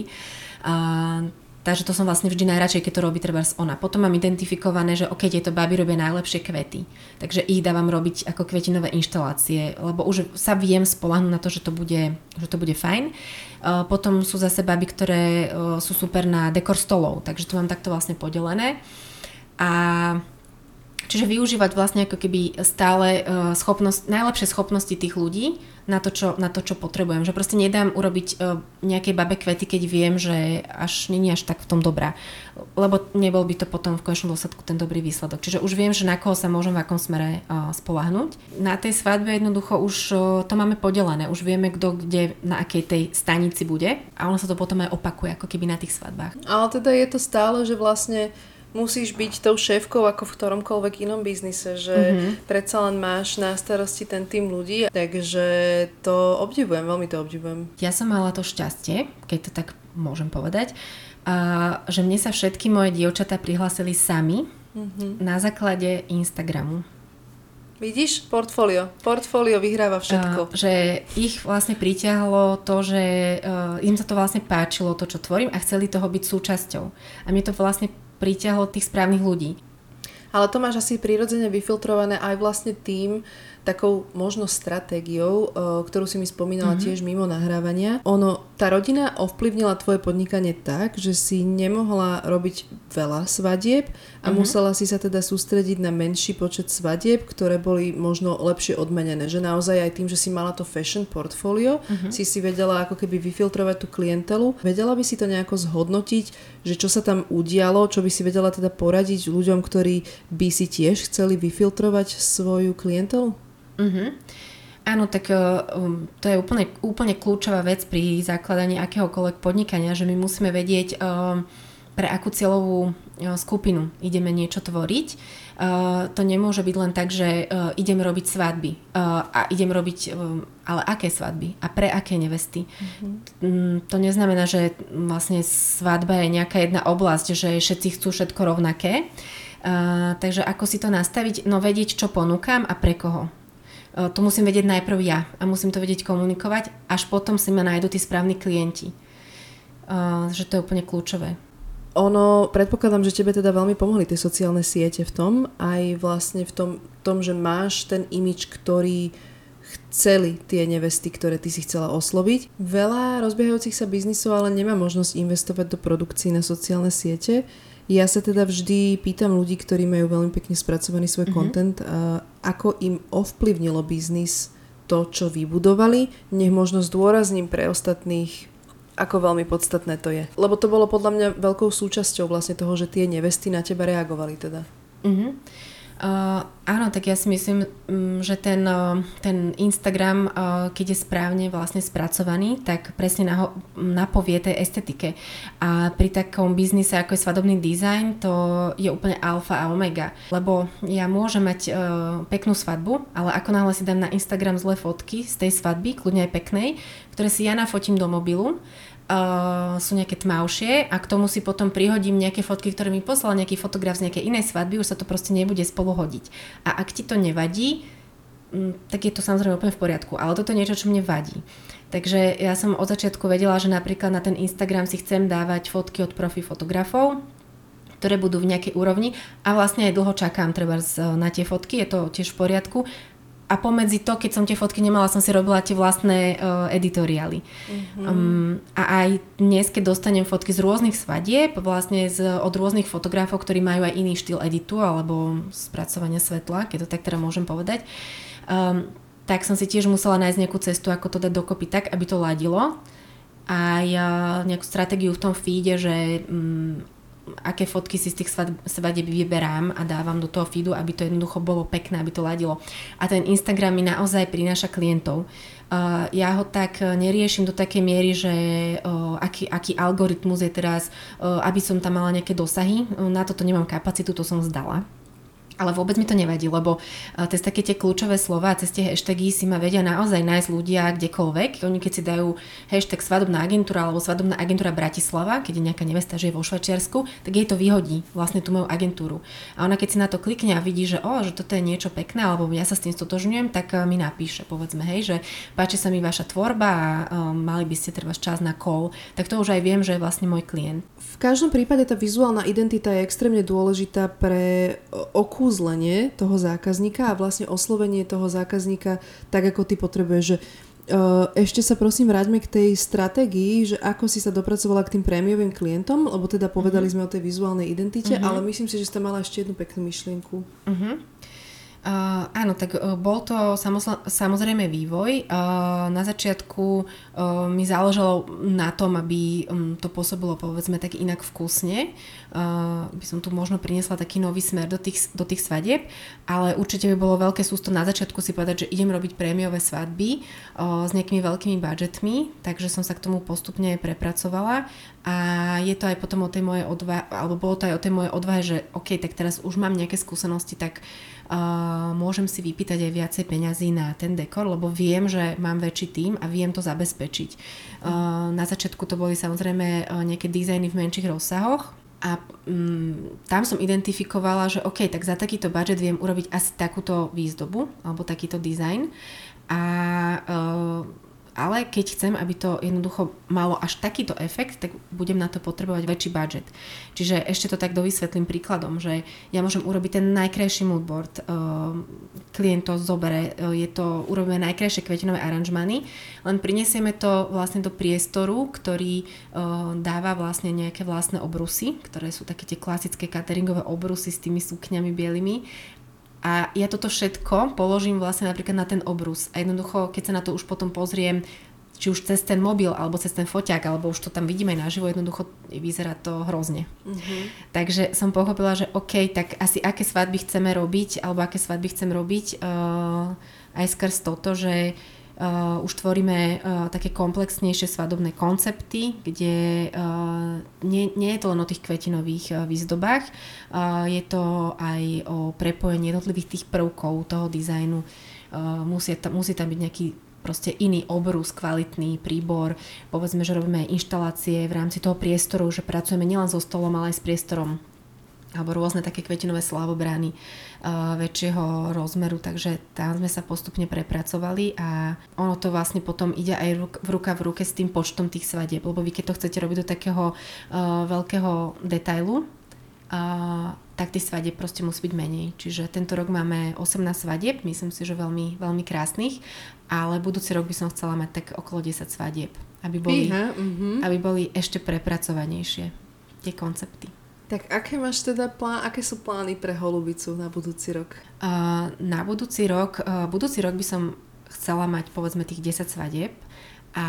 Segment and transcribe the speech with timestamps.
[0.66, 1.26] A,
[1.62, 3.78] Takže to som vlastne vždy najradšej, keď to robí treba ona.
[3.78, 6.82] Potom mám identifikované, že ok, tieto baby robia najlepšie kvety.
[7.22, 11.62] Takže ich dávam robiť ako kvetinové inštalácie, lebo už sa viem spolahnúť na to, že
[11.62, 13.14] to bude, že to bude fajn.
[13.86, 15.24] Potom sú zase baby, ktoré
[15.78, 18.82] sú super na dekor stolov, takže to mám takto vlastne podelené.
[19.54, 19.70] A
[21.12, 26.40] Čiže využívať vlastne ako keby stále uh, schopnosť, najlepšie schopnosti tých ľudí na to, čo,
[26.40, 27.28] na to, čo potrebujem.
[27.28, 31.60] Že proste nedám urobiť uh, nejaké babe kvety, keď viem, že až není až tak
[31.60, 32.16] v tom dobrá.
[32.80, 35.44] Lebo nebol by to potom v konečnom dôsledku ten dobrý výsledok.
[35.44, 38.56] Čiže už viem, že na koho sa môžem v akom smere uh, spolahnuť.
[38.56, 39.96] Na tej svadbe jednoducho už
[40.48, 41.28] to máme podelené.
[41.28, 44.00] Už vieme, kto kde na akej tej stanici bude.
[44.16, 46.40] A ono sa to potom aj opakuje, ako keby na tých svadbách.
[46.48, 48.32] Ale teda je to stále, že vlastne
[48.72, 52.32] musíš byť tou šéfkou ako v ktoromkoľvek inom biznise, že mm-hmm.
[52.48, 55.44] predsa len máš na starosti ten tým ľudí, takže
[56.00, 57.68] to obdivujem, veľmi to obdivujem.
[57.80, 60.72] Ja som mala to šťastie, keď to tak môžem povedať,
[61.28, 65.20] a, že mne sa všetky moje dievčatá prihlásili sami mm-hmm.
[65.20, 66.82] na základe Instagramu.
[67.82, 68.30] Vidíš?
[68.30, 68.94] Portfólio.
[69.02, 70.40] Portfólio vyhráva všetko.
[70.46, 73.02] Uh, že ich vlastne pritiahlo to, že
[73.42, 76.84] uh, im sa to vlastne páčilo, to, čo tvorím a chceli toho byť súčasťou.
[77.26, 77.90] A mne to vlastne
[78.22, 79.58] pritiahlo tých správnych ľudí.
[80.30, 83.26] Ale to máš asi prirodzene vyfiltrované aj vlastne tým,
[83.62, 85.50] takou možno stratégiou, eh,
[85.86, 86.84] ktorú si mi spomínala mm-hmm.
[86.84, 88.02] tiež mimo nahrávania.
[88.02, 93.90] Ono, tá rodina ovplyvnila tvoje podnikanie tak, že si nemohla robiť veľa svadieb
[94.22, 94.34] a mm-hmm.
[94.34, 99.30] musela si sa teda sústrediť na menší počet svadieb, ktoré boli možno lepšie odmenené.
[99.30, 102.10] Že naozaj aj tým, že si mala to fashion portfólio, mm-hmm.
[102.10, 104.58] si si vedela ako keby vyfiltrovať tú klientelu.
[104.66, 106.24] Vedela by si to nejako zhodnotiť,
[106.66, 110.02] že čo sa tam udialo, čo by si vedela teda poradiť ľuďom, ktorí
[110.34, 113.51] by si tiež chceli vyfiltrovať svoju klientelu?
[113.82, 114.14] Uh-huh.
[114.82, 120.18] Áno, tak um, to je úplne, úplne kľúčová vec pri zakladaní akéhokoľvek podnikania, že my
[120.18, 121.46] musíme vedieť, um,
[121.94, 125.08] pre akú cieľovú uh, skupinu ideme niečo tvoriť.
[125.52, 129.98] Uh, to nemôže byť len tak, že uh, idem robiť svadby uh, a idem robiť,
[130.16, 132.66] um, ale aké svadby a pre aké nevesty.
[133.38, 139.06] Um, to neznamená, že vlastne svadba je nejaká jedna oblasť, že všetci chcú všetko rovnaké.
[139.62, 141.46] Uh, takže ako si to nastaviť?
[141.46, 143.30] No vedieť, čo ponúkam a pre koho
[143.92, 147.92] to musím vedieť najprv ja a musím to vedieť komunikovať, až potom si ma nájdu
[147.92, 148.92] tí správni klienti.
[149.82, 151.36] Uh, že to je úplne kľúčové.
[151.92, 156.52] Ono, predpokladám, že tebe teda veľmi pomohli tie sociálne siete v tom, aj vlastne v
[156.56, 156.70] tom,
[157.04, 159.12] tom že máš ten imič, ktorý
[159.62, 162.48] chceli tie nevesty, ktoré ty si chcela osloviť.
[162.56, 167.44] Veľa rozbiehajúcich sa biznisov ale nemá možnosť investovať do produkcií na sociálne siete.
[167.90, 171.36] Ja sa teda vždy pýtam ľudí, ktorí majú veľmi pekne spracovaný svoj mm-hmm.
[171.36, 174.54] content, a ako im ovplyvnilo biznis
[174.86, 176.10] to, čo vybudovali.
[176.30, 178.46] Nech možno zdôrazním pre ostatných,
[178.94, 180.24] ako veľmi podstatné to je.
[180.38, 184.34] Lebo to bolo podľa mňa veľkou súčasťou vlastne toho, že tie nevesty na teba reagovali
[184.38, 184.62] teda.
[185.02, 185.30] Mm-hmm.
[186.02, 190.98] Uh, áno, tak ja si myslím, um, že ten, uh, ten Instagram, uh, keď je
[190.98, 195.14] správne vlastne spracovaný, tak presne naho- napovie tej estetike.
[195.62, 198.34] A pri takom biznise, ako je svadobný dizajn, to
[198.82, 200.10] je úplne alfa a omega.
[200.34, 201.76] Lebo ja môžem mať uh,
[202.26, 206.26] peknú svadbu, ale ako náhle si dám na Instagram zlé fotky z tej svadby, kľudne
[206.26, 206.82] aj peknej,
[207.14, 208.58] ktoré si ja nafotím do mobilu,
[209.12, 213.36] uh, sú nejaké tmavšie a k tomu si potom prihodím nejaké fotky, ktoré mi poslal
[213.36, 216.32] nejaký fotograf z nejakej inej svadby, už sa to proste nebude spolu hodiť.
[216.64, 217.84] A ak ti to nevadí,
[218.56, 221.44] um, tak je to samozrejme úplne v poriadku, ale toto je niečo, čo mne vadí.
[221.92, 226.00] Takže ja som od začiatku vedela, že napríklad na ten Instagram si chcem dávať fotky
[226.00, 227.20] od profi fotografov,
[228.00, 229.14] ktoré budú v nejakej úrovni
[229.46, 230.80] a vlastne aj dlho čakám treba
[231.14, 232.78] na tie fotky, je to tiež v poriadku
[233.52, 237.44] a pomedzi to, keď som tie fotky nemala, som si robila tie vlastné uh, editoriály.
[237.44, 238.04] Mm-hmm.
[238.08, 243.44] Um, a aj dnes, keď dostanem fotky z rôznych svadieb, vlastne z, od rôznych fotografov,
[243.44, 247.84] ktorí majú aj iný štýl editu alebo spracovania svetla, keď to tak teda môžem povedať,
[248.48, 248.88] um,
[249.28, 252.16] tak som si tiež musela nájsť nejakú cestu, ako to dať dokopy tak, aby to
[252.16, 252.80] ladilo.
[253.52, 254.08] A ja
[254.48, 256.88] nejakú stratégiu v tom feede, že um,
[257.42, 258.30] aké fotky si z tých
[258.66, 262.58] svadieb vyberám a dávam do toho feedu, aby to jednoducho bolo pekné, aby to ladilo.
[262.98, 265.24] A ten Instagram mi naozaj prináša klientov.
[265.72, 268.34] Uh, ja ho tak neriešim do takej miery, že
[268.84, 272.84] uh, aký, aký algoritmus je teraz, uh, aby som tam mala nejaké dosahy.
[272.98, 274.84] Na toto nemám kapacitu, to som zdala
[275.62, 279.30] ale vôbec mi to nevadí, lebo uh, cez také tie kľúčové slova cez tie hashtagy
[279.30, 281.62] si ma vedia naozaj nájsť ľudia kdekoľvek.
[281.62, 282.34] Oni keď si dajú
[282.74, 287.32] hashtag svadobná agentúra alebo svadobná agentúra Bratislava, keď je nejaká nevesta žije vo Švačiarsku, tak
[287.32, 289.22] jej to vyhodí vlastne tú moju agentúru.
[289.54, 291.92] A ona keď si na to klikne a vidí, že o, že toto je niečo
[291.92, 295.16] pekné, alebo ja sa s tým stotožňujem, tak uh, mi napíše, povedzme, hej, že
[295.54, 299.26] páči sa mi vaša tvorba a um, mali by ste treba čas na call, tak
[299.28, 300.86] to už aj viem, že je vlastne môj klient.
[300.96, 304.78] V každom prípade tá vizuálna identita je extrémne dôležitá pre
[305.12, 310.24] okus okúzlenie toho zákazníka a vlastne oslovenie toho zákazníka tak, ako ty potrebuješ.
[310.24, 314.96] Že, uh, ešte sa prosím vráťme k tej stratégii, že ako si sa dopracovala k
[314.96, 317.04] tým prémiovým klientom, lebo teda povedali mm-hmm.
[317.04, 318.24] sme o tej vizuálnej identite, mm-hmm.
[318.32, 320.40] ale myslím si, že ste mala ešte jednu peknú myšlienku.
[320.40, 320.94] Mm-hmm.
[321.82, 325.26] Uh, áno, tak uh, bol to samozl- samozrejme vývoj.
[325.26, 331.26] Uh, na začiatku uh, mi záležalo na tom, aby um, to pôsobilo povedzme tak inak
[331.26, 331.90] vkusne.
[332.30, 335.90] Uh, by som tu možno priniesla taký nový smer do tých, do tých svadieb,
[336.30, 340.22] ale určite by bolo veľké sústo na začiatku si povedať, že idem robiť prémiové svadby
[340.22, 344.70] uh, s nejakými veľkými budžetmi, takže som sa k tomu postupne prepracovala
[345.02, 345.14] a
[345.66, 348.12] je to aj potom o tej mojej odvahe, alebo bolo to aj o tej mojej
[348.14, 351.11] odvahe, že OK, tak teraz už mám nejaké skúsenosti, tak uh,
[351.96, 356.12] môžem si vypýtať aj viacej peňazí na ten dekor, lebo viem, že mám väčší tým
[356.20, 357.30] a viem to zabezpečiť.
[357.82, 361.72] Uh, na začiatku to boli samozrejme uh, nejaké dizajny v menších rozsahoch,
[362.02, 362.18] a
[362.50, 367.70] um, tam som identifikovala, že OK, tak za takýto budget viem urobiť asi takúto výzdobu
[367.86, 368.90] alebo takýto dizajn.
[369.46, 369.60] A
[370.26, 370.82] uh,
[371.32, 375.84] ale keď chcem, aby to jednoducho malo až takýto efekt, tak budem na to potrebovať
[375.88, 376.46] väčší budget.
[376.92, 381.72] Čiže ešte to tak dovysvetlím príkladom, že ja môžem urobiť ten najkrajší moodboard, uh,
[382.36, 385.88] klient to zobere, uh, je to, urobíme najkrajšie kvetinové aranžmany,
[386.22, 392.28] len prinesieme to vlastne do priestoru, ktorý uh, dáva vlastne nejaké vlastné obrusy, ktoré sú
[392.28, 395.36] také tie klasické cateringové obrusy s tými sukňami bielými
[396.22, 399.28] a ja toto všetko položím vlastne napríklad na ten obrus.
[399.34, 401.26] A jednoducho, keď sa na to už potom pozriem,
[401.82, 404.86] či už cez ten mobil, alebo cez ten foťák, alebo už to tam vidíme naživo,
[404.86, 406.70] jednoducho vyzerá to hrozne.
[406.86, 407.22] Uh-huh.
[407.50, 411.90] Takže som pochopila, že OK, tak asi aké svadby chceme robiť, alebo aké svadby chcem
[411.90, 413.18] robiť, uh,
[413.58, 414.91] aj skrz toto, že uh,
[415.62, 421.46] už tvoríme uh, také komplexnejšie svadobné koncepty, kde uh, nie, nie je to len o
[421.46, 423.04] tých kvetinových uh, výzdobách,
[423.52, 427.84] uh, je to aj o prepojení jednotlivých tých prvkov toho dizajnu.
[428.32, 429.86] Uh, musí, ta, musí tam byť nejaký
[430.24, 432.54] proste iný obrus, kvalitný príbor.
[432.94, 437.02] Povedzme, že robíme inštalácie v rámci toho priestoru, že pracujeme nielen so stolom, ale aj
[437.02, 437.58] s priestorom
[438.32, 444.96] alebo rôzne také kvetinové slavobrány uh, väčšieho rozmeru, takže tam sme sa postupne prepracovali a
[445.20, 448.24] ono to vlastne potom ide aj ruk, v ruka v ruke s tým počtom tých
[448.24, 454.00] svadieb, lebo vy keď to chcete robiť do takého uh, veľkého detailu, uh, tak tie
[454.00, 455.34] svadieb proste musí byť menej.
[455.40, 459.20] Čiže tento rok máme 18 svadieb, myslím si, že veľmi, veľmi krásnych,
[459.72, 463.80] ale budúci rok by som chcela mať tak okolo 10 svadieb, aby boli, Iha, uh-huh.
[463.82, 465.72] aby boli ešte prepracovanejšie
[466.22, 467.01] tie koncepty.
[467.32, 471.00] Tak aké máš teda plán, aké sú plány pre Holubicu na budúci rok?
[471.16, 473.96] Uh, na budúci rok, uh, budúci rok by som
[474.28, 476.12] chcela mať povedzme tých 10 svadieb
[476.76, 476.84] a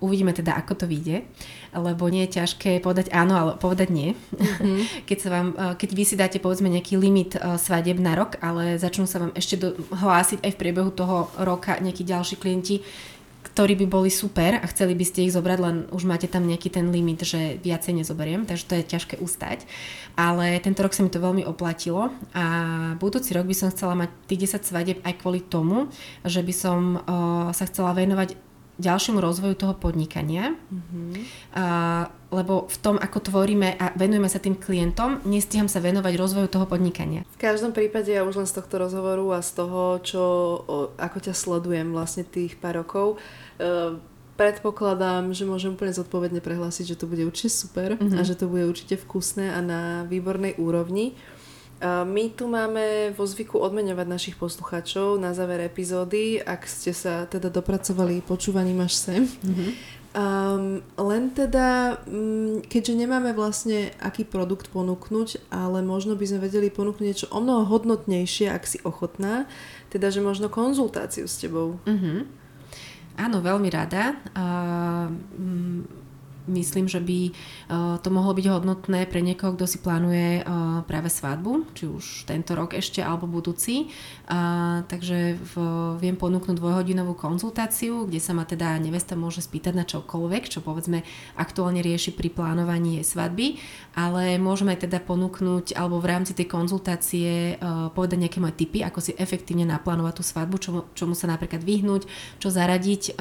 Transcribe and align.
uvidíme 0.00 0.32
teda, 0.32 0.56
ako 0.56 0.72
to 0.72 0.86
vyjde, 0.88 1.28
lebo 1.76 2.08
nie 2.08 2.24
je 2.24 2.40
ťažké 2.40 2.80
povedať 2.80 3.12
áno, 3.12 3.36
ale 3.36 3.52
povedať 3.60 3.92
nie. 3.92 4.16
Mm-hmm. 4.16 4.80
keď, 5.08 5.18
sa 5.20 5.28
vám, 5.28 5.48
keď 5.76 5.90
vy 5.92 6.04
si 6.08 6.16
dáte 6.16 6.40
povedzme 6.40 6.72
nejaký 6.72 6.96
limit 6.96 7.36
svadieb 7.60 8.00
na 8.00 8.16
rok, 8.16 8.40
ale 8.40 8.80
začnú 8.80 9.04
sa 9.04 9.20
vám 9.20 9.36
ešte 9.36 9.60
do, 9.60 9.76
hlásiť 9.92 10.44
aj 10.44 10.52
v 10.52 10.60
priebehu 10.60 10.92
toho 10.96 11.28
roka 11.40 11.76
nejakí 11.76 12.04
ďalší 12.04 12.36
klienti, 12.40 12.84
ktorí 13.54 13.78
by 13.78 13.86
boli 13.86 14.10
super 14.10 14.58
a 14.58 14.66
chceli 14.66 14.98
by 14.98 15.06
ste 15.06 15.30
ich 15.30 15.34
zobrať, 15.38 15.58
len 15.62 15.76
už 15.94 16.02
máte 16.10 16.26
tam 16.26 16.42
nejaký 16.42 16.74
ten 16.74 16.90
limit, 16.90 17.22
že 17.22 17.62
viacej 17.62 18.02
nezoberiem, 18.02 18.50
takže 18.50 18.66
to 18.66 18.74
je 18.74 18.90
ťažké 18.90 19.14
ustať. 19.22 19.62
Ale 20.18 20.58
tento 20.58 20.82
rok 20.82 20.90
sa 20.90 21.06
mi 21.06 21.10
to 21.14 21.22
veľmi 21.22 21.46
oplatilo 21.46 22.10
a 22.34 22.44
budúci 22.98 23.30
rok 23.30 23.46
by 23.46 23.54
som 23.54 23.70
chcela 23.70 23.94
mať 23.94 24.10
tých 24.26 24.50
10 24.58 24.66
svadieb 24.66 24.98
aj 25.06 25.22
kvôli 25.22 25.38
tomu, 25.38 25.86
že 26.26 26.42
by 26.42 26.50
som 26.50 26.98
uh, 26.98 27.54
sa 27.54 27.70
chcela 27.70 27.94
venovať 27.94 28.34
ďalšiemu 28.74 29.22
rozvoju 29.22 29.54
toho 29.54 29.74
podnikania, 29.78 30.50
mm-hmm. 30.50 31.10
uh, 31.54 32.10
lebo 32.34 32.66
v 32.66 32.76
tom, 32.82 32.98
ako 32.98 33.30
tvoríme 33.30 33.78
a 33.78 33.94
venujeme 33.94 34.26
sa 34.26 34.42
tým 34.42 34.58
klientom, 34.58 35.22
nestíham 35.22 35.70
sa 35.70 35.78
venovať 35.78 36.18
rozvoju 36.18 36.50
toho 36.50 36.66
podnikania. 36.66 37.22
V 37.22 37.38
každom 37.38 37.70
prípade 37.70 38.10
ja 38.10 38.26
už 38.26 38.34
len 38.34 38.48
z 38.50 38.58
tohto 38.58 38.82
rozhovoru 38.82 39.38
a 39.38 39.46
z 39.46 39.50
toho, 39.62 39.82
čo, 40.02 40.22
o, 40.66 40.76
ako 40.98 41.18
ťa 41.22 41.34
sledujem 41.38 41.94
vlastne 41.94 42.26
tých 42.26 42.58
pár 42.58 42.82
rokov, 42.82 43.14
uh, 43.14 43.43
predpokladám, 44.34 45.30
že 45.30 45.46
môžem 45.46 45.78
úplne 45.78 45.94
zodpovedne 45.94 46.42
prehlásiť, 46.42 46.94
že 46.94 46.98
to 46.98 47.06
bude 47.06 47.22
určite 47.22 47.54
super 47.54 47.94
mm-hmm. 47.94 48.18
a 48.18 48.20
že 48.26 48.34
to 48.34 48.50
bude 48.50 48.66
určite 48.66 48.98
vkusné 48.98 49.54
a 49.54 49.62
na 49.62 50.02
výbornej 50.10 50.58
úrovni. 50.58 51.14
My 51.84 52.32
tu 52.32 52.48
máme 52.48 53.12
vo 53.12 53.28
zvyku 53.28 53.60
odmeňovať 53.60 54.06
našich 54.08 54.36
poslucháčov 54.40 55.20
na 55.20 55.36
záver 55.36 55.62
epizódy, 55.68 56.40
ak 56.40 56.64
ste 56.64 56.96
sa 56.96 57.28
teda 57.28 57.52
dopracovali 57.52 58.24
počúvaním 58.24 58.80
až 58.82 58.94
sem. 58.94 59.22
Mm-hmm. 59.28 59.70
Um, 60.14 60.78
len 60.94 61.34
teda, 61.34 61.98
um, 62.06 62.62
keďže 62.62 62.94
nemáme 62.94 63.34
vlastne 63.34 63.90
aký 63.98 64.22
produkt 64.22 64.70
ponúknuť, 64.70 65.50
ale 65.50 65.82
možno 65.82 66.14
by 66.14 66.22
sme 66.22 66.46
vedeli 66.46 66.70
ponúknuť 66.70 67.02
niečo 67.04 67.26
o 67.34 67.42
mnoho 67.42 67.66
hodnotnejšie, 67.66 68.46
ak 68.46 68.62
si 68.62 68.78
ochotná, 68.86 69.50
teda, 69.90 70.14
že 70.14 70.22
možno 70.22 70.46
konzultáciu 70.46 71.26
s 71.26 71.42
tebou. 71.42 71.82
Mm-hmm. 71.90 72.43
Áno, 73.14 73.38
veľmi 73.38 73.70
rada. 73.70 74.18
Uh, 74.34 76.03
myslím, 76.46 76.88
že 76.88 77.00
by 77.00 77.20
uh, 77.30 77.96
to 78.00 78.08
mohlo 78.12 78.36
byť 78.36 78.46
hodnotné 78.50 79.08
pre 79.08 79.20
niekoho, 79.24 79.56
kto 79.56 79.66
si 79.68 79.78
plánuje 79.80 80.42
uh, 80.42 80.82
práve 80.84 81.08
svadbu, 81.08 81.72
či 81.72 81.88
už 81.88 82.28
tento 82.28 82.52
rok 82.52 82.76
ešte 82.76 83.00
alebo 83.00 83.24
budúci. 83.30 83.88
Takže 84.88 85.36
viem 86.00 86.16
ponúknuť 86.16 86.56
dvojhodinovú 86.56 87.12
konzultáciu, 87.12 88.08
kde 88.08 88.20
sa 88.20 88.32
ma 88.32 88.48
teda 88.48 88.80
nevesta 88.80 89.12
môže 89.12 89.44
spýtať 89.44 89.74
na 89.76 89.84
čokoľvek, 89.84 90.48
čo 90.48 90.64
povedzme 90.64 91.04
aktuálne 91.36 91.84
rieši 91.84 92.16
pri 92.16 92.32
plánovaní 92.32 93.04
svadby, 93.04 93.60
ale 93.92 94.40
môžeme 94.40 94.72
teda 94.80 95.04
ponúknuť 95.04 95.76
alebo 95.76 96.00
v 96.00 96.08
rámci 96.08 96.32
tej 96.32 96.48
konzultácie 96.48 97.60
povedať 97.92 98.16
nejaké 98.24 98.38
moje 98.40 98.64
tipy, 98.64 98.80
ako 98.80 99.04
si 99.04 99.12
efektívne 99.20 99.68
naplánovať 99.68 100.14
tú 100.16 100.24
svadbu, 100.24 100.56
čomu, 100.56 100.80
čomu 100.96 101.12
sa 101.12 101.28
napríklad 101.28 101.60
vyhnúť, 101.60 102.08
čo 102.40 102.48
zaradiť 102.48 103.20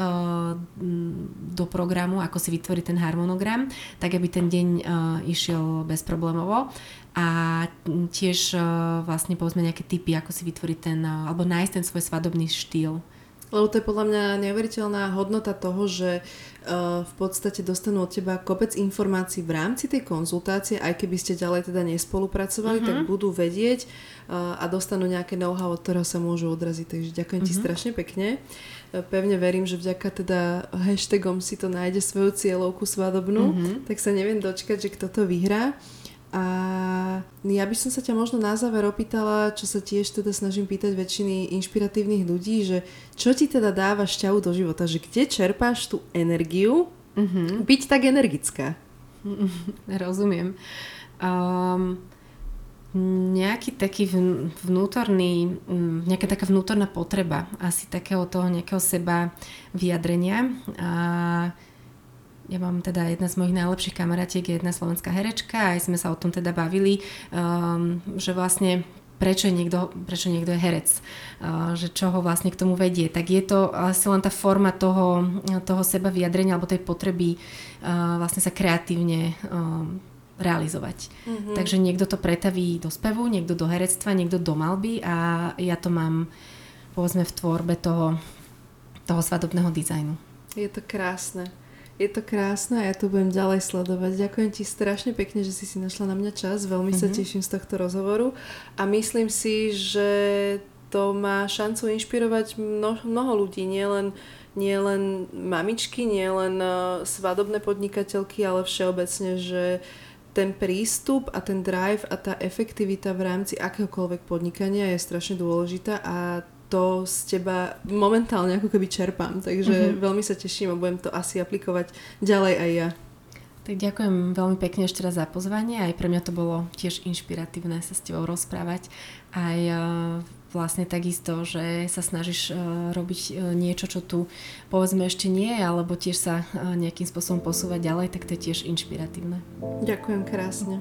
do 1.51 1.65
programu, 1.67 2.24
ako 2.24 2.38
si 2.39 2.49
vytvoriť 2.55 2.84
ten 2.95 2.99
harmonogram, 3.14 3.70
tak 4.01 4.18
aby 4.18 4.26
ten 4.26 4.49
deň 4.49 4.68
uh, 4.82 4.82
išiel 5.30 5.86
bezproblémovo 5.86 6.74
a 7.14 7.28
tiež 8.09 8.57
uh, 8.57 8.61
vlastne 9.05 9.38
povedzme 9.38 9.61
nejaké 9.61 9.86
typy, 9.86 10.18
ako 10.18 10.34
si 10.34 10.49
vytvoriť 10.49 10.80
ten, 10.82 10.99
uh, 11.05 11.30
alebo 11.30 11.45
nájsť 11.45 11.74
ten 11.78 11.86
svoj 11.86 12.01
svadobný 12.01 12.49
štýl. 12.49 12.97
Lebo 13.53 13.70
to 13.70 13.78
je 13.78 13.86
podľa 13.86 14.05
mňa 14.09 14.24
neuveriteľná 14.49 15.14
hodnota 15.14 15.53
toho, 15.53 15.86
že 15.86 16.26
uh, 16.26 17.05
v 17.05 17.14
podstate 17.22 17.61
dostanú 17.61 18.01
od 18.01 18.09
teba 18.09 18.41
kopec 18.41 18.74
informácií 18.74 19.45
v 19.45 19.53
rámci 19.53 19.86
tej 19.86 20.01
konzultácie, 20.01 20.82
aj 20.82 20.97
keby 20.97 21.22
ste 21.22 21.38
ďalej 21.38 21.70
teda 21.70 21.86
nespolupracovali, 21.86 22.82
uh-huh. 22.82 22.89
tak 22.89 22.97
mhm. 22.97 23.05
budú 23.05 23.30
vedieť 23.30 23.86
uh, 23.86 24.57
a 24.57 24.66
dostanú 24.66 25.05
nejaké 25.05 25.38
know-how, 25.38 25.70
od 25.70 25.86
ktorého 25.86 26.01
sa 26.01 26.18
môžu 26.18 26.49
odraziť. 26.49 26.88
Takže 26.89 27.09
ďakujem 27.14 27.41
uh-huh. 27.45 27.53
ti 27.53 27.53
mhm. 27.53 27.61
strašne 27.61 27.91
pekne. 27.93 28.28
Pevne 28.93 29.41
verím, 29.41 29.65
že 29.65 29.81
vďaka 29.81 30.07
teda 30.21 30.69
hashtagom 30.69 31.41
si 31.41 31.57
to 31.57 31.65
nájde 31.65 31.97
svoju 31.97 32.29
cieľovku 32.37 32.85
svadobnú, 32.85 33.43
uh-huh. 33.49 33.75
tak 33.89 33.97
sa 33.97 34.13
neviem 34.13 34.37
dočkať, 34.37 34.85
že 34.85 34.93
kto 34.93 35.09
to 35.09 35.21
vyhrá. 35.25 35.73
A 36.33 36.45
ja 37.45 37.65
by 37.65 37.75
som 37.77 37.93
sa 37.93 38.01
ťa 38.01 38.17
možno 38.17 38.41
na 38.41 38.57
záver 38.57 38.85
opýtala, 38.89 39.53
čo 39.53 39.69
sa 39.69 39.77
tiež 39.81 40.13
teda 40.17 40.33
snažím 40.33 40.65
pýtať 40.65 40.97
väčšiny 40.97 41.53
inšpiratívnych 41.57 42.25
ľudí, 42.25 42.65
že 42.65 42.77
čo 43.13 43.37
ti 43.37 43.45
teda 43.45 43.69
dáva 43.69 44.09
šťavu 44.09 44.41
do 44.41 44.49
života, 44.49 44.89
že 44.89 44.97
kde 44.97 45.29
čerpáš 45.29 45.89
tú 45.89 46.01
energiu 46.09 46.89
mm-hmm. 47.13 47.65
byť 47.65 47.81
tak 47.85 48.01
energická? 48.09 48.73
Rozumiem. 50.05 50.57
Um, 51.21 52.01
nejaký 52.93 53.73
taký 53.73 54.05
vnútorný, 54.65 55.57
mm, 55.65 56.05
nejaká 56.05 56.29
taká 56.29 56.45
vnútorná 56.45 56.85
potreba 56.85 57.49
asi 57.57 57.89
takého 57.89 58.29
toho 58.29 58.45
nejakého 58.53 58.77
seba 58.77 59.33
vyjadrenia. 59.73 60.53
A 60.77 60.91
ja 62.51 62.59
mám 62.61 62.85
teda 62.85 63.09
jedna 63.09 63.25
z 63.25 63.39
mojich 63.41 63.57
najlepších 63.57 63.97
kamaratiek, 63.97 64.45
je 64.45 64.61
jedna 64.61 64.75
slovenská 64.75 65.09
herečka 65.09 65.73
aj 65.73 65.89
sme 65.89 65.97
sa 65.97 66.13
o 66.13 66.19
tom 66.19 66.29
teda 66.29 66.53
bavili, 66.53 67.01
um, 67.33 68.03
že 68.19 68.35
vlastne 68.35 68.85
prečo, 69.17 69.47
je 69.47 69.55
niekto, 69.55 69.87
prečo 70.03 70.27
niekto 70.27 70.51
je 70.51 70.59
herec, 70.59 70.89
že 71.79 71.87
čo 71.95 72.11
ho 72.11 72.19
vlastne 72.19 72.51
k 72.51 72.59
tomu 72.59 72.75
vedie. 72.75 73.07
Tak 73.07 73.31
je 73.31 73.39
to 73.39 73.71
asi 73.71 74.11
len 74.11 74.19
tá 74.19 74.27
forma 74.27 74.75
toho, 74.75 75.23
toho 75.63 75.79
seba 75.87 76.11
vyjadrenia 76.11 76.59
alebo 76.59 76.67
tej 76.67 76.83
potreby 76.83 77.39
vlastne 78.19 78.43
sa 78.43 78.51
kreatívne 78.51 79.39
um, 79.47 80.03
realizovať. 80.43 81.09
Mm-hmm. 81.25 81.55
Takže 81.55 81.79
niekto 81.79 82.05
to 82.05 82.19
pretaví 82.19 82.77
do 82.77 82.91
spevu, 82.91 83.25
niekto 83.31 83.55
do 83.55 83.65
herectva, 83.65 84.13
niekto 84.13 84.37
do 84.37 84.53
malby 84.53 84.99
a 84.99 85.49
ja 85.55 85.79
to 85.79 85.87
mám 85.87 86.27
povedzme 86.93 87.25
v 87.25 87.33
tvorbe 87.33 87.73
toho, 87.79 88.19
toho 89.09 89.21
svadobného 89.23 89.71
dizajnu. 89.73 90.13
Je 90.53 90.69
to 90.69 90.83
krásne. 90.85 91.49
Je 91.97 92.09
to 92.09 92.25
krásne 92.25 92.81
a 92.81 92.89
ja 92.89 92.95
to 92.97 93.09
budem 93.09 93.29
ďalej 93.33 93.63
sledovať. 93.63 94.17
Ďakujem 94.17 94.49
ti 94.53 94.63
strašne 94.65 95.13
pekne, 95.13 95.45
že 95.45 95.53
si 95.53 95.65
si 95.65 95.77
našla 95.81 96.13
na 96.13 96.15
mňa 96.17 96.31
čas. 96.35 96.65
Veľmi 96.69 96.93
mm-hmm. 96.93 97.01
sa 97.01 97.07
mhm. 97.09 97.15
teším 97.17 97.41
z 97.41 97.49
tohto 97.57 97.79
rozhovoru 97.79 98.35
a 98.77 98.85
myslím 98.85 99.31
si, 99.31 99.73
že 99.73 100.09
to 100.93 101.09
má 101.17 101.49
šancu 101.49 101.89
inšpirovať 101.97 102.61
mno, 102.61 103.01
mnoho 103.01 103.33
ľudí, 103.45 103.65
nielen 103.65 104.13
nielen 104.53 105.25
mamičky, 105.33 106.05
nielen 106.05 106.61
uh, 106.61 107.01
svadobné 107.03 107.57
podnikateľky, 107.57 108.45
ale 108.45 108.61
všeobecne, 108.61 109.41
že 109.41 109.81
ten 110.34 110.51
prístup 110.51 111.29
a 111.29 111.39
ten 111.39 111.61
drive 111.61 112.03
a 112.09 112.17
tá 112.17 112.34
efektivita 112.41 113.13
v 113.13 113.21
rámci 113.21 113.53
akéhokoľvek 113.55 114.25
podnikania 114.25 114.89
je 114.93 114.99
strašne 114.99 115.38
dôležitá 115.38 116.01
a 116.01 116.41
to 116.73 117.05
z 117.05 117.38
teba 117.38 117.77
momentálne 117.86 118.57
ako 118.57 118.73
keby 118.73 118.89
čerpám. 118.89 119.45
Takže 119.45 119.93
mm-hmm. 119.93 120.01
veľmi 120.01 120.25
sa 120.25 120.34
teším 120.34 120.73
a 120.73 120.79
budem 120.79 120.97
to 120.97 121.13
asi 121.13 121.38
aplikovať 121.38 121.93
ďalej 122.17 122.53
aj 122.57 122.71
ja. 122.73 122.89
Tak 123.63 123.79
ďakujem 123.79 124.36
veľmi 124.36 124.57
pekne 124.59 124.89
ešte 124.89 125.05
raz 125.05 125.15
za 125.15 125.23
pozvanie. 125.23 125.79
Aj 125.79 125.93
pre 125.95 126.11
mňa 126.11 126.21
to 126.25 126.36
bolo 126.36 126.67
tiež 126.75 127.05
inšpiratívne 127.07 127.79
sa 127.79 127.95
s 127.95 128.03
tebou 128.03 128.27
rozprávať. 128.27 128.91
Aj 129.31 129.55
e, 129.55 129.79
vlastne 130.53 130.85
takisto, 130.85 131.43
že 131.43 131.89
sa 131.89 132.05
snažíš 132.05 132.53
e, 132.53 132.55
robiť 132.93 133.21
e, 133.29 133.31
niečo, 133.57 133.89
čo 133.89 133.99
tu 133.99 134.19
povedzme 134.69 135.03
ešte 135.09 135.27
nie 135.27 135.49
je, 135.57 135.63
alebo 135.65 135.97
tiež 135.97 136.17
sa 136.17 136.45
nejakým 136.55 137.09
spôsobom 137.09 137.41
posúvať 137.41 137.89
ďalej, 137.89 138.07
tak 138.13 138.29
to 138.29 138.37
je 138.37 138.53
tiež 138.53 138.69
inšpiratívne. 138.69 139.41
Ďakujem 139.83 140.21
krásne. 140.23 140.77